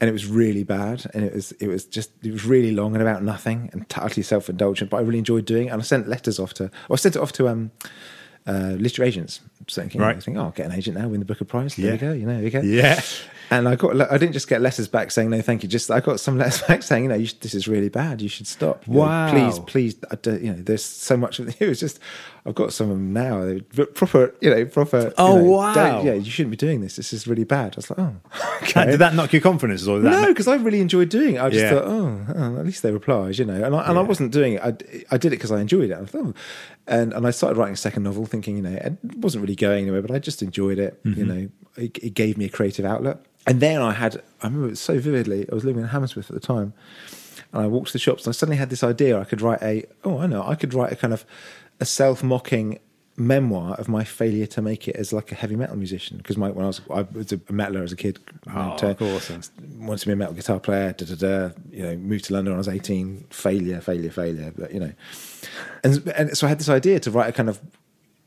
and 0.00 0.08
it 0.08 0.12
was 0.12 0.26
really 0.26 0.62
bad. 0.64 1.10
And 1.14 1.24
it 1.24 1.34
was 1.34 1.52
it 1.52 1.68
was 1.68 1.84
just 1.84 2.10
it 2.22 2.32
was 2.32 2.44
really 2.44 2.72
long 2.72 2.94
and 2.94 3.02
about 3.02 3.22
nothing 3.22 3.70
and 3.72 3.88
totally 3.88 4.22
self 4.22 4.48
indulgent. 4.48 4.90
But 4.90 4.98
I 4.98 5.00
really 5.00 5.18
enjoyed 5.18 5.44
doing 5.46 5.68
it. 5.68 5.70
And 5.70 5.80
I 5.80 5.84
sent 5.84 6.08
letters 6.08 6.38
off 6.38 6.52
to. 6.54 6.64
Or 6.88 6.94
I 6.94 6.96
sent 6.96 7.16
it 7.16 7.22
off 7.22 7.32
to 7.32 7.48
um, 7.48 7.70
uh, 8.46 8.76
literary 8.78 9.08
agents. 9.08 9.40
So 9.68 9.82
thinking, 9.82 10.00
Right. 10.00 10.16
I 10.16 10.20
think, 10.20 10.36
oh, 10.36 10.42
I'll 10.42 10.50
get 10.52 10.66
an 10.66 10.72
agent 10.72 10.96
now, 10.96 11.08
win 11.08 11.18
the 11.20 11.26
Booker 11.26 11.44
Prize. 11.44 11.74
There 11.74 11.86
Yeah. 11.86 11.92
we 11.92 11.98
go. 11.98 12.12
You 12.12 12.26
know, 12.26 12.34
there 12.34 12.44
we 12.44 12.50
go. 12.50 12.60
yeah, 12.60 13.00
And 13.50 13.66
I 13.68 13.74
got, 13.74 14.00
I 14.12 14.16
didn't 14.18 14.32
just 14.34 14.46
get 14.48 14.60
letters 14.60 14.86
back 14.86 15.10
saying 15.10 15.30
no, 15.30 15.40
thank 15.42 15.64
you. 15.64 15.68
Just 15.68 15.90
I 15.90 15.98
got 15.98 16.20
some 16.20 16.38
letters 16.42 16.62
back 16.62 16.84
saying, 16.84 17.02
you 17.04 17.08
know, 17.08 17.16
you 17.16 17.26
should, 17.26 17.40
this 17.40 17.54
is 17.54 17.66
really 17.66 17.88
bad. 17.88 18.20
You 18.22 18.28
should 18.28 18.46
stop. 18.46 18.86
You 18.86 18.92
know, 18.94 19.00
Wow. 19.00 19.30
please, 19.32 19.58
please. 19.60 19.96
I 20.12 20.14
don't, 20.16 20.40
you 20.42 20.52
know, 20.52 20.62
there's 20.62 20.84
so 20.84 21.16
much 21.16 21.40
of 21.40 21.48
it. 21.60 21.66
was 21.68 21.80
just, 21.80 21.98
I've 22.46 22.54
got 22.54 22.72
some 22.72 22.90
of 22.90 22.96
them 22.96 23.12
now. 23.12 23.58
They're 23.72 23.86
proper, 23.86 24.32
you 24.40 24.50
know, 24.50 24.64
proper. 24.66 25.00
you 25.08 25.12
Oh, 25.18 25.36
know, 25.38 25.44
wow. 25.44 26.02
Yeah, 26.02 26.12
you 26.14 26.30
shouldn't 26.30 26.52
be 26.52 26.56
doing 26.56 26.80
this. 26.80 26.94
This 26.96 27.12
is 27.12 27.26
really 27.26 27.42
bad. 27.44 27.74
I 27.74 27.76
was 27.76 27.90
like, 27.90 27.98
oh, 27.98 28.14
okay. 28.62 28.86
did 28.86 29.00
that 29.00 29.14
knock 29.14 29.32
your 29.32 29.42
confidence? 29.42 29.86
Or 29.86 29.98
No, 29.98 30.26
because 30.28 30.46
I 30.46 30.54
really 30.54 30.80
enjoyed 30.80 31.08
doing 31.08 31.34
it. 31.34 31.40
I 31.40 31.50
just 31.50 31.62
Yeah. 31.62 31.70
thought, 31.70 31.84
oh, 31.86 32.26
oh, 32.36 32.58
at 32.58 32.64
least 32.64 32.82
they 32.84 32.92
replied, 32.92 33.36
you 33.38 33.44
know. 33.44 33.62
And 33.64 33.74
I, 33.74 33.88
and 33.88 33.98
I 33.98 34.02
wasn't 34.02 34.30
doing 34.32 34.52
it. 34.54 34.62
I, 34.62 34.68
I 35.10 35.16
did 35.18 35.28
it 35.32 35.36
because 35.36 35.50
I 35.50 35.60
enjoyed 35.60 35.90
it. 35.90 35.98
I 35.98 36.04
thought, 36.04 36.26
oh. 36.26 36.34
and 36.86 37.12
and 37.12 37.26
I 37.26 37.30
started 37.32 37.56
writing 37.58 37.74
a 37.74 37.76
second 37.76 38.04
novel, 38.04 38.26
thinking, 38.26 38.56
you 38.56 38.62
know, 38.62 38.76
it 38.76 38.96
wasn't 39.16 39.42
really 39.42 39.56
going 39.56 39.82
anywhere, 39.82 40.02
but 40.02 40.12
I 40.12 40.18
just 40.20 40.40
enjoyed 40.42 40.78
it. 40.78 41.00
You 41.04 41.10
Mm-hmm. 41.16 41.28
know, 41.28 41.48
it, 41.76 41.98
it 41.98 42.14
gave 42.14 42.38
me 42.38 42.44
a 42.44 42.48
creative 42.48 42.84
outlet. 42.84 43.18
And 43.48 43.60
then 43.60 43.82
I 43.82 43.92
had, 43.92 44.22
I 44.42 44.46
remember 44.46 44.68
it 44.70 44.76
so 44.78 44.98
vividly. 44.98 45.46
I 45.50 45.54
was 45.54 45.64
living 45.64 45.82
in 45.82 45.88
Hammersmith 45.88 46.30
at 46.30 46.34
the 46.34 46.40
time, 46.40 46.72
and 47.52 47.62
I 47.62 47.66
walked 47.66 47.88
to 47.88 47.92
the 47.92 47.98
shops, 48.00 48.24
and 48.26 48.32
I 48.32 48.34
suddenly 48.34 48.56
had 48.56 48.70
this 48.70 48.82
idea. 48.84 49.18
I 49.20 49.24
could 49.24 49.40
write 49.40 49.62
a, 49.62 49.84
oh, 50.04 50.18
I 50.18 50.26
know, 50.26 50.42
I 50.46 50.54
could 50.56 50.74
write 50.74 50.92
a 50.92 50.96
kind 50.96 51.12
of 51.12 51.24
a 51.80 51.84
self-mocking 51.84 52.78
memoir 53.18 53.74
of 53.76 53.88
my 53.88 54.04
failure 54.04 54.46
to 54.46 54.60
make 54.60 54.86
it 54.86 54.96
as 54.96 55.12
like 55.12 55.32
a 55.32 55.34
heavy 55.34 55.56
metal 55.56 55.76
musician. 55.76 56.18
Because 56.18 56.36
my 56.36 56.50
when 56.50 56.64
I 56.64 56.68
was 56.68 56.80
I 56.90 57.02
was 57.02 57.32
a 57.32 57.38
metaler 57.38 57.82
as 57.82 57.92
a 57.92 57.96
kid. 57.96 58.18
Oh, 58.48 58.76
to- 58.76 58.90
of 58.90 58.92
uh, 58.92 58.94
course. 58.94 59.30
wanted 59.78 60.00
to 60.00 60.06
be 60.06 60.12
a 60.12 60.16
metal 60.16 60.34
guitar 60.34 60.60
player 60.60 60.92
da, 60.92 61.06
da, 61.06 61.14
da, 61.14 61.54
you 61.70 61.82
know 61.82 61.96
moved 61.96 62.26
to 62.26 62.34
London 62.34 62.52
when 62.52 62.58
I 62.58 62.58
was 62.58 62.68
18 62.68 63.26
failure 63.30 63.80
failure 63.80 64.10
failure 64.10 64.52
but 64.56 64.72
you 64.72 64.80
know. 64.80 64.92
And 65.82 66.06
and 66.08 66.36
so 66.36 66.46
I 66.46 66.50
had 66.50 66.60
this 66.60 66.68
idea 66.68 67.00
to 67.00 67.10
write 67.10 67.28
a 67.28 67.32
kind 67.32 67.48
of 67.48 67.60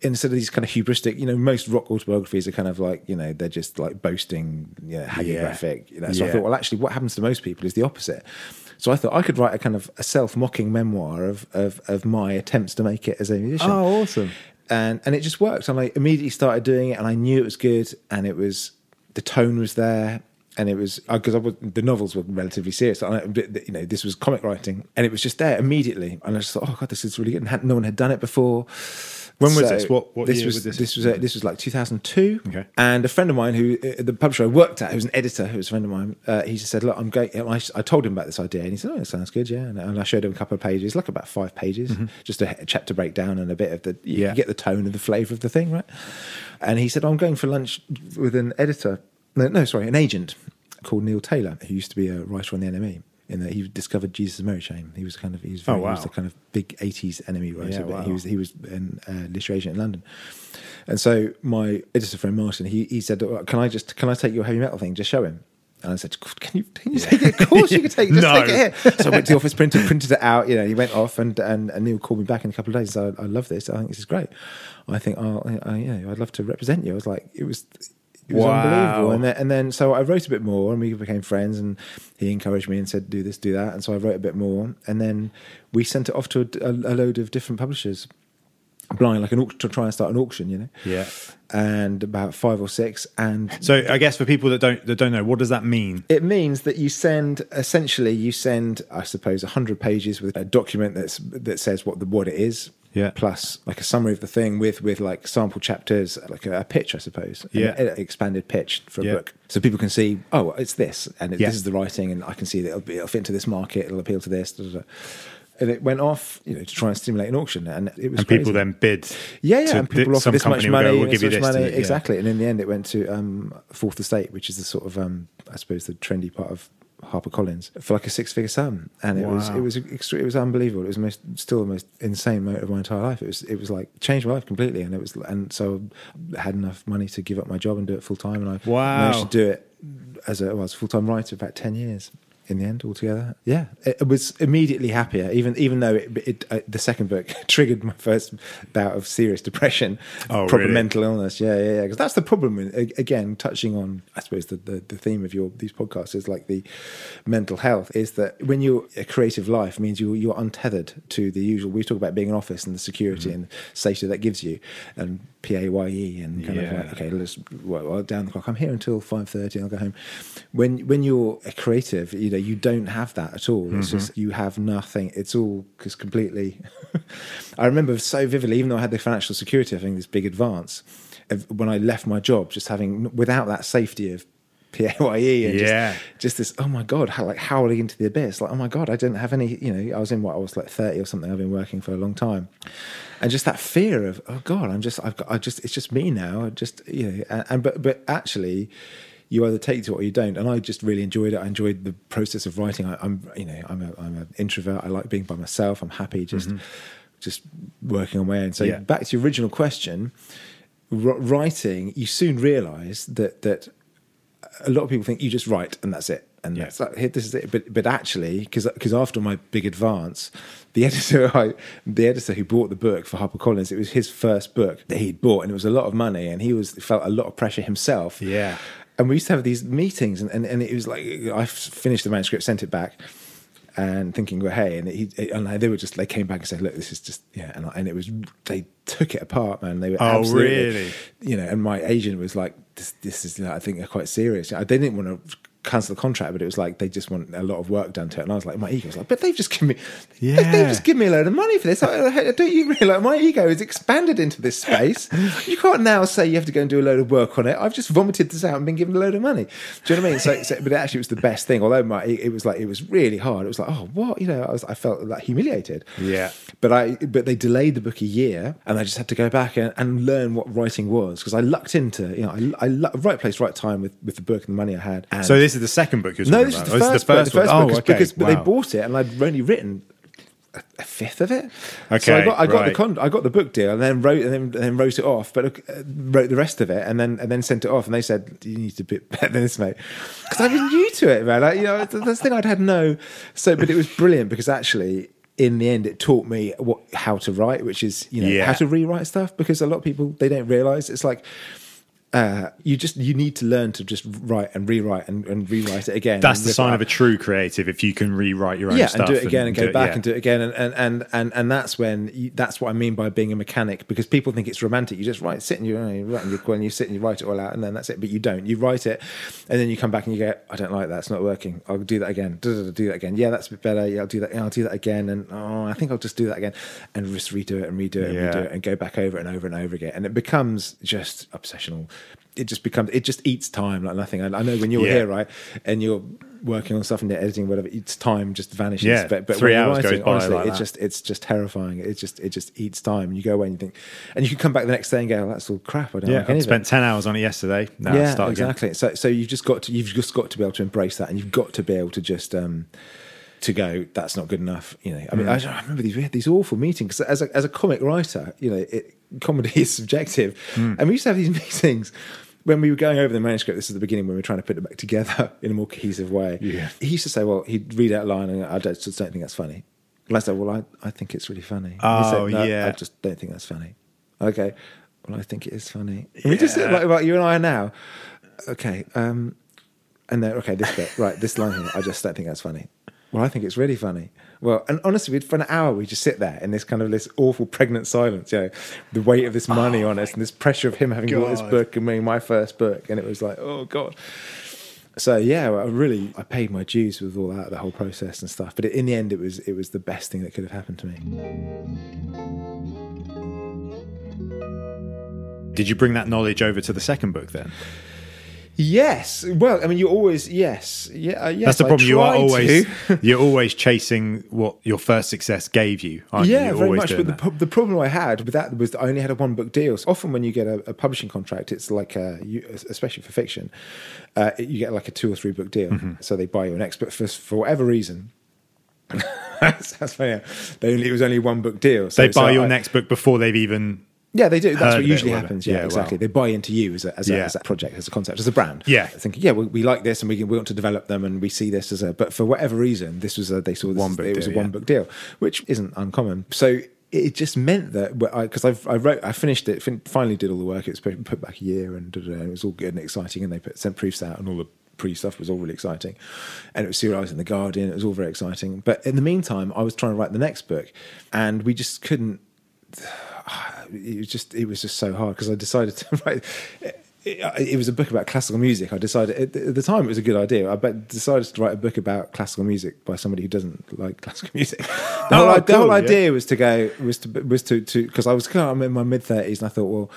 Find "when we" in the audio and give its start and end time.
362.44-362.70, 364.08-364.20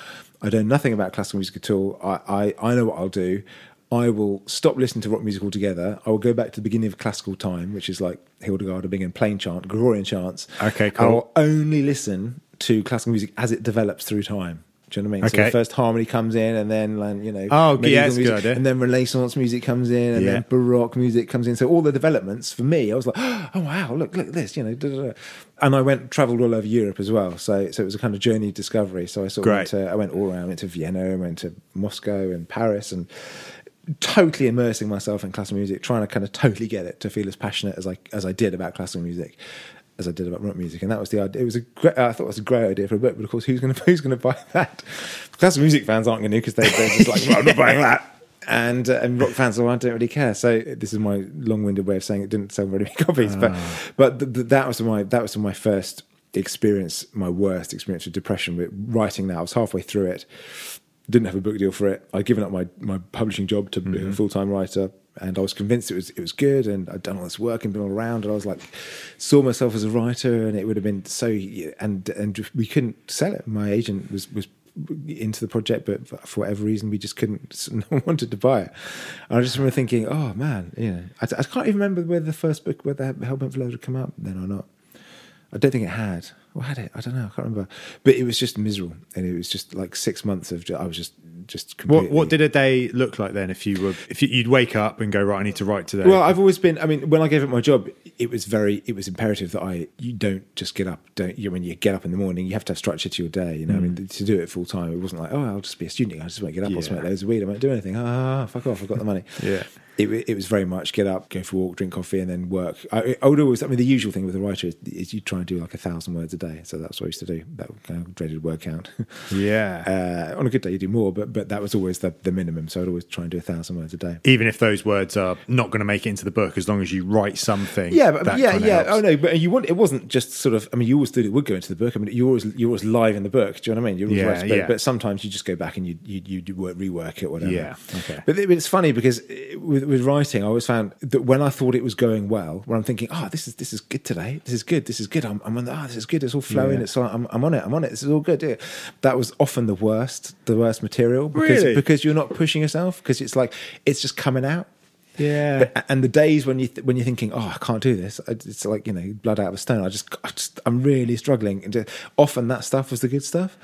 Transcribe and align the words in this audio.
I 0.43 0.49
know 0.51 0.62
nothing 0.62 0.93
about 0.93 1.12
classical 1.12 1.39
music 1.39 1.57
at 1.57 1.70
all. 1.70 1.99
I, 2.03 2.20
I 2.29 2.55
I 2.70 2.75
know 2.77 2.85
what 2.87 2.99
I'll 2.99 3.09
do. 3.09 3.43
I 3.91 4.09
will 4.09 4.41
stop 4.47 4.77
listening 4.77 5.03
to 5.03 5.11
rock 5.11 5.23
music 5.23 5.43
altogether. 5.43 5.99
I 6.07 6.11
will 6.11 6.16
go 6.18 6.33
back 6.33 6.53
to 6.53 6.61
the 6.61 6.62
beginning 6.62 6.87
of 6.87 6.97
classical 6.99 7.35
time, 7.35 7.75
which 7.75 7.91
is 7.91 8.01
like 8.01 8.18
Hildegard, 8.41 8.85
of 8.87 8.91
Bingen, 8.91 9.12
plain 9.12 9.39
chant, 9.39 9.68
Gregorian 9.68 10.05
chants. 10.05 10.47
Okay, 10.62 10.91
cool. 10.93 11.31
I'll 11.37 11.45
only 11.45 11.83
listen 11.83 12.41
to 12.63 12.83
classical 12.83 13.13
music 13.13 13.33
as 13.37 13.53
it 13.53 13.63
develops 13.63 14.05
through 14.05 14.23
time. 14.25 14.65
Do 14.91 15.01
you 15.01 15.05
know 15.05 15.09
what 15.11 15.17
I 15.17 15.21
mean? 15.23 15.29
So 15.31 15.37
Okay. 15.39 15.45
the 15.47 15.51
first 15.53 15.73
harmony 15.73 16.05
comes 16.05 16.35
in, 16.35 16.55
and 16.55 16.71
then 16.71 16.99
like, 16.99 17.17
you 17.25 17.33
know, 17.33 17.49
Oh, 17.51 17.71
yeah, 17.83 18.05
a 18.05 18.09
good 18.11 18.17
music, 18.19 18.27
idea. 18.35 18.53
and 18.53 18.67
then 18.67 18.79
Renaissance 18.79 19.37
music 19.37 19.63
comes 19.63 19.91
in, 19.91 20.15
and 20.17 20.23
Yeah. 20.25 20.33
then 20.33 20.45
Baroque 20.51 20.97
music 20.97 21.31
comes 21.31 21.47
in. 21.47 21.57
So 21.57 21.67
all 21.67 21.81
the 21.81 21.93
developments 21.93 22.53
for 22.53 22.63
me, 22.63 22.93
I 22.93 22.95
was 22.97 23.07
like, 23.07 23.17
oh 23.19 23.51
wow, 23.55 23.95
look, 23.95 24.15
look 24.17 24.27
at 24.29 24.35
this, 24.35 24.55
you 24.55 24.63
know. 24.63 24.75
Da, 24.75 24.89
da, 24.91 25.03
da. 25.03 25.13
And 25.63 25.75
I 25.75 25.81
went 25.81 26.11
travelled 26.11 26.43
all 26.43 26.55
over 26.55 26.67
Europe 26.67 27.01
as 27.01 27.11
well. 27.11 27.39
So 27.39 27.71
so 27.71 27.83
it 27.83 27.87
was 27.87 27.95
a 27.95 27.99
kind 27.99 28.15
of 28.15 28.21
journey 28.21 28.49
of 28.49 28.55
discovery. 28.55 29.07
So 29.07 29.25
I 29.25 29.29
sort 29.29 29.47
of 29.47 29.55
went 29.55 29.69
to, 29.69 29.91
I 29.91 29.95
went 29.95 30.13
all 30.13 30.31
around, 30.31 30.43
I 30.43 30.47
went 30.49 30.59
to 30.59 30.67
Vienna, 30.67 31.13
I 31.13 31.17
went 31.17 31.39
to 31.39 31.55
Moscow 31.75 32.31
and 32.31 32.47
Paris, 32.47 32.93
and 32.93 33.07
totally 34.01 34.47
immersing 34.47 34.89
myself 34.89 35.25
in 35.25 35.33
classical 35.33 35.57
music, 35.57 35.83
trying 35.83 36.03
to 36.03 36.07
kind 36.07 36.23
of 36.25 36.33
totally 36.33 36.69
get 36.69 36.87
it 36.87 37.01
to 37.01 37.09
feel 37.11 37.27
as 37.29 37.35
passionate 37.37 37.77
as 37.79 37.87
I 37.87 37.97
as 38.13 38.27
I 38.27 38.33
did 38.33 38.53
about 38.55 38.75
classical 38.75 39.03
music 39.03 39.37
as 39.99 40.09
I 40.09 40.12
did 40.12 40.28
about 40.28 40.43
rock 40.43 40.57
music, 40.57 40.82
and 40.82 40.90
that 40.90 41.01
was 41.01 41.11
the 41.11 41.20
idea. 41.20 41.43
It 41.43 41.45
was 41.45 41.57
a 41.57 41.61
great, 41.61 41.99
uh, 41.99 42.07
I 42.07 42.12
thought 42.12 42.24
it 42.24 42.28
was 42.28 42.38
a 42.38 42.43
great 42.43 42.70
idea 42.70 42.88
for 42.88 42.97
a 42.97 42.99
book, 42.99 43.16
but 43.16 43.24
of 43.24 43.30
course, 43.30 43.45
who's 43.45 43.61
going 43.61 43.74
to 43.74 43.82
who's 43.84 44.01
going 44.01 44.16
to 44.16 44.22
buy 44.22 44.36
that? 44.53 44.82
Classical 45.32 45.62
music 45.62 45.84
fans 45.84 46.09
aren't 46.09 46.22
going 46.22 46.30
to 46.30 46.38
because 46.38 46.55
they, 46.55 46.68
they're 46.68 46.88
just 46.88 47.09
like, 47.09 47.22
"Well, 47.26 47.38
I'm 47.38 47.45
not 47.45 47.57
buying 47.57 47.80
that. 47.80 48.09
And, 48.49 48.88
uh, 48.90 48.99
and 49.01 49.20
rock 49.20 49.30
fans, 49.30 49.57
well, 49.57 49.68
I 49.68 49.76
don't 49.76 49.93
really 49.93 50.09
care. 50.09 50.34
So 50.34 50.61
this 50.61 50.93
is 50.93 50.99
my 50.99 51.24
long-winded 51.36 51.86
way 51.86 51.97
of 51.97 52.03
saying 52.03 52.22
it 52.22 52.28
didn't 52.28 52.51
sell 52.51 52.66
very 52.66 52.84
many 52.84 52.95
copies, 52.99 53.36
but 53.36 53.53
ah. 53.55 53.78
but 53.97 54.18
th- 54.18 54.32
th- 54.32 54.47
that 54.49 54.66
was 54.66 54.80
my 54.80 55.05
that 55.05 55.22
was 55.22 55.36
my 55.36 55.53
first 55.53 56.03
experience, 56.34 57.07
my 57.14 57.28
worst 57.28 57.72
experience 57.72 58.05
with 58.05 58.14
depression. 58.14 58.57
With 58.57 58.70
writing 58.88 59.28
that, 59.28 59.38
I 59.38 59.40
was 59.40 59.53
halfway 59.53 59.82
through 59.82 60.07
it, 60.07 60.26
didn't 61.09 61.26
have 61.26 61.36
a 61.36 61.40
book 61.40 61.59
deal 61.59 61.72
for 61.72 61.88
it. 61.88 62.09
I'd 62.12 62.24
given 62.24 62.43
up 62.45 62.51
my, 62.51 62.66
my 62.80 62.99
publishing 63.12 63.47
job 63.47 63.70
to 63.72 63.80
be 63.80 63.99
a 63.99 64.01
mm-hmm. 64.01 64.12
full 64.12 64.28
time 64.28 64.51
writer, 64.51 64.90
and 65.17 65.39
I 65.39 65.41
was 65.41 65.53
convinced 65.53 65.91
it 65.91 65.95
was 65.95 66.11
it 66.11 66.21
was 66.21 66.33
good, 66.33 66.67
and 66.67 66.89
I'd 66.89 67.03
done 67.03 67.19
all 67.19 67.25
this 67.25 67.39
work 67.39 67.65
and 67.65 67.73
been 67.73 67.83
all 67.83 67.91
around, 67.91 68.25
and 68.25 68.33
I 68.33 68.35
was 68.35 68.47
like, 68.47 68.61
saw 69.19 69.43
myself 69.43 69.75
as 69.75 69.85
a 69.85 69.91
writer, 69.91 70.47
and 70.47 70.59
it 70.59 70.67
would 70.67 70.77
have 70.77 70.85
been 70.85 71.05
so, 71.05 71.29
and 71.81 72.09
and 72.09 72.51
we 72.55 72.67
couldn't 72.67 73.11
sell 73.11 73.35
it. 73.35 73.47
My 73.47 73.71
agent 73.71 74.11
was 74.11 74.31
was 74.33 74.49
into 75.07 75.41
the 75.41 75.49
project, 75.49 75.85
but 75.85 76.27
for 76.27 76.41
whatever 76.41 76.65
reason, 76.65 76.89
we 76.89 76.99
just 76.99 77.17
couldn't. 77.17 77.69
No 77.73 77.85
one 77.89 78.03
wanted 78.07 78.31
to 78.31 78.37
buy 78.37 78.63
it. 78.63 78.73
And 79.29 79.39
I 79.39 79.43
just 79.43 79.57
remember 79.57 79.75
thinking, 79.75 80.07
oh 80.07 80.33
man, 80.35 80.73
you 80.77 80.93
know, 80.93 81.05
I, 81.21 81.27
I 81.39 81.43
can't 81.43 81.67
even 81.67 81.81
remember 81.81 82.03
whether 82.03 82.25
the 82.25 82.33
first 82.33 82.65
book, 82.65 82.85
whether 82.85 83.13
Hellbent 83.13 83.53
for 83.53 83.61
Love 83.61 83.73
had 83.73 83.83
come 83.83 83.97
out 83.97 84.13
then 84.17 84.43
or 84.43 84.47
not. 84.47 84.67
I 85.53 85.59
don't 85.59 85.71
think 85.71 85.85
it 85.85 85.89
had. 85.89 86.31
Or 86.55 86.63
had 86.63 86.79
it? 86.79 86.91
I 86.95 87.01
don't 87.01 87.15
know. 87.15 87.23
I 87.33 87.35
can't 87.35 87.39
remember. 87.49 87.69
But 88.05 88.15
it 88.17 88.25
was 88.25 88.39
just 88.39 88.59
miserable, 88.59 88.97
and 89.17 89.25
it 89.27 89.35
was 89.35 89.49
just 89.49 89.75
like 89.75 89.97
six 89.97 90.25
months 90.25 90.53
of. 90.53 90.65
I 90.71 90.85
was 90.87 90.97
just 90.97 91.15
just 91.47 91.79
completely. 91.79 92.09
What 92.09 92.15
what 92.15 92.29
did 92.29 92.41
a 92.43 92.49
day 92.49 92.89
look 92.89 93.19
like 93.19 93.33
then? 93.33 93.49
If 93.51 93.67
you 93.67 93.81
were 93.83 93.95
if 94.11 94.21
you, 94.21 94.29
you'd 94.29 94.49
wake 94.49 94.77
up 94.77 95.01
and 95.01 95.11
go 95.11 95.23
right, 95.23 95.41
I 95.41 95.43
need 95.43 95.57
to 95.57 95.65
write 95.65 95.87
today. 95.87 96.05
Well, 96.07 96.23
I've 96.23 96.39
always 96.39 96.59
been. 96.59 96.79
I 96.79 96.85
mean, 96.87 97.09
when 97.09 97.23
I 97.23 97.29
gave 97.29 97.43
up 97.43 97.49
my 97.49 97.63
job, 97.63 97.89
it 98.19 98.29
was 98.31 98.45
very. 98.45 98.83
It 98.85 98.95
was 98.95 99.09
imperative 99.09 99.53
that 99.53 99.63
I. 99.63 99.89
You 99.99 100.13
don't 100.13 100.45
just 100.55 100.75
get 100.75 100.87
up. 100.87 101.01
Don't 101.15 101.39
you? 101.39 101.51
When 101.51 101.63
you 101.63 101.75
get 101.75 101.95
up 101.95 102.05
in 102.05 102.11
the 102.11 102.19
morning, 102.19 102.45
you 102.47 102.53
have 102.53 102.65
to 102.67 102.73
have 102.73 102.79
structure 102.79 103.09
to 103.09 103.23
your 103.23 103.31
day. 103.31 103.57
You 103.57 103.65
know, 103.67 103.77
I 103.77 103.81
mean, 103.81 104.07
to 104.07 104.25
do 104.25 104.39
it 104.39 104.51
full 104.51 104.67
time, 104.67 104.93
it 104.93 104.97
wasn't 104.97 105.23
like, 105.23 105.33
oh, 105.33 105.43
I'll 105.45 105.61
just 105.61 105.79
be 105.79 105.87
a 105.87 105.91
student. 105.91 106.21
I 106.21 106.25
just 106.27 106.43
won't 106.43 106.55
get 106.55 106.65
up. 106.65 106.69
I'll 106.71 106.77
Yeah. 106.77 106.81
smoke 106.83 107.03
loads 107.05 107.23
of 107.23 107.29
weed. 107.31 107.43
I 107.43 107.47
won't 107.47 107.61
do 107.61 107.73
anything. 107.73 107.97
Ah, 107.97 108.45
fuck 108.47 108.67
off. 108.67 108.83
I've 108.83 108.89
got 108.89 108.99
the 108.99 109.05
money. 109.05 109.25
Yeah. 109.43 109.63
It, 109.99 110.09
it 110.28 110.34
was 110.34 110.47
very 110.47 110.64
much 110.64 110.93
get 110.95 111.07
up, 111.07 111.28
go 111.28 111.43
for 111.43 111.57
a 111.57 111.59
walk, 111.59 111.76
drink 111.76 111.93
coffee, 111.93 112.18
and 112.20 112.30
then 112.30 112.49
work. 112.49 112.76
I, 112.93 113.16
I 113.20 113.28
would 113.28 113.38
always. 113.40 113.62
I 113.62 113.66
mean, 113.66 113.76
the 113.76 113.84
usual 113.84 114.11
thing 114.11 114.24
with 114.24 114.34
a 114.34 114.40
writer 114.40 114.66
is, 114.68 114.76
is 114.86 115.12
you 115.12 115.20
try 115.20 115.38
and 115.38 115.47
do 115.47 115.59
like 115.59 115.74
a 115.74 115.78
thousand 115.78 116.14
words 116.14 116.32
a 116.32 116.38
day. 116.38 116.61
So 116.64 116.78
that's 116.78 117.01
what 117.01 117.07
I 117.07 117.09
used 117.09 117.18
to 117.20 117.26
do. 117.26 117.45
That 117.57 117.68
kind 117.84 118.07
of 118.07 118.14
dreaded 118.14 118.43
word 118.43 118.61
count. 118.62 118.90
yeah. 119.32 120.30
uh, 120.34 120.38
on 120.38 120.47
a 120.47 120.51
good 120.51 120.62
day, 120.62 120.70
you 120.70 120.78
do 120.78 120.88
more, 120.88 121.12
but 121.12 121.32
but 121.32 121.49
that 121.51 121.61
was 121.61 121.74
always 121.74 121.99
the, 121.99 122.14
the 122.22 122.32
minimum. 122.32 122.68
So 122.68 122.80
I'd 122.82 122.88
always 122.88 123.05
try 123.05 123.24
and 123.24 123.30
do 123.30 123.36
a 123.38 123.43
thousand 123.43 123.76
words 123.76 123.93
a 123.93 123.99
day. 123.99 124.18
Even 124.24 124.47
if 124.47 124.59
those 124.59 124.84
words 124.84 125.16
are 125.16 125.36
not 125.47 125.70
going 125.70 125.80
to 125.80 125.84
make 125.84 126.07
it 126.07 126.11
into 126.11 126.24
the 126.24 126.30
book, 126.30 126.57
as 126.57 126.68
long 126.68 126.80
as 126.80 126.93
you 126.93 127.05
write 127.05 127.36
something. 127.38 127.93
Yeah, 127.93 128.12
but 128.12 128.38
yeah, 128.38 128.57
yeah. 128.57 128.74
helps. 128.76 128.90
Oh 128.90 129.01
no, 129.01 129.16
but 129.16 129.38
you 129.40 129.51
want 129.51 129.66
it 129.68 129.76
wasn't 129.76 130.09
just 130.09 130.32
sort 130.32 130.55
of. 130.55 130.68
I 130.72 130.76
mean, 130.76 130.88
you 130.88 130.95
always 130.97 131.11
thought 131.11 131.24
it 131.24 131.32
would 131.32 131.45
go 131.45 131.55
into 131.55 131.68
the 131.68 131.76
book. 131.76 131.97
I 131.97 132.01
mean, 132.01 132.14
you 132.16 132.26
always 132.26 132.47
you're 132.57 132.68
always 132.70 132.84
live 132.84 133.14
in 133.14 133.24
the 133.24 133.28
book. 133.28 133.61
Do 133.61 133.70
you 133.70 133.74
know 133.74 133.82
what 133.82 133.88
I 133.88 133.90
mean? 133.93 133.99
You 133.99 134.07
always 134.07 134.18
Yeah, 134.20 134.26
write, 134.26 134.49
but, 134.49 134.57
yeah. 134.59 134.66
but 134.66 134.80
sometimes 134.80 135.22
you 135.24 135.30
just 135.30 135.45
go 135.45 135.55
back 135.55 135.76
and 135.76 135.86
you 135.86 135.99
you 136.05 136.22
you 136.26 136.43
rework 136.43 137.22
it, 137.22 137.30
whatever. 137.30 137.53
Yeah, 137.53 137.76
okay. 137.97 138.22
But 138.24 138.38
it- 138.38 138.51
it's 138.51 138.66
funny 138.66 138.93
because 138.93 139.20
uh, 139.20 139.82
with, 139.83 139.91
with 139.91 140.03
writing, 140.03 140.43
I 140.43 140.47
always 140.47 140.66
found 140.66 140.93
that 141.01 141.22
when 141.22 141.43
I 141.43 141.51
thought 141.51 141.74
it 141.74 141.83
was 141.85 141.95
going 141.95 142.28
well, 142.28 142.62
when 142.66 142.76
I'm 142.78 142.85
thinking, 142.85 143.09
oh, 143.11 143.28
this 143.30 143.47
is 143.49 143.57
this 143.57 143.72
is 143.72 143.80
good 143.80 144.05
today. 144.05 144.41
This 144.45 144.55
is 144.55 144.62
good. 144.62 144.87
This 144.87 145.01
is 145.01 145.07
good. 145.07 145.24
I'm, 145.24 145.41
I'm 145.45 145.57
on. 145.59 145.64
The, 145.64 145.78
oh, 145.78 145.87
this 145.87 145.97
is 145.97 146.07
good. 146.07 146.22
It's 146.24 146.35
all 146.35 146.41
flowing. 146.41 146.78
Yeah. 146.78 146.85
It's 146.85 146.97
all, 146.97 147.05
I'm, 147.05 147.26
I'm 147.30 147.45
on 147.45 147.55
it. 147.55 147.62
I'm 147.64 147.74
on 147.74 147.85
it. 147.85 147.91
This 147.91 148.03
is 148.03 148.11
all 148.11 148.20
good. 148.20 148.43
Yeah. 148.43 148.57
That 149.03 149.16
was 149.16 149.33
often 149.39 149.66
the 149.66 149.74
worst, 149.74 150.35
the 150.47 150.57
worst 150.57 150.83
material 150.83 151.28
because 151.28 151.62
Really? 151.62 151.74
because 151.74 152.05
you're 152.05 152.14
not 152.14 152.30
pushing 152.30 152.62
yourself 152.62 153.03
because 153.03 153.20
it's 153.20 153.37
like 153.37 153.53
it's 153.87 154.01
just 154.01 154.16
coming 154.16 154.45
out. 154.45 154.66
Yeah. 155.18 155.70
But, 155.74 155.85
and 155.89 156.03
the 156.03 156.09
days 156.09 156.47
when 156.47 156.59
you 156.59 156.68
th- 156.68 156.85
when 156.87 156.97
you're 156.97 157.05
thinking, 157.05 157.33
oh, 157.33 157.53
I 157.55 157.59
can't 157.61 157.83
do 157.83 157.95
this, 157.97 158.20
it's 158.28 158.64
like 158.64 158.87
you 158.87 158.93
know, 158.93 159.12
blood 159.22 159.39
out 159.39 159.49
of 159.49 159.55
a 159.55 159.59
stone. 159.59 159.85
I 159.85 159.89
just, 159.91 160.14
I 160.24 160.28
just 160.30 160.59
I'm 160.64 160.83
really 160.83 161.16
struggling. 161.16 161.62
And 161.64 161.72
just- 161.72 161.89
often 162.16 162.49
that 162.49 162.64
stuff 162.64 162.91
was 162.91 163.01
the 163.03 163.09
good 163.09 163.22
stuff 163.24 163.59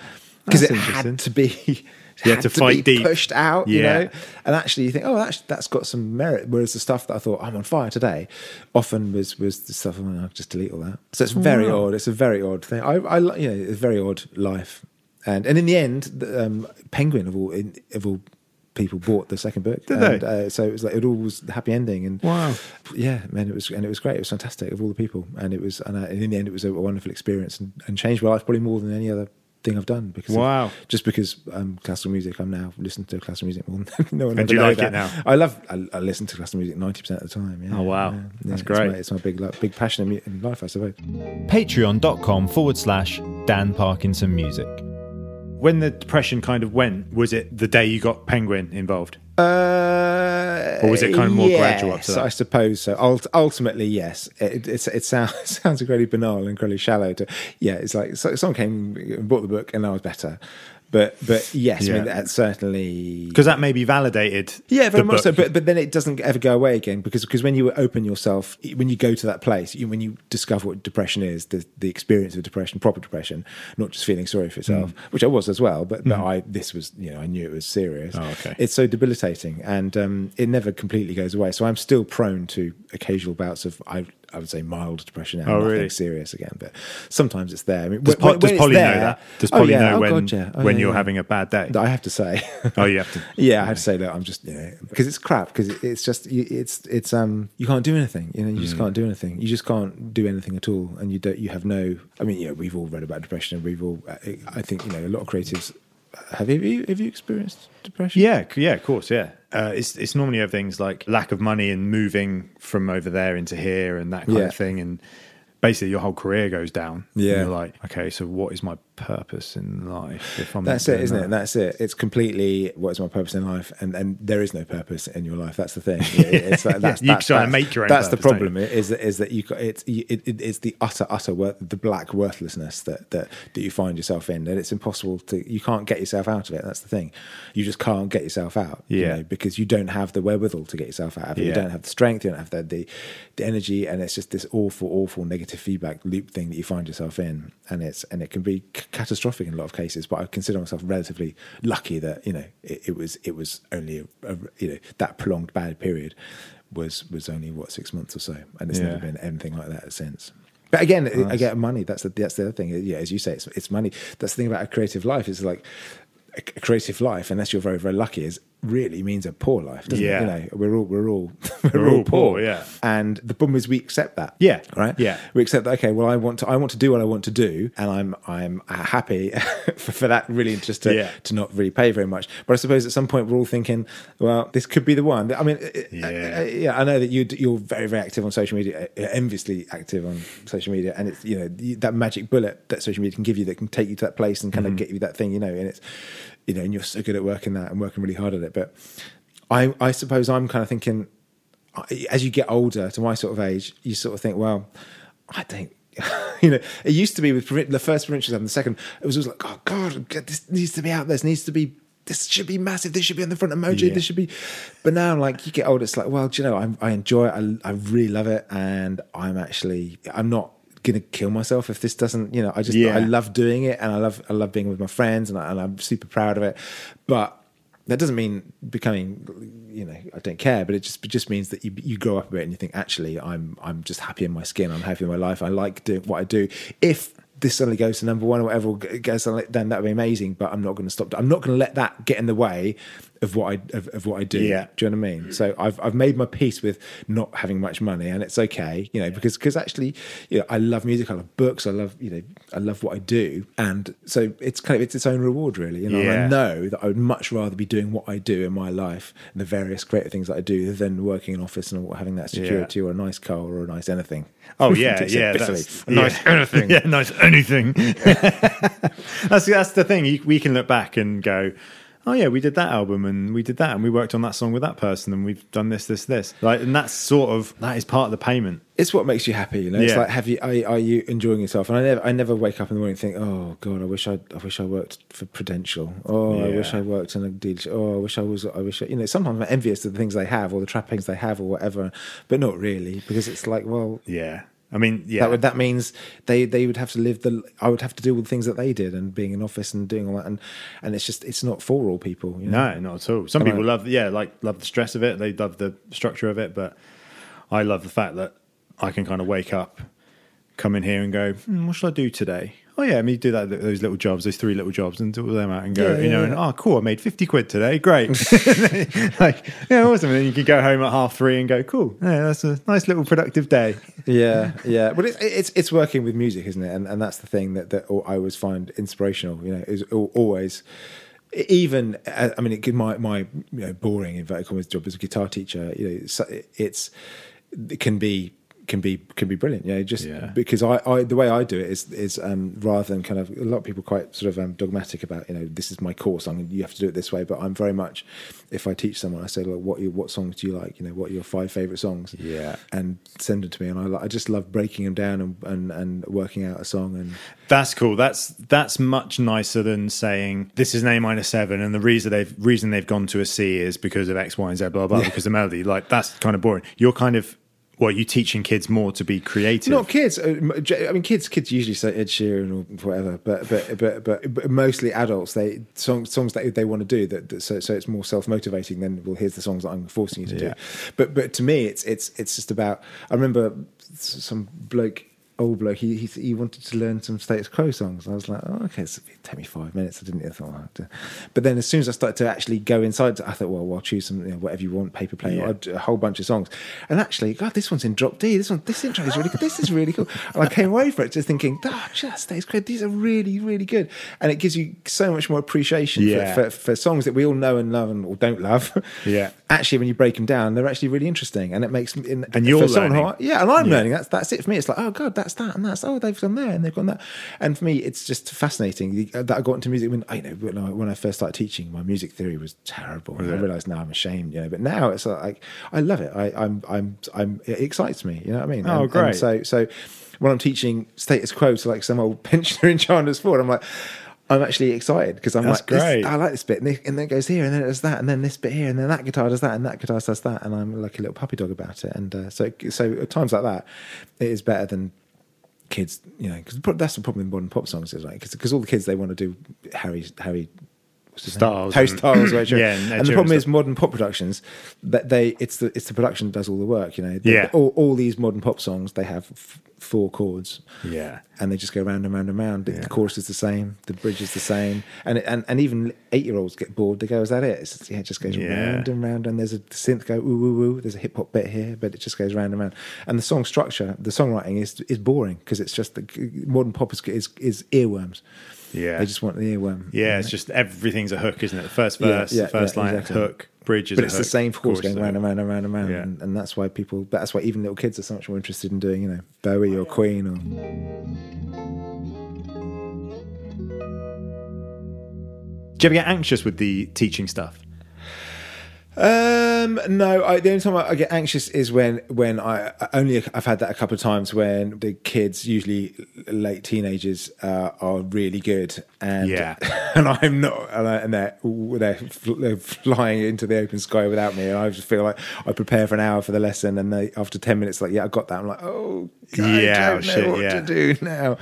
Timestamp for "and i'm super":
225.51-226.07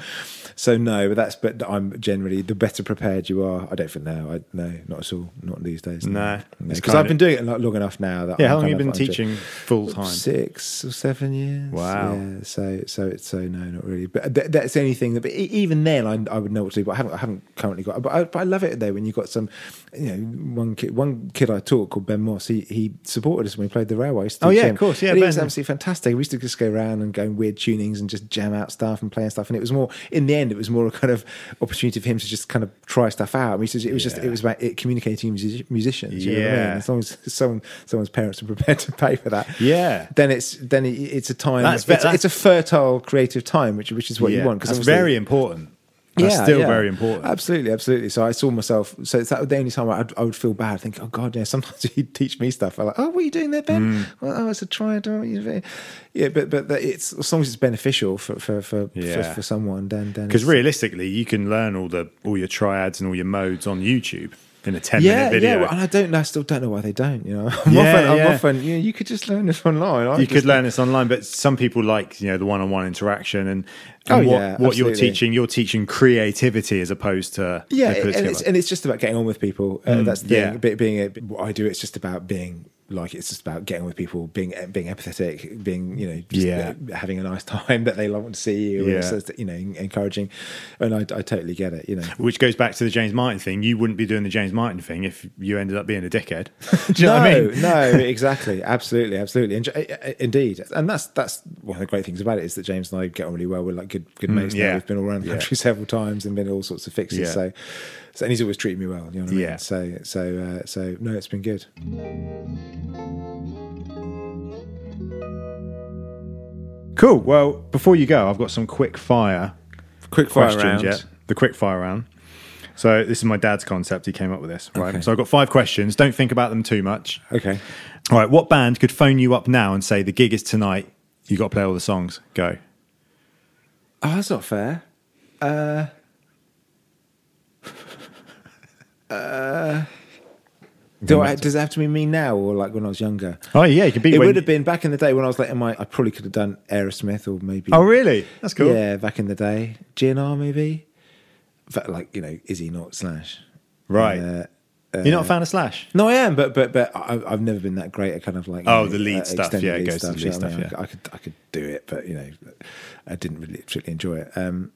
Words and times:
So 0.58 0.78
no, 0.78 1.08
but 1.08 1.16
that's 1.16 1.36
but 1.36 1.62
I'm 1.68 2.00
generally 2.00 2.40
the 2.40 2.54
better 2.54 2.82
prepared 2.82 3.28
you 3.28 3.44
are. 3.44 3.68
I 3.70 3.74
don't 3.74 3.90
think 3.90 4.06
now. 4.06 4.30
I 4.32 4.40
no, 4.54 4.72
not 4.88 5.00
at 5.00 5.12
all, 5.12 5.30
not 5.42 5.62
these 5.62 5.82
days. 5.82 6.06
No. 6.06 6.40
Because 6.66 6.80
kind 6.80 6.98
I've 6.98 7.08
been 7.08 7.18
doing 7.18 7.34
it 7.36 7.44
lo- 7.44 7.58
long 7.58 7.76
enough 7.76 8.00
now 8.00 8.24
that 8.24 8.40
Yeah, 8.40 8.46
I'm 8.46 8.48
how 8.48 8.54
long 8.56 8.62
have 8.64 8.70
you 8.70 8.76
been 8.78 8.92
teaching 8.92 9.36
full 9.36 9.88
time? 9.88 10.06
Six 10.06 10.82
or 10.82 10.92
seven 10.92 11.34
years. 11.34 11.70
Wow. 11.72 12.14
Yeah. 12.14 12.38
So 12.42 12.84
so 12.86 13.06
it's 13.06 13.26
so 13.28 13.40
no, 13.40 13.58
not 13.66 13.84
really. 13.84 14.06
But 14.06 14.34
th- 14.34 14.46
that's 14.48 14.72
the 14.72 14.80
only 14.80 14.94
thing 14.94 15.12
that. 15.12 15.20
But 15.20 15.32
even 15.32 15.84
then, 15.84 16.06
I, 16.06 16.34
I 16.34 16.38
would 16.38 16.52
know 16.52 16.64
what 16.64 16.72
to 16.72 16.80
do. 16.80 16.84
But 16.84 16.92
I 16.92 16.96
haven't. 16.96 17.12
I 17.12 17.16
haven't 17.18 17.42
currently 17.56 17.82
got. 17.82 18.00
But 18.02 18.12
I, 18.12 18.24
but 18.24 18.38
I 18.38 18.42
love 18.44 18.62
it 18.62 18.78
though 18.80 18.92
when 18.92 19.04
you 19.04 19.12
got 19.12 19.28
some. 19.28 19.48
You 19.96 20.14
know, 20.16 20.54
one 20.54 20.74
kid. 20.74 20.94
One 20.94 21.30
kid 21.32 21.50
I 21.50 21.58
taught 21.60 21.90
called 21.90 22.06
Ben 22.06 22.20
Moss. 22.20 22.46
He 22.48 22.60
he 22.62 22.92
supported 23.04 23.46
us 23.46 23.56
when 23.56 23.66
we 23.66 23.72
played 23.72 23.88
the 23.88 23.96
railway. 23.96 24.22
I 24.22 24.24
used 24.24 24.40
to 24.40 24.46
Oh, 24.46 24.50
yeah, 24.50 24.64
him. 24.64 24.74
of 24.74 24.78
course, 24.78 25.00
yeah, 25.02 25.10
And 25.10 25.20
Ben, 25.20 25.26
was 25.28 25.38
absolutely 25.38 25.64
fantastic. 25.66 26.12
We 26.14 26.18
used 26.20 26.30
to 26.32 26.38
just 26.38 26.58
go 26.58 26.70
around 26.70 27.02
and 27.02 27.12
go 27.14 27.22
in 27.22 27.36
weird 27.36 27.56
tunings 27.56 27.98
and 28.00 28.10
just 28.10 28.28
jam 28.28 28.52
out 28.54 28.70
stuff 28.72 29.00
and 29.02 29.10
playing 29.10 29.30
stuff. 29.30 29.48
And 29.48 29.56
it 29.56 29.60
was 29.60 29.72
more 29.72 29.88
in 30.10 30.26
the 30.26 30.34
end. 30.34 30.52
It 30.52 30.56
was 30.58 30.68
more 30.70 30.86
a 30.86 30.90
kind 30.90 31.10
of 31.12 31.24
opportunity 31.62 31.98
for 32.00 32.08
him 32.08 32.18
to 32.18 32.26
just 32.26 32.48
kind 32.48 32.62
of 32.62 32.70
try 32.86 33.08
stuff 33.08 33.34
out. 33.34 33.58
Mean, 33.58 33.68
it 33.72 33.92
was 33.92 34.02
just 34.02 34.18
Yeah. 34.18 34.24
it 34.24 34.30
was 34.30 34.40
about 34.40 34.62
it 34.62 34.76
communicating 34.76 35.32
music- 35.32 35.70
musicians. 35.70 36.24
You 36.26 36.32
know 36.32 36.38
what 36.40 36.46
I 36.48 36.50
mean? 36.52 36.60
Yeah. 36.64 36.74
As 36.76 36.88
long 36.88 36.98
as 36.98 37.18
someone 37.26 37.62
someone's 37.86 38.10
parents 38.10 38.42
are 38.42 38.46
prepared 38.46 38.78
to 38.80 38.92
pay 38.92 39.16
for 39.16 39.30
that 39.30 39.48
Yeah. 39.60 40.08
then 40.14 40.30
it's 40.30 40.56
then 40.60 40.84
it, 40.84 40.90
it's 40.98 41.30
a 41.30 41.34
time. 41.34 41.62
That's 41.62 41.88
it's, 41.88 42.04
ve- 42.04 42.10
it's 42.12 42.24
a 42.24 42.30
fertile 42.30 43.00
creative 43.00 43.44
time, 43.44 43.76
which 43.76 43.92
which 43.92 44.10
is 44.10 44.20
what 44.20 44.32
Yeah, 44.32 44.40
you 44.40 44.44
want. 44.46 44.60
that's 44.60 44.70
obviously- 44.72 44.92
very 44.92 45.16
important. 45.16 45.70
That's 46.16 46.42
still 46.42 46.60
very 46.60 46.88
important. 46.88 47.24
Absolutely, 47.26 47.70
absolutely. 47.70 48.08
So 48.08 48.24
I 48.24 48.32
saw 48.32 48.50
myself. 48.50 48.94
So 49.02 49.18
it's 49.18 49.30
that 49.30 49.48
the 49.48 49.56
only 49.58 49.70
time 49.70 49.90
I'd, 49.90 50.16
I 50.16 50.22
would 50.22 50.36
feel 50.36 50.54
bad. 50.54 50.80
Think, 50.80 50.98
oh 51.00 51.06
God, 51.06 51.36
yeah. 51.36 51.44
Sometimes 51.56 51.82
he'd 51.82 52.14
teach 52.14 52.40
me 52.40 52.50
stuff. 52.50 52.78
I'm 52.78 52.86
like, 52.86 52.98
oh, 52.98 53.08
what 53.10 53.18
are 53.18 53.22
you 53.22 53.30
doing 53.30 53.50
there, 53.50 53.62
Ben? 53.62 54.04
Mm. 54.04 54.06
Well, 54.20 54.34
oh, 54.36 54.48
it's 54.48 54.62
a 54.62 54.66
triad. 54.66 55.06
You- 55.06 55.62
yeah, 56.14 56.28
but 56.28 56.48
but 56.50 56.70
it's 56.70 57.12
as 57.12 57.30
long 57.32 57.42
as 57.42 57.48
it's 57.48 57.56
beneficial 57.56 58.16
for 58.18 58.36
for 58.40 58.62
for, 58.62 58.90
Yeah. 58.94 59.22
for, 59.28 59.34
for 59.34 59.42
someone, 59.42 59.88
then 59.88 60.12
then 60.14 60.28
Because 60.28 60.44
realistically, 60.44 61.08
you 61.08 61.24
can 61.24 61.50
learn 61.50 61.76
all 61.76 61.88
the 61.88 62.10
all 62.24 62.38
your 62.38 62.48
triads 62.48 63.00
and 63.00 63.08
all 63.08 63.14
your 63.14 63.26
modes 63.26 63.66
on 63.66 63.80
YouTube 63.82 64.32
in 64.66 64.74
a 64.74 64.80
ten 64.80 65.02
Yeah, 65.02 65.14
minute 65.14 65.30
video. 65.32 65.60
yeah, 65.60 65.70
and 65.70 65.80
I 65.80 65.86
don't. 65.86 66.14
I 66.14 66.22
still 66.22 66.42
don't 66.42 66.62
know 66.62 66.70
why 66.70 66.80
they 66.80 66.92
don't. 66.92 67.24
You 67.26 67.36
know, 67.36 67.48
I'm 67.66 67.72
Yeah, 67.72 67.80
often, 67.82 68.08
I'm 68.10 68.16
yeah. 68.18 68.28
often. 68.34 68.62
You, 68.62 68.72
know, 68.72 68.78
you 68.78 68.92
could 68.92 69.06
just 69.06 69.28
learn 69.28 69.46
this 69.46 69.64
online. 69.64 70.06
I 70.08 70.18
you 70.18 70.26
could 70.26 70.44
learn 70.44 70.64
this 70.64 70.78
online, 70.78 71.08
but 71.08 71.24
some 71.24 71.56
people 71.56 71.82
like 71.84 72.20
you 72.20 72.28
know 72.28 72.36
the 72.38 72.46
one-on-one 72.46 72.86
interaction 72.86 73.46
and, 73.48 73.64
and 74.08 74.26
Oh, 74.26 74.30
what, 74.30 74.40
yeah, 74.40 74.56
what 74.58 74.76
you're 74.76 74.94
teaching. 74.94 75.32
You're 75.32 75.46
teaching 75.46 75.86
creativity 75.86 76.80
as 76.80 76.90
opposed 76.90 77.34
to 77.34 77.64
Yeah, 77.70 77.92
they 77.92 78.00
put 78.00 78.08
it 78.10 78.16
and 78.16 78.26
it's, 78.26 78.42
and 78.42 78.56
it's 78.56 78.68
just 78.68 78.84
about 78.84 78.98
getting 78.98 79.16
on 79.16 79.24
with 79.24 79.40
people. 79.40 79.82
Uh, 79.86 80.02
that's 80.02 80.22
the 80.22 80.28
thing. 80.28 80.60
yeah. 80.62 80.74
Being 80.76 80.98
a, 81.00 81.08
what 81.20 81.42
I 81.44 81.52
do, 81.52 81.66
it's 81.66 81.80
just 81.80 81.96
about 81.96 82.26
being 82.26 82.66
like 82.88 83.14
it's 83.14 83.28
just 83.28 83.40
about 83.40 83.64
getting 83.64 83.84
with 83.84 83.96
people, 83.96 84.28
being 84.28 84.54
being 84.70 84.86
empathetic, 84.86 85.64
being 85.64 85.98
you 85.98 86.06
know, 86.08 86.22
just 86.28 86.46
Yeah. 86.46 86.74
having 86.94 87.18
a 87.18 87.22
nice 87.22 87.42
time 87.56 87.84
that 87.84 87.96
they 87.96 88.08
want 88.10 88.34
to 88.34 88.40
see 88.40 88.70
you. 88.70 88.86
Yeah. 88.86 89.04
And 89.08 89.30
you 89.36 89.44
know, 89.44 89.54
encouraging. 89.54 90.30
And 90.80 90.94
I, 90.94 90.98
I 91.00 91.22
totally 91.22 91.54
get 91.54 91.72
it. 91.72 91.88
You 91.88 91.96
know. 91.96 92.06
Which 92.18 92.38
goes 92.38 92.54
back 92.54 92.74
to 92.76 92.84
the 92.84 92.90
James 92.90 93.12
Martin 93.12 93.38
thing. 93.38 93.62
You 93.62 93.76
wouldn't 93.78 93.96
be 93.96 94.06
doing 94.06 94.22
the 94.22 94.28
James 94.28 94.52
Martin 94.52 94.80
thing 94.80 95.04
if 95.04 95.26
you 95.38 95.58
ended 95.58 95.76
up 95.76 95.86
being 95.86 96.04
a 96.04 96.08
dickhead. 96.08 96.48
Do 96.94 97.02
you 97.02 97.08
know 97.08 97.16
no, 97.16 97.22
what 97.22 97.32
I 97.32 97.40
mean? 97.50 97.60
no, 97.62 98.04
exactly, 98.06 98.62
absolutely, 98.62 99.16
absolutely, 99.16 99.56
and, 99.56 99.68
uh, 99.68 99.72
uh, 99.72 100.12
indeed, 100.18 100.62
and 100.74 100.88
that's 100.88 101.06
that's 101.08 101.42
one 101.62 101.76
of 101.76 101.80
the 101.80 101.86
great 101.86 102.04
things 102.04 102.20
about 102.20 102.38
it 102.38 102.44
is 102.44 102.54
that 102.54 102.62
James 102.62 102.92
and 102.92 103.00
I 103.02 103.08
get 103.08 103.26
on 103.26 103.32
really 103.32 103.46
well. 103.46 103.62
We're 103.64 103.72
like 103.72 103.88
good 103.88 104.06
good 104.16 104.30
mates 104.30 104.54
now. 104.54 104.60
Mm, 104.60 104.62
yeah. 104.64 104.74
We've 104.74 104.86
been 104.86 104.98
all 104.98 105.04
around 105.04 105.22
the 105.22 105.28
Yeah. 105.28 105.32
country 105.34 105.56
several 105.56 105.86
times 105.86 106.24
and 106.24 106.36
been 106.36 106.48
all 106.48 106.62
sorts 106.62 106.86
of 106.86 106.92
fixes. 106.92 107.18
Yeah. 107.18 107.26
So, 107.26 107.52
so, 108.16 108.24
and 108.24 108.30
he's 108.32 108.40
always 108.40 108.56
treated 108.56 108.78
me 108.80 108.86
well. 108.86 109.08
You 109.12 109.20
know 109.20 109.24
what 109.26 109.30
I 109.30 109.34
mean? 109.34 109.40
Yeah. 109.40 109.56
So, 109.56 109.98
so, 110.02 110.60
uh, 110.62 110.66
so 110.66 110.96
no, 111.00 111.12
it's 111.12 111.28
been 111.28 111.42
good. 111.42 111.64
Cool. 116.96 117.18
Well, 117.18 117.52
before 117.70 117.94
you 117.94 118.06
go, 118.06 118.28
I've 118.30 118.38
got 118.38 118.50
some 118.50 118.66
quick 118.66 118.96
fire 118.96 119.52
Quick 120.10 120.30
fire 120.30 120.44
questions. 120.52 120.64
round. 120.64 120.82
Yeah, 120.84 120.96
the 121.26 121.34
quick 121.34 121.54
fire 121.54 121.78
round. 121.80 122.04
So 122.74 123.04
this 123.04 123.18
is 123.18 123.24
my 123.24 123.36
dad's 123.36 123.64
concept. 123.64 124.06
He 124.06 124.12
came 124.12 124.32
up 124.32 124.40
with 124.40 124.48
this. 124.50 124.70
Right. 124.74 124.94
Okay. 124.94 125.00
So 125.02 125.10
I've 125.12 125.18
got 125.18 125.28
five 125.28 125.50
questions. 125.50 125.94
Don't 125.96 126.14
think 126.14 126.32
about 126.32 126.50
them 126.50 126.62
too 126.62 126.82
much. 126.82 127.20
Okay. 127.32 127.58
All 128.10 128.18
right. 128.18 128.30
What 128.30 128.48
band 128.48 128.80
could 128.80 128.92
phone 128.92 129.18
you 129.18 129.34
up 129.34 129.46
now 129.48 129.74
and 129.74 129.82
say 129.84 130.02
the 130.02 130.12
gig 130.12 130.32
is 130.32 130.42
tonight? 130.42 130.90
You 131.26 131.36
got 131.36 131.44
to 131.50 131.54
play 131.54 131.62
all 131.64 131.74
the 131.74 131.80
songs. 131.80 132.20
Go. 132.34 132.56
Oh, 134.02 134.14
that's 134.16 134.30
not 134.30 134.44
fair. 134.44 134.82
Uh, 135.40 135.86
uh, 139.10 139.84
do 141.04 141.20
I, 141.20 141.34
does 141.34 141.54
it 141.54 141.58
have 141.58 141.70
to 141.70 141.78
be 141.78 141.86
me 141.86 142.06
now 142.06 142.36
or 142.36 142.54
like 142.54 142.72
when 142.74 142.84
I 142.84 142.88
was 142.88 143.00
younger? 143.00 143.38
Oh 143.54 143.62
yeah, 143.64 143.84
you 143.84 143.92
could 143.92 144.02
be. 144.02 144.14
It 144.14 144.18
when- 144.18 144.28
would 144.28 144.36
have 144.36 144.46
been 144.46 144.62
back 144.64 144.84
in 144.84 144.90
the 144.90 144.96
day 144.96 145.12
when 145.12 145.24
I 145.24 145.28
was 145.28 145.38
like 145.38 145.50
in 145.50 145.58
my. 145.58 145.76
I 145.78 145.84
probably 145.84 146.10
could 146.10 146.24
have 146.24 146.32
done 146.32 146.56
Aerosmith 146.70 147.28
or 147.28 147.44
maybe. 147.44 147.72
Oh 147.72 147.82
really? 147.82 148.26
That's 148.40 148.54
cool. 148.54 148.72
Yeah, 148.72 148.96
back 148.96 149.18
in 149.18 149.26
the 149.28 149.34
day, 149.34 149.76
GNR 149.94 150.38
maybe. 150.38 150.86
But 151.72 151.88
like 151.90 152.14
you 152.16 152.22
know, 152.22 152.38
Izzy 152.46 152.70
not 152.70 152.94
Slash. 152.94 153.40
Right. 153.88 154.18
Uh, 154.18 154.46
You're 154.94 155.14
not 155.16 155.24
a 155.24 155.28
fan 155.28 155.42
of 155.42 155.48
Slash? 155.48 155.88
no, 155.94 156.08
I 156.08 156.14
am, 156.14 156.34
but 156.34 156.54
but 156.54 156.72
but 156.72 156.90
I, 156.96 157.20
I've 157.26 157.40
never 157.42 157.60
been 157.60 157.74
that 157.74 157.92
great 157.92 158.14
at 158.14 158.22
kind 158.22 158.38
of 158.38 158.48
like 158.48 158.64
Oh, 158.66 158.84
know, 158.84 158.88
the 158.88 158.98
lead 158.98 159.22
uh, 159.22 159.24
stuff, 159.24 159.52
yeah, 159.62 159.74
it 159.74 159.84
goes 159.84 160.00
to 160.00 160.12
the 160.12 160.12
lead 160.14 160.32
what 160.34 160.44
I 160.44 160.48
mean? 160.48 160.60
yeah. 160.72 160.80
I, 160.80 160.86
could 160.86 161.00
I 161.12 161.18
could 161.18 161.34
do 161.52 161.62
it, 161.62 161.84
but 161.86 162.08
you 162.08 162.14
know, 162.14 162.30
I 163.06 163.16
didn't 163.16 163.40
really 163.40 163.58
particularly 163.58 163.92
enjoy 163.92 164.16
it. 164.20 164.32
Um, 164.36 164.72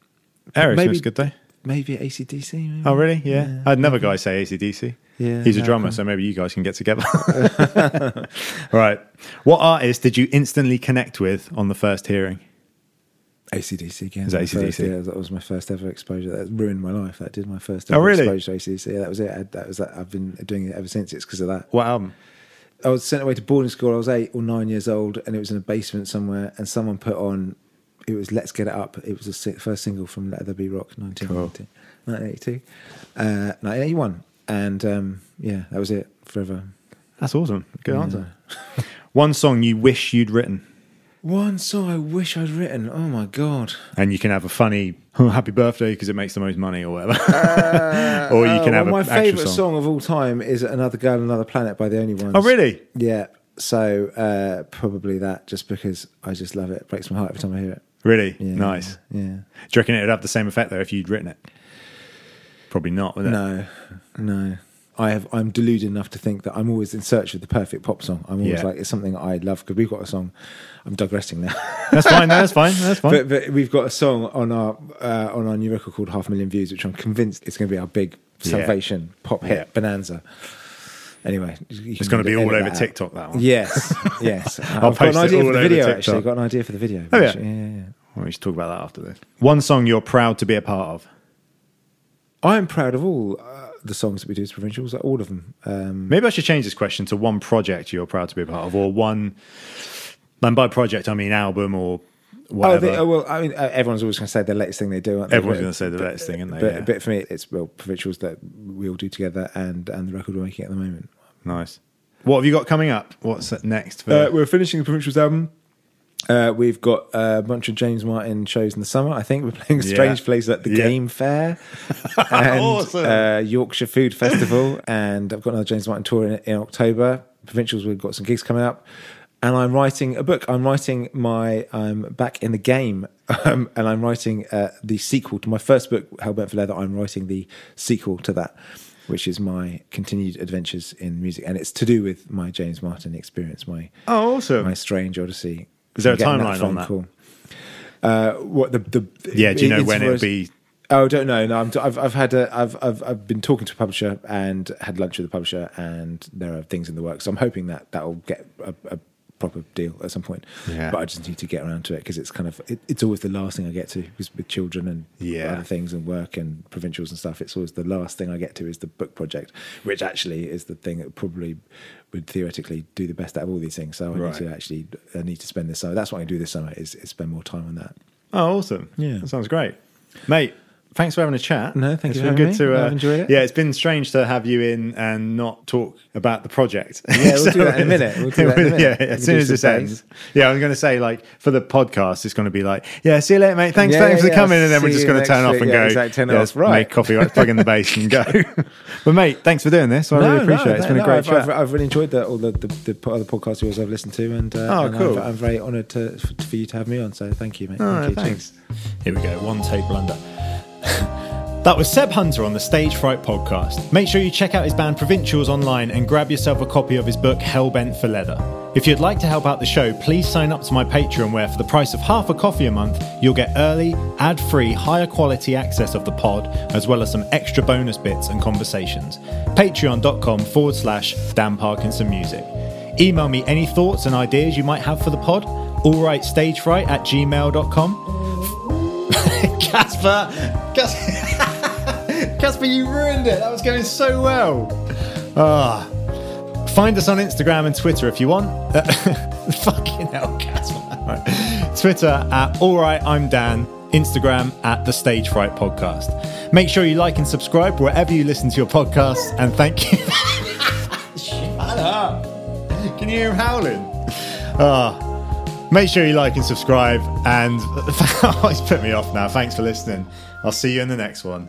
Aerosmith's 0.53 0.77
maybe- 0.77 1.01
good 1.01 1.15
though. 1.15 1.31
Maybe 1.65 1.97
ACDC. 1.97 2.53
Maybe? 2.55 2.83
Oh 2.87 2.95
really? 2.95 3.23
Yeah. 3.25 3.63
I 3.67 3.71
had 3.71 3.79
another 3.79 3.99
guy 3.99 4.17
say 4.17 4.43
ACDC. 4.43 4.95
Yeah, 5.19 5.43
He's 5.45 5.57
a 5.59 5.61
no, 5.61 5.67
drummer, 5.67 5.91
so 5.91 6.03
maybe 6.03 6.23
you 6.25 6.33
guys 6.33 6.55
can 6.55 6.63
get 6.63 6.75
together. 6.77 7.03
right. 8.73 9.01
What 9.45 9.59
artist 9.61 10.03
did 10.03 10.17
you 10.17 10.29
instantly 10.33 10.79
connect 10.79 11.21
with 11.21 11.51
on 11.57 11.69
the 11.69 11.75
first 11.75 12.07
hearing? 12.07 12.41
ACDC 13.53 14.03
again. 14.07 14.27
Is 14.29 14.33
that 14.33 14.43
AC/DC? 14.43 14.65
First, 14.65 14.79
yeah, 14.81 14.99
that 15.01 15.17
was 15.17 15.31
my 15.31 15.41
first 15.41 15.71
ever 15.71 15.89
exposure. 15.91 16.31
That 16.31 16.51
ruined 16.53 16.81
my 16.81 16.93
life. 16.93 17.19
That 17.19 17.33
did 17.33 17.47
my 17.49 17.59
first 17.59 17.91
Oh, 17.93 17.99
really? 17.99 18.21
exposure 18.23 18.59
to 18.59 18.71
ACDC. 18.71 18.93
Yeah, 18.95 19.01
that 19.01 19.09
was 19.09 19.21
it. 19.21 19.31
I, 19.31 19.43
that 19.43 19.67
was 19.69 19.77
that. 19.79 19.91
I've 19.97 20.11
been 20.11 20.31
doing 20.47 20.69
it 20.69 20.75
ever 20.77 20.87
since. 20.89 21.13
It's 21.13 21.25
because 21.25 21.41
of 21.41 21.49
that. 21.49 21.67
What 21.73 21.87
album? 21.87 22.15
I 22.85 22.89
was 22.89 23.05
sent 23.05 23.23
away 23.23 23.35
to 23.35 23.43
boarding 23.43 23.69
school. 23.69 23.93
I 23.93 23.97
was 23.97 24.09
eight 24.09 24.31
or 24.33 24.41
nine 24.41 24.69
years 24.69 24.87
old, 24.89 25.19
and 25.27 25.35
it 25.35 25.39
was 25.39 25.51
in 25.51 25.57
a 25.57 25.61
basement 25.61 26.07
somewhere. 26.09 26.53
And 26.57 26.69
someone 26.69 26.97
put 26.97 27.17
on, 27.17 27.57
it 28.15 28.19
was 28.19 28.33
"Let's 28.33 28.53
Get 28.53 28.67
It 28.67 28.75
Up." 28.75 28.99
It 28.99 29.17
was 29.17 29.27
the 29.27 29.33
si- 29.33 29.53
first 29.53 29.83
single 29.85 30.07
from 30.07 30.31
Let 30.31 30.45
There 30.45 30.55
Be 30.55 30.69
Rock, 30.69 30.91
1990, 30.97 31.67
1982, 32.05 32.61
uh, 33.17 33.55
1981, 33.61 34.23
and 34.49 34.85
um, 34.85 35.21
yeah, 35.39 35.65
that 35.71 35.79
was 35.79 35.91
it 35.91 36.09
forever. 36.25 36.65
That's 37.21 37.35
awesome. 37.35 37.67
Good 37.85 37.97
answer. 37.97 38.33
One 39.13 39.35
song 39.35 39.63
you 39.63 39.77
wish 39.77 40.13
you'd 40.13 40.31
written, 40.31 40.65
One 41.23 41.59
song 41.59 41.91
I 41.91 41.99
wish 41.99 42.37
I'd 42.37 42.49
written. 42.49 42.89
Oh 42.89 43.09
my 43.09 43.27
god! 43.27 43.75
and 43.97 44.13
you 44.13 44.19
can 44.19 44.31
have 44.31 44.45
a 44.45 44.49
funny 44.49 44.95
oh, 45.19 45.29
"Happy 45.39 45.51
Birthday" 45.53 45.93
because 45.93 46.09
it 46.09 46.15
makes 46.17 46.35
the 46.35 46.41
most 46.41 46.57
money 46.57 46.85
or 46.85 46.93
whatever, 46.95 47.19
or 48.33 48.47
you 48.47 48.61
can 48.65 48.73
Uh, 48.75 48.79
have 48.79 48.87
well, 48.87 48.95
my 48.95 49.03
favourite 49.05 49.45
song. 49.49 49.55
song. 49.57 49.77
of 49.77 49.87
all 49.87 50.01
time 50.01 50.41
is 50.41 50.63
"Another 50.63 50.97
Girl, 50.97 51.21
Another 51.23 51.45
Planet" 51.45 51.77
by 51.77 51.89
the 51.89 51.99
Only 52.01 52.15
Ones. 52.15 52.33
Oh 52.35 52.43
really? 52.43 52.81
Yeah. 52.95 53.27
So 53.59 54.07
uh, 54.17 54.63
probably 54.71 55.19
that, 55.19 55.47
just 55.47 55.69
because 55.69 56.07
I 56.25 56.33
just 56.33 56.57
love 56.57 56.71
it. 56.71 56.83
it. 56.83 56.89
Breaks 56.89 57.11
my 57.11 57.19
heart 57.19 57.31
every 57.33 57.43
time 57.43 57.55
I 57.55 57.61
hear 57.61 57.73
it. 57.73 57.83
Really 58.05 58.37
Yeah, 58.39 58.55
nice. 58.55 58.97
Yeah. 59.11 59.21
Do 59.21 59.43
you 59.75 59.81
reckon 59.81 59.95
it'd 59.95 60.09
have 60.09 60.23
the 60.23 60.29
same 60.29 60.47
effect 60.49 60.71
though 60.71 60.81
if 60.81 60.93
you'd 60.93 61.09
written 61.09 61.29
it? 61.29 61.37
Probably 62.71 62.91
not. 62.91 63.17
Would 63.17 63.27
it? 63.27 63.31
No, 63.31 63.67
no. 64.19 64.57
I 64.99 65.11
have. 65.11 65.27
I'm 65.33 65.51
deluded 65.51 65.89
enough 65.89 66.11
to 66.11 66.19
think 66.19 66.43
that 66.43 66.55
I'm 66.57 66.69
always 66.69 66.93
in 66.93 67.01
search 67.01 67.33
of 67.35 67.41
the 67.41 67.47
perfect 67.47 67.83
pop 67.83 68.03
song. 68.03 68.23
I'm 68.29 68.41
always 68.41 68.61
Yeah. 68.61 68.67
like 68.67 68.77
it's 68.77 68.89
something 68.89 69.17
I 69.17 69.37
love 69.39 69.61
because 69.61 69.77
we've 69.77 69.89
got 69.89 70.03
a 70.03 70.07
song. 70.07 70.31
I'm 70.85 70.95
digressing 70.95 71.41
now, 71.43 71.55
That's 71.91 72.07
fine. 72.07 72.29
No, 72.29 72.37
that's 72.39 72.53
fine. 72.53 72.75
That's 72.79 73.01
fine. 73.01 73.13
but, 73.13 73.29
but 73.29 73.51
we've 73.51 73.71
got 73.71 73.87
a 73.87 73.91
song 73.91 74.27
on 74.27 74.53
our 74.53 74.77
uh, 75.01 75.31
on 75.33 75.47
our 75.47 75.57
new 75.57 75.73
record 75.73 75.95
called 75.95 76.11
Half 76.11 76.29
a 76.29 76.31
Million 76.31 76.51
Views, 76.51 76.71
which 76.71 76.85
I'm 76.85 76.93
convinced 76.93 77.47
is 77.47 77.57
going 77.57 77.69
to 77.69 77.75
be 77.75 77.79
our 77.79 77.87
big 77.87 78.17
Yeah. 78.43 78.51
salvation 78.59 79.15
pop 79.23 79.43
hit 79.43 79.57
Yeah. 79.59 79.65
bonanza. 79.73 80.23
Anyway, 81.25 81.57
it's 81.69 82.09
going 82.09 82.23
to 82.25 82.29
be 82.29 82.35
all 82.35 82.45
over 82.45 82.61
that 82.63 82.73
out. 82.73 82.79
TikTok. 82.79 83.13
That 83.13 83.31
one. 83.31 83.41
Yes, 83.41 83.95
yes. 84.23 84.59
I'll 84.61 84.77
I've 84.77 84.81
got 84.81 84.97
post 84.97 85.17
an 85.19 85.23
it 85.23 85.27
idea 85.27 85.39
all 85.39 85.47
for 85.47 85.53
the 85.53 85.61
video. 85.61 85.77
TikTok. 85.85 85.97
Actually, 85.99 86.17
I've 86.19 86.25
got 86.25 86.39
an 86.39 86.45
idea 86.45 86.65
for 86.65 86.73
the 86.73 86.79
video. 86.79 87.07
Oh, 87.13 87.21
yeah? 87.21 87.29
actually. 87.29 87.45
yeah, 87.45 87.67
yeah. 87.77 87.83
Well, 88.17 88.25
we 88.25 88.33
should 88.33 88.41
talk 88.43 88.55
about 88.55 88.69
that 88.69 88.83
after 88.85 89.01
this. 89.03 89.19
One 89.39 89.61
song 89.61 89.87
you're 89.87 90.01
proud 90.01 90.39
to 90.39 90.47
be 90.47 90.55
a 90.55 90.63
part 90.63 90.89
of. 90.89 91.09
I'm 92.43 92.67
proud 92.67 92.95
of 92.95 93.05
all 93.05 93.39
uh, 93.41 93.69
the 93.85 93.93
songs 93.93 94.23
that 94.23 94.29
we 94.29 94.35
do 94.35 94.43
as 94.43 94.53
provincials, 94.53 94.95
like 94.95 95.05
all 95.05 95.21
of 95.21 95.29
them. 95.29 95.55
Um, 95.67 96.09
Maybe 96.09 96.27
I 96.27 96.31
should 96.31 96.45
change 96.45 96.65
this 96.65 96.75
question 96.75 97.05
to 97.07 97.17
one 97.17 97.39
project 97.39 97.93
you're 97.93 98.07
proud 98.07 98.31
to 98.31 98.35
be 98.35 98.43
a 98.43 98.47
part 98.47 98.67
of, 98.67 98.75
or 98.75 98.91
one. 98.91 99.37
And 100.43 100.57
by 100.57 100.69
project, 100.69 101.07
I 101.09 101.13
mean 101.15 101.33
album 101.33 101.75
or 101.75 102.01
Oh, 102.53 102.79
they, 102.79 102.97
oh, 102.97 103.07
well, 103.07 103.25
I 103.29 103.41
mean, 103.41 103.53
uh, 103.55 103.69
everyone's 103.73 104.03
always 104.03 104.19
going 104.19 104.27
to 104.27 104.31
say 104.31 104.43
the 104.43 104.55
latest 104.55 104.79
thing 104.79 104.91
they 104.91 105.01
do. 105.01 105.21
Aren't 105.21 105.31
they? 105.31 105.37
Everyone's 105.37 105.61
gonna 105.61 105.73
say 105.73 105.89
the 105.89 105.99
but- 105.99 106.05
latest 106.07 106.27
thing, 106.27 106.41
aren't 106.41 106.53
they? 106.53 106.61
But, 106.61 106.75
Yeah. 106.75 106.81
but 106.81 107.03
for 107.03 107.11
me, 107.11 107.25
it's 107.31 107.51
well, 107.53 107.67
provincials 107.69 108.19
that 108.19 108.39
we 108.67 108.89
all 108.89 108.97
do 108.97 109.09
together, 109.09 109.51
and 109.55 109.89
and 109.89 110.09
the 110.09 110.13
record 110.13 110.35
we're 110.37 110.45
making 110.45 110.65
at 110.65 110.71
the 110.71 110.77
moment. 110.77 111.09
nice. 111.45 111.81
What 112.25 112.37
have 112.37 112.45
you 112.45 112.53
got 112.53 112.67
coming 112.67 112.91
up? 112.91 113.15
What's 113.23 113.51
next? 113.65 114.03
For, 114.03 114.13
Uh, 114.13 114.31
we're 114.31 114.45
finishing 114.47 114.79
the 114.81 114.85
provincials 114.85 115.17
album. 115.17 115.51
Uh, 116.29 116.53
we've 116.55 116.79
got 116.83 117.07
a 117.15 117.41
bunch 117.41 117.71
of 117.71 117.75
James 117.77 118.05
Martin 118.05 118.45
shows 118.45 118.75
in 118.75 118.81
the 118.81 118.85
summer. 118.87 119.11
I 119.11 119.23
think 119.23 119.43
we're 119.43 119.53
playing 119.53 119.81
a 119.81 119.85
Yeah. 119.85 119.91
strange 119.95 120.25
place 120.27 120.47
at 120.51 120.63
the 120.63 120.69
Yeah. 120.71 120.77
Game 120.89 121.09
Fair 121.09 121.59
and 122.31 122.61
Awesome. 122.61 123.07
uh, 123.07 123.39
Yorkshire 123.39 123.87
Food 123.87 124.15
Festival, 124.15 124.81
and 124.87 125.33
I've 125.33 125.41
got 125.41 125.51
another 125.55 125.65
James 125.65 125.89
Martin 125.89 126.05
tour 126.05 126.27
in, 126.27 126.41
in 126.45 126.57
October. 126.57 127.23
Provincials, 127.47 127.87
we've 127.87 127.97
got 127.97 128.15
some 128.15 128.27
gigs 128.27 128.43
coming 128.43 128.63
up, 128.63 128.85
and 129.43 129.57
I'm 129.57 129.73
writing 129.73 130.17
a 130.17 130.23
book. 130.23 130.45
I'm 130.49 130.67
writing 130.67 131.09
my 131.13 131.67
I'm 131.73 132.03
back 132.03 132.43
in 132.43 132.53
the 132.53 132.59
game, 132.59 133.07
um, 133.45 133.71
and 133.77 133.89
I'm 133.89 134.03
writing 134.03 134.47
uh, 134.49 134.71
the 134.83 134.99
sequel 134.99 135.39
to 135.41 135.49
my 135.49 135.59
first 135.59 135.91
book, 135.91 136.11
Hellbent 136.19 136.51
for 136.51 136.57
Leather. 136.57 136.75
I'm 136.75 136.95
writing 136.95 137.27
the 137.27 137.47
sequel 137.77 138.19
to 138.19 138.33
that. 138.35 138.55
Which 139.07 139.27
is 139.27 139.41
my 139.41 139.81
continued 139.91 140.37
adventures 140.37 140.93
in 140.93 141.21
music, 141.21 141.43
and 141.45 141.57
it's 141.57 141.73
to 141.73 141.85
do 141.85 142.05
with 142.05 142.31
my 142.31 142.53
James 142.53 142.81
Martin 142.81 143.13
experience, 143.17 143.67
my 143.67 143.91
oh, 144.07 144.37
awesome. 144.37 144.65
my 144.65 144.75
strange 144.75 145.19
odyssey. 145.19 145.67
Is 145.97 146.05
there 146.05 146.15
a 146.15 146.17
timeline 146.17 146.63
on 146.63 146.77
that? 146.77 146.87
call. 146.87 147.07
Uh, 148.05 148.35
what 148.35 148.71
the 148.71 148.79
the 148.79 149.07
yeah, 149.35 149.53
do 149.53 149.65
you 149.65 149.69
know 149.69 149.83
when 149.83 150.03
it'll 150.03 150.19
be? 150.19 150.49
Oh, 150.91 151.07
I 151.07 151.09
don't 151.09 151.27
know. 151.27 151.45
No, 151.45 151.61
I'm, 151.61 151.73
I've 151.81 151.99
I've 151.99 152.15
had 152.15 152.35
a, 152.35 152.57
I've 152.57 152.77
I've 152.81 153.03
I've 153.03 153.27
been 153.27 153.41
talking 153.41 153.67
to 153.67 153.73
a 153.73 153.77
publisher 153.77 154.21
and 154.29 154.71
had 154.81 155.01
lunch 155.01 155.19
with 155.19 155.27
the 155.27 155.31
publisher, 155.31 155.71
and 155.77 156.29
there 156.33 156.57
are 156.57 156.63
things 156.63 156.89
in 156.89 156.95
the 156.95 157.03
works. 157.03 157.25
So 157.25 157.31
I'm 157.31 157.37
hoping 157.37 157.67
that 157.67 157.91
that 157.91 158.05
will 158.05 158.23
get 158.27 158.47
a, 158.63 158.75
a 158.91 158.99
proper 159.41 159.65
deal 159.75 159.97
at 160.05 160.13
some 160.13 160.23
point. 160.23 160.47
Yeah. 160.69 160.93
But 160.93 160.99
I 160.99 161.05
just 161.07 161.27
need 161.27 161.39
to 161.39 161.47
get 161.47 161.63
around 161.65 161.85
to 161.87 161.95
it 161.95 161.99
because 161.99 162.17
it's 162.19 162.31
kind 162.31 162.47
of 162.49 162.61
it, 162.69 162.79
it's 162.87 163.03
always 163.03 163.21
the 163.21 163.29
last 163.29 163.57
thing 163.57 163.67
I 163.67 163.71
get 163.71 163.89
to 163.89 164.03
because 164.03 164.33
with 164.37 164.47
children 164.47 164.87
and 164.87 165.07
Yeah. 165.19 165.55
other 165.55 165.65
things 165.65 165.93
and 165.93 166.07
work 166.07 166.37
and 166.37 166.69
provincials 166.71 167.11
and 167.11 167.19
stuff. 167.19 167.41
It's 167.43 167.57
always 167.57 167.73
the 167.73 167.83
last 167.83 168.17
thing 168.17 168.31
I 168.31 168.37
get 168.37 168.55
to 168.57 168.69
is 168.69 168.79
the 168.79 168.87
book 168.87 169.17
project, 169.17 169.51
which 169.83 170.03
actually 170.03 170.49
is 170.49 170.65
the 170.65 170.77
thing 170.77 170.99
that 170.99 171.17
probably 171.17 171.57
would 172.13 172.27
theoretically 172.29 172.85
do 172.95 173.07
the 173.09 173.15
best 173.15 173.37
out 173.37 173.45
of 173.45 173.51
all 173.51 173.59
these 173.59 173.75
things. 173.77 173.97
So 173.97 174.13
I 174.13 174.17
Right. 174.17 174.33
need 174.41 174.47
to 174.47 174.53
actually 174.55 174.87
I 175.15 175.23
need 175.23 175.41
to 175.41 175.47
spend 175.49 175.69
this 175.69 175.81
summer. 175.81 175.95
That's 175.95 176.13
what 176.13 176.21
I 176.21 176.25
do 176.25 176.39
this 176.39 176.51
summer 176.53 176.73
is, 176.77 176.95
is 176.95 177.11
spend 177.11 177.31
more 177.33 177.43
time 177.43 177.67
on 177.67 177.75
that. 177.77 177.97
Oh, 178.33 178.59
awesome. 178.59 178.91
Yeah. 178.97 179.19
that 179.19 179.29
sounds 179.29 179.49
great, 179.49 179.75
mate. 180.29 180.55
Thanks 180.95 181.15
for 181.15 181.21
having 181.21 181.35
a 181.35 181.39
chat. 181.39 181.77
No, 181.77 181.95
thank 181.95 182.17
It's 182.17 182.21
for 182.21 182.31
good 182.35 182.49
having 182.49 182.53
me. 182.53 182.59
to. 182.59 182.77
Uh, 182.77 182.87
I've 182.91 183.05
it. 183.05 183.31
Yeah, 183.31 183.41
it's 183.43 183.53
been 183.53 183.73
strange 183.73 184.11
to 184.11 184.27
have 184.27 184.45
you 184.45 184.61
in 184.61 184.93
and 184.97 185.37
not 185.37 185.65
talk 185.69 185.97
about 186.17 186.43
the 186.43 186.49
project. 186.49 187.03
Yeah, 187.09 187.35
we'll 187.35 187.45
do 187.53 187.65
that 187.65 187.77
in 187.77 187.83
a 187.83 187.85
minute. 187.85 188.17
We'll 188.19 188.31
do 188.31 188.47
that 188.47 188.59
in 188.59 188.67
a 188.67 188.71
minute. 188.77 188.81
yeah, 189.01 189.07
as 189.07 189.25
soon 189.25 189.37
as 189.39 189.47
this 189.49 189.63
ends. 189.63 190.03
Yeah, 190.35 190.49
I 190.49 190.53
was 190.53 190.59
going 190.59 190.73
to 190.73 190.77
say 190.77 190.99
like 190.99 191.25
for 191.39 191.53
the 191.53 191.61
podcast, 191.61 192.25
it's 192.25 192.35
going 192.35 192.47
to 192.47 192.51
be 192.51 192.65
like, 192.65 192.85
yeah, 193.05 193.21
see 193.21 193.35
you 193.35 193.41
later, 193.41 193.55
mate. 193.55 193.73
Thanks, 193.73 193.95
Yeah, 193.95 194.01
thanks 194.09 194.25
yeah, 194.25 194.31
for 194.31 194.35
coming, 194.35 194.59
and 194.59 194.73
then 194.73 194.83
we're 194.83 194.91
just 194.91 195.07
going 195.07 195.21
to 195.21 195.25
turn 195.27 195.45
off 195.45 195.61
and 195.61 195.67
Yeah, 195.69 195.75
go. 195.75 195.85
exactly, 195.87 196.13
turn 196.13 196.29
yeah, 196.29 196.43
off. 196.43 196.57
Right. 196.57 196.71
Make 196.81 196.91
coffee, 196.91 197.17
like, 197.17 197.35
plug 197.35 197.49
in 197.49 197.55
the 197.57 197.65
bass, 197.65 197.97
and 197.97 198.11
go. 198.11 198.25
but 199.05 199.13
mate, 199.13 199.45
thanks 199.45 199.63
for 199.63 199.71
doing 199.71 199.91
this. 199.91 200.11
I 200.11 200.19
really 200.19 200.43
appreciate 200.43 200.73
it. 200.73 200.79
It's 200.79 200.87
been 200.87 200.99
a 200.99 201.05
great 201.05 201.19
I've, 201.19 201.25
chat. 201.27 201.43
I've, 201.43 201.51
I've 201.51 201.73
really 201.73 201.85
enjoyed 201.85 202.11
the, 202.11 202.27
all 202.27 202.37
the, 202.37 202.51
the, 202.51 202.67
the 202.93 203.11
other 203.11 203.25
podcasts 203.25 203.63
yours 203.63 203.79
I've 203.79 203.91
listened 203.91 204.15
to, 204.15 204.35
and, 204.35 204.55
uh, 204.57 204.59
Oh, 204.91 204.99
cool. 204.99 205.19
I'm, 205.21 205.35
very 205.35 205.61
honoured 205.61 205.89
to 205.91 206.19
for, 206.19 206.57
you 206.57 206.67
to 206.67 206.79
have 206.79 206.89
me 206.89 206.99
on. 207.01 207.13
So 207.13 207.31
thank 207.33 207.61
you, 207.61 207.69
mate. 207.69 207.79
Thanks. 207.79 208.53
Here 209.05 209.15
we 209.15 209.23
go, 209.23 209.39
one 209.45 209.63
take 209.63 209.87
blunder. 209.87 210.19
that 211.65 211.77
was 211.77 211.91
Seb 211.91 212.11
Hunter 212.11 212.45
on 212.45 212.53
the 212.53 212.61
Stage 212.61 212.97
Fright 212.97 213.23
podcast. 213.23 213.93
Make 213.93 214.09
sure 214.09 214.21
you 214.21 214.31
check 214.31 214.55
out 214.55 214.65
his 214.65 214.75
band 214.75 214.97
Provincials 214.97 215.49
online 215.49 215.91
and 215.91 216.09
grab 216.09 216.31
yourself 216.31 216.61
a 216.61 216.67
copy 216.67 216.97
of 216.97 217.07
his 217.07 217.17
book 217.17 217.39
Hellbent 217.39 218.01
for 218.01 218.09
Leather. 218.09 218.37
If 218.75 218.87
you'd 218.87 219.01
like 219.01 219.19
to 219.19 219.27
help 219.27 219.47
out 219.47 219.59
the 219.59 219.67
show, 219.67 219.93
please 219.95 220.29
sign 220.29 220.53
up 220.53 220.63
to 220.63 220.73
my 220.73 220.85
Patreon 220.85 221.33
where 221.33 221.49
for 221.49 221.59
the 221.59 221.65
price 221.65 221.93
of 221.93 222.01
half 222.01 222.31
a 222.31 222.35
coffee 222.35 222.67
a 222.67 222.71
month, 222.71 223.03
you'll 223.21 223.35
get 223.35 223.51
early, 223.57 223.95
ad-free, 224.21 224.73
higher 224.73 225.09
quality 225.09 225.57
access 225.57 225.97
of 225.97 226.05
the 226.05 226.13
pod, 226.13 226.47
as 226.73 226.87
well 226.87 227.03
as 227.03 227.11
some 227.11 227.25
extra 227.33 227.65
bonus 227.65 227.99
bits 227.99 228.29
and 228.29 228.41
conversations. 228.41 229.19
Patreon.com 229.57 230.39
forward 230.39 230.77
slash 230.77 231.15
Dan 231.35 231.57
Parkinson 231.57 232.09
Music. 232.09 232.45
Email 233.01 233.29
me 233.29 233.43
any 233.47 233.67
thoughts 233.67 234.07
and 234.07 234.15
ideas 234.15 234.57
you 234.57 234.63
might 234.63 234.83
have 234.83 235.03
for 235.03 235.11
the 235.11 235.17
pod. 235.17 235.45
Alrightstagefright 235.85 236.87
at 236.89 237.01
gmail.com. 237.01 238.20
Casper! 239.61 240.31
Casper, 242.39 242.65
you 242.65 242.89
ruined 242.89 243.27
it. 243.27 243.39
That 243.41 243.51
was 243.51 243.63
going 243.63 243.83
so 243.83 244.23
well. 244.23 244.69
Ah. 245.37 245.87
Find 246.75 246.97
us 246.99 247.09
on 247.09 247.19
Instagram 247.19 247.67
and 247.67 247.75
Twitter 247.75 248.09
if 248.09 248.21
you 248.21 248.29
want. 248.29 248.47
Fucking 249.65 250.07
hell, 250.09 250.37
Casper. 250.39 250.79
Right. 251.07 251.73
Twitter 251.77 252.27
at 252.31 252.61
All 252.61 252.79
Right, 252.79 253.03
I'm 253.03 253.29
Dan, 253.29 253.67
Instagram 253.93 254.53
at 254.65 254.85
The 254.85 254.93
Stage 254.93 255.29
Fright 255.31 255.55
Podcast. 255.57 256.53
Make 256.53 256.69
sure 256.69 256.85
you 256.85 256.95
like 256.95 257.19
and 257.19 257.27
subscribe 257.27 257.81
wherever 257.81 258.13
you 258.13 258.25
listen 258.25 258.51
to 258.51 258.57
your 258.57 258.67
podcasts, 258.67 259.35
and 259.39 259.53
thank 259.55 259.93
you. 259.93 259.99
Shut 261.17 261.79
up. 261.79 262.25
Can 262.99 263.09
you 263.09 263.17
hear 263.17 263.31
him 263.31 263.37
howling? 263.37 263.85
Ah. 264.59 265.10
Make 265.73 265.89
sure 265.89 266.05
you 266.05 266.15
like 266.15 266.35
and 266.35 266.45
subscribe, 266.45 267.01
and 267.25 267.61
it's 267.89 268.61
put 268.63 268.83
me 268.83 268.91
off 268.91 269.15
now. 269.15 269.29
Thanks 269.29 269.55
for 269.55 269.63
listening. 269.63 270.05
I'll 270.43 270.51
see 270.51 270.75
you 270.75 270.83
in 270.83 270.89
the 270.89 270.97
next 270.97 271.23
one. 271.23 271.49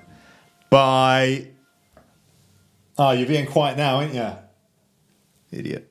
Bye. 0.69 1.47
Oh, 2.99 3.11
you're 3.11 3.27
being 3.27 3.47
quiet 3.47 3.77
now, 3.77 3.95
aren't 3.95 4.13
you? 4.13 4.31
Idiot. 5.51 5.90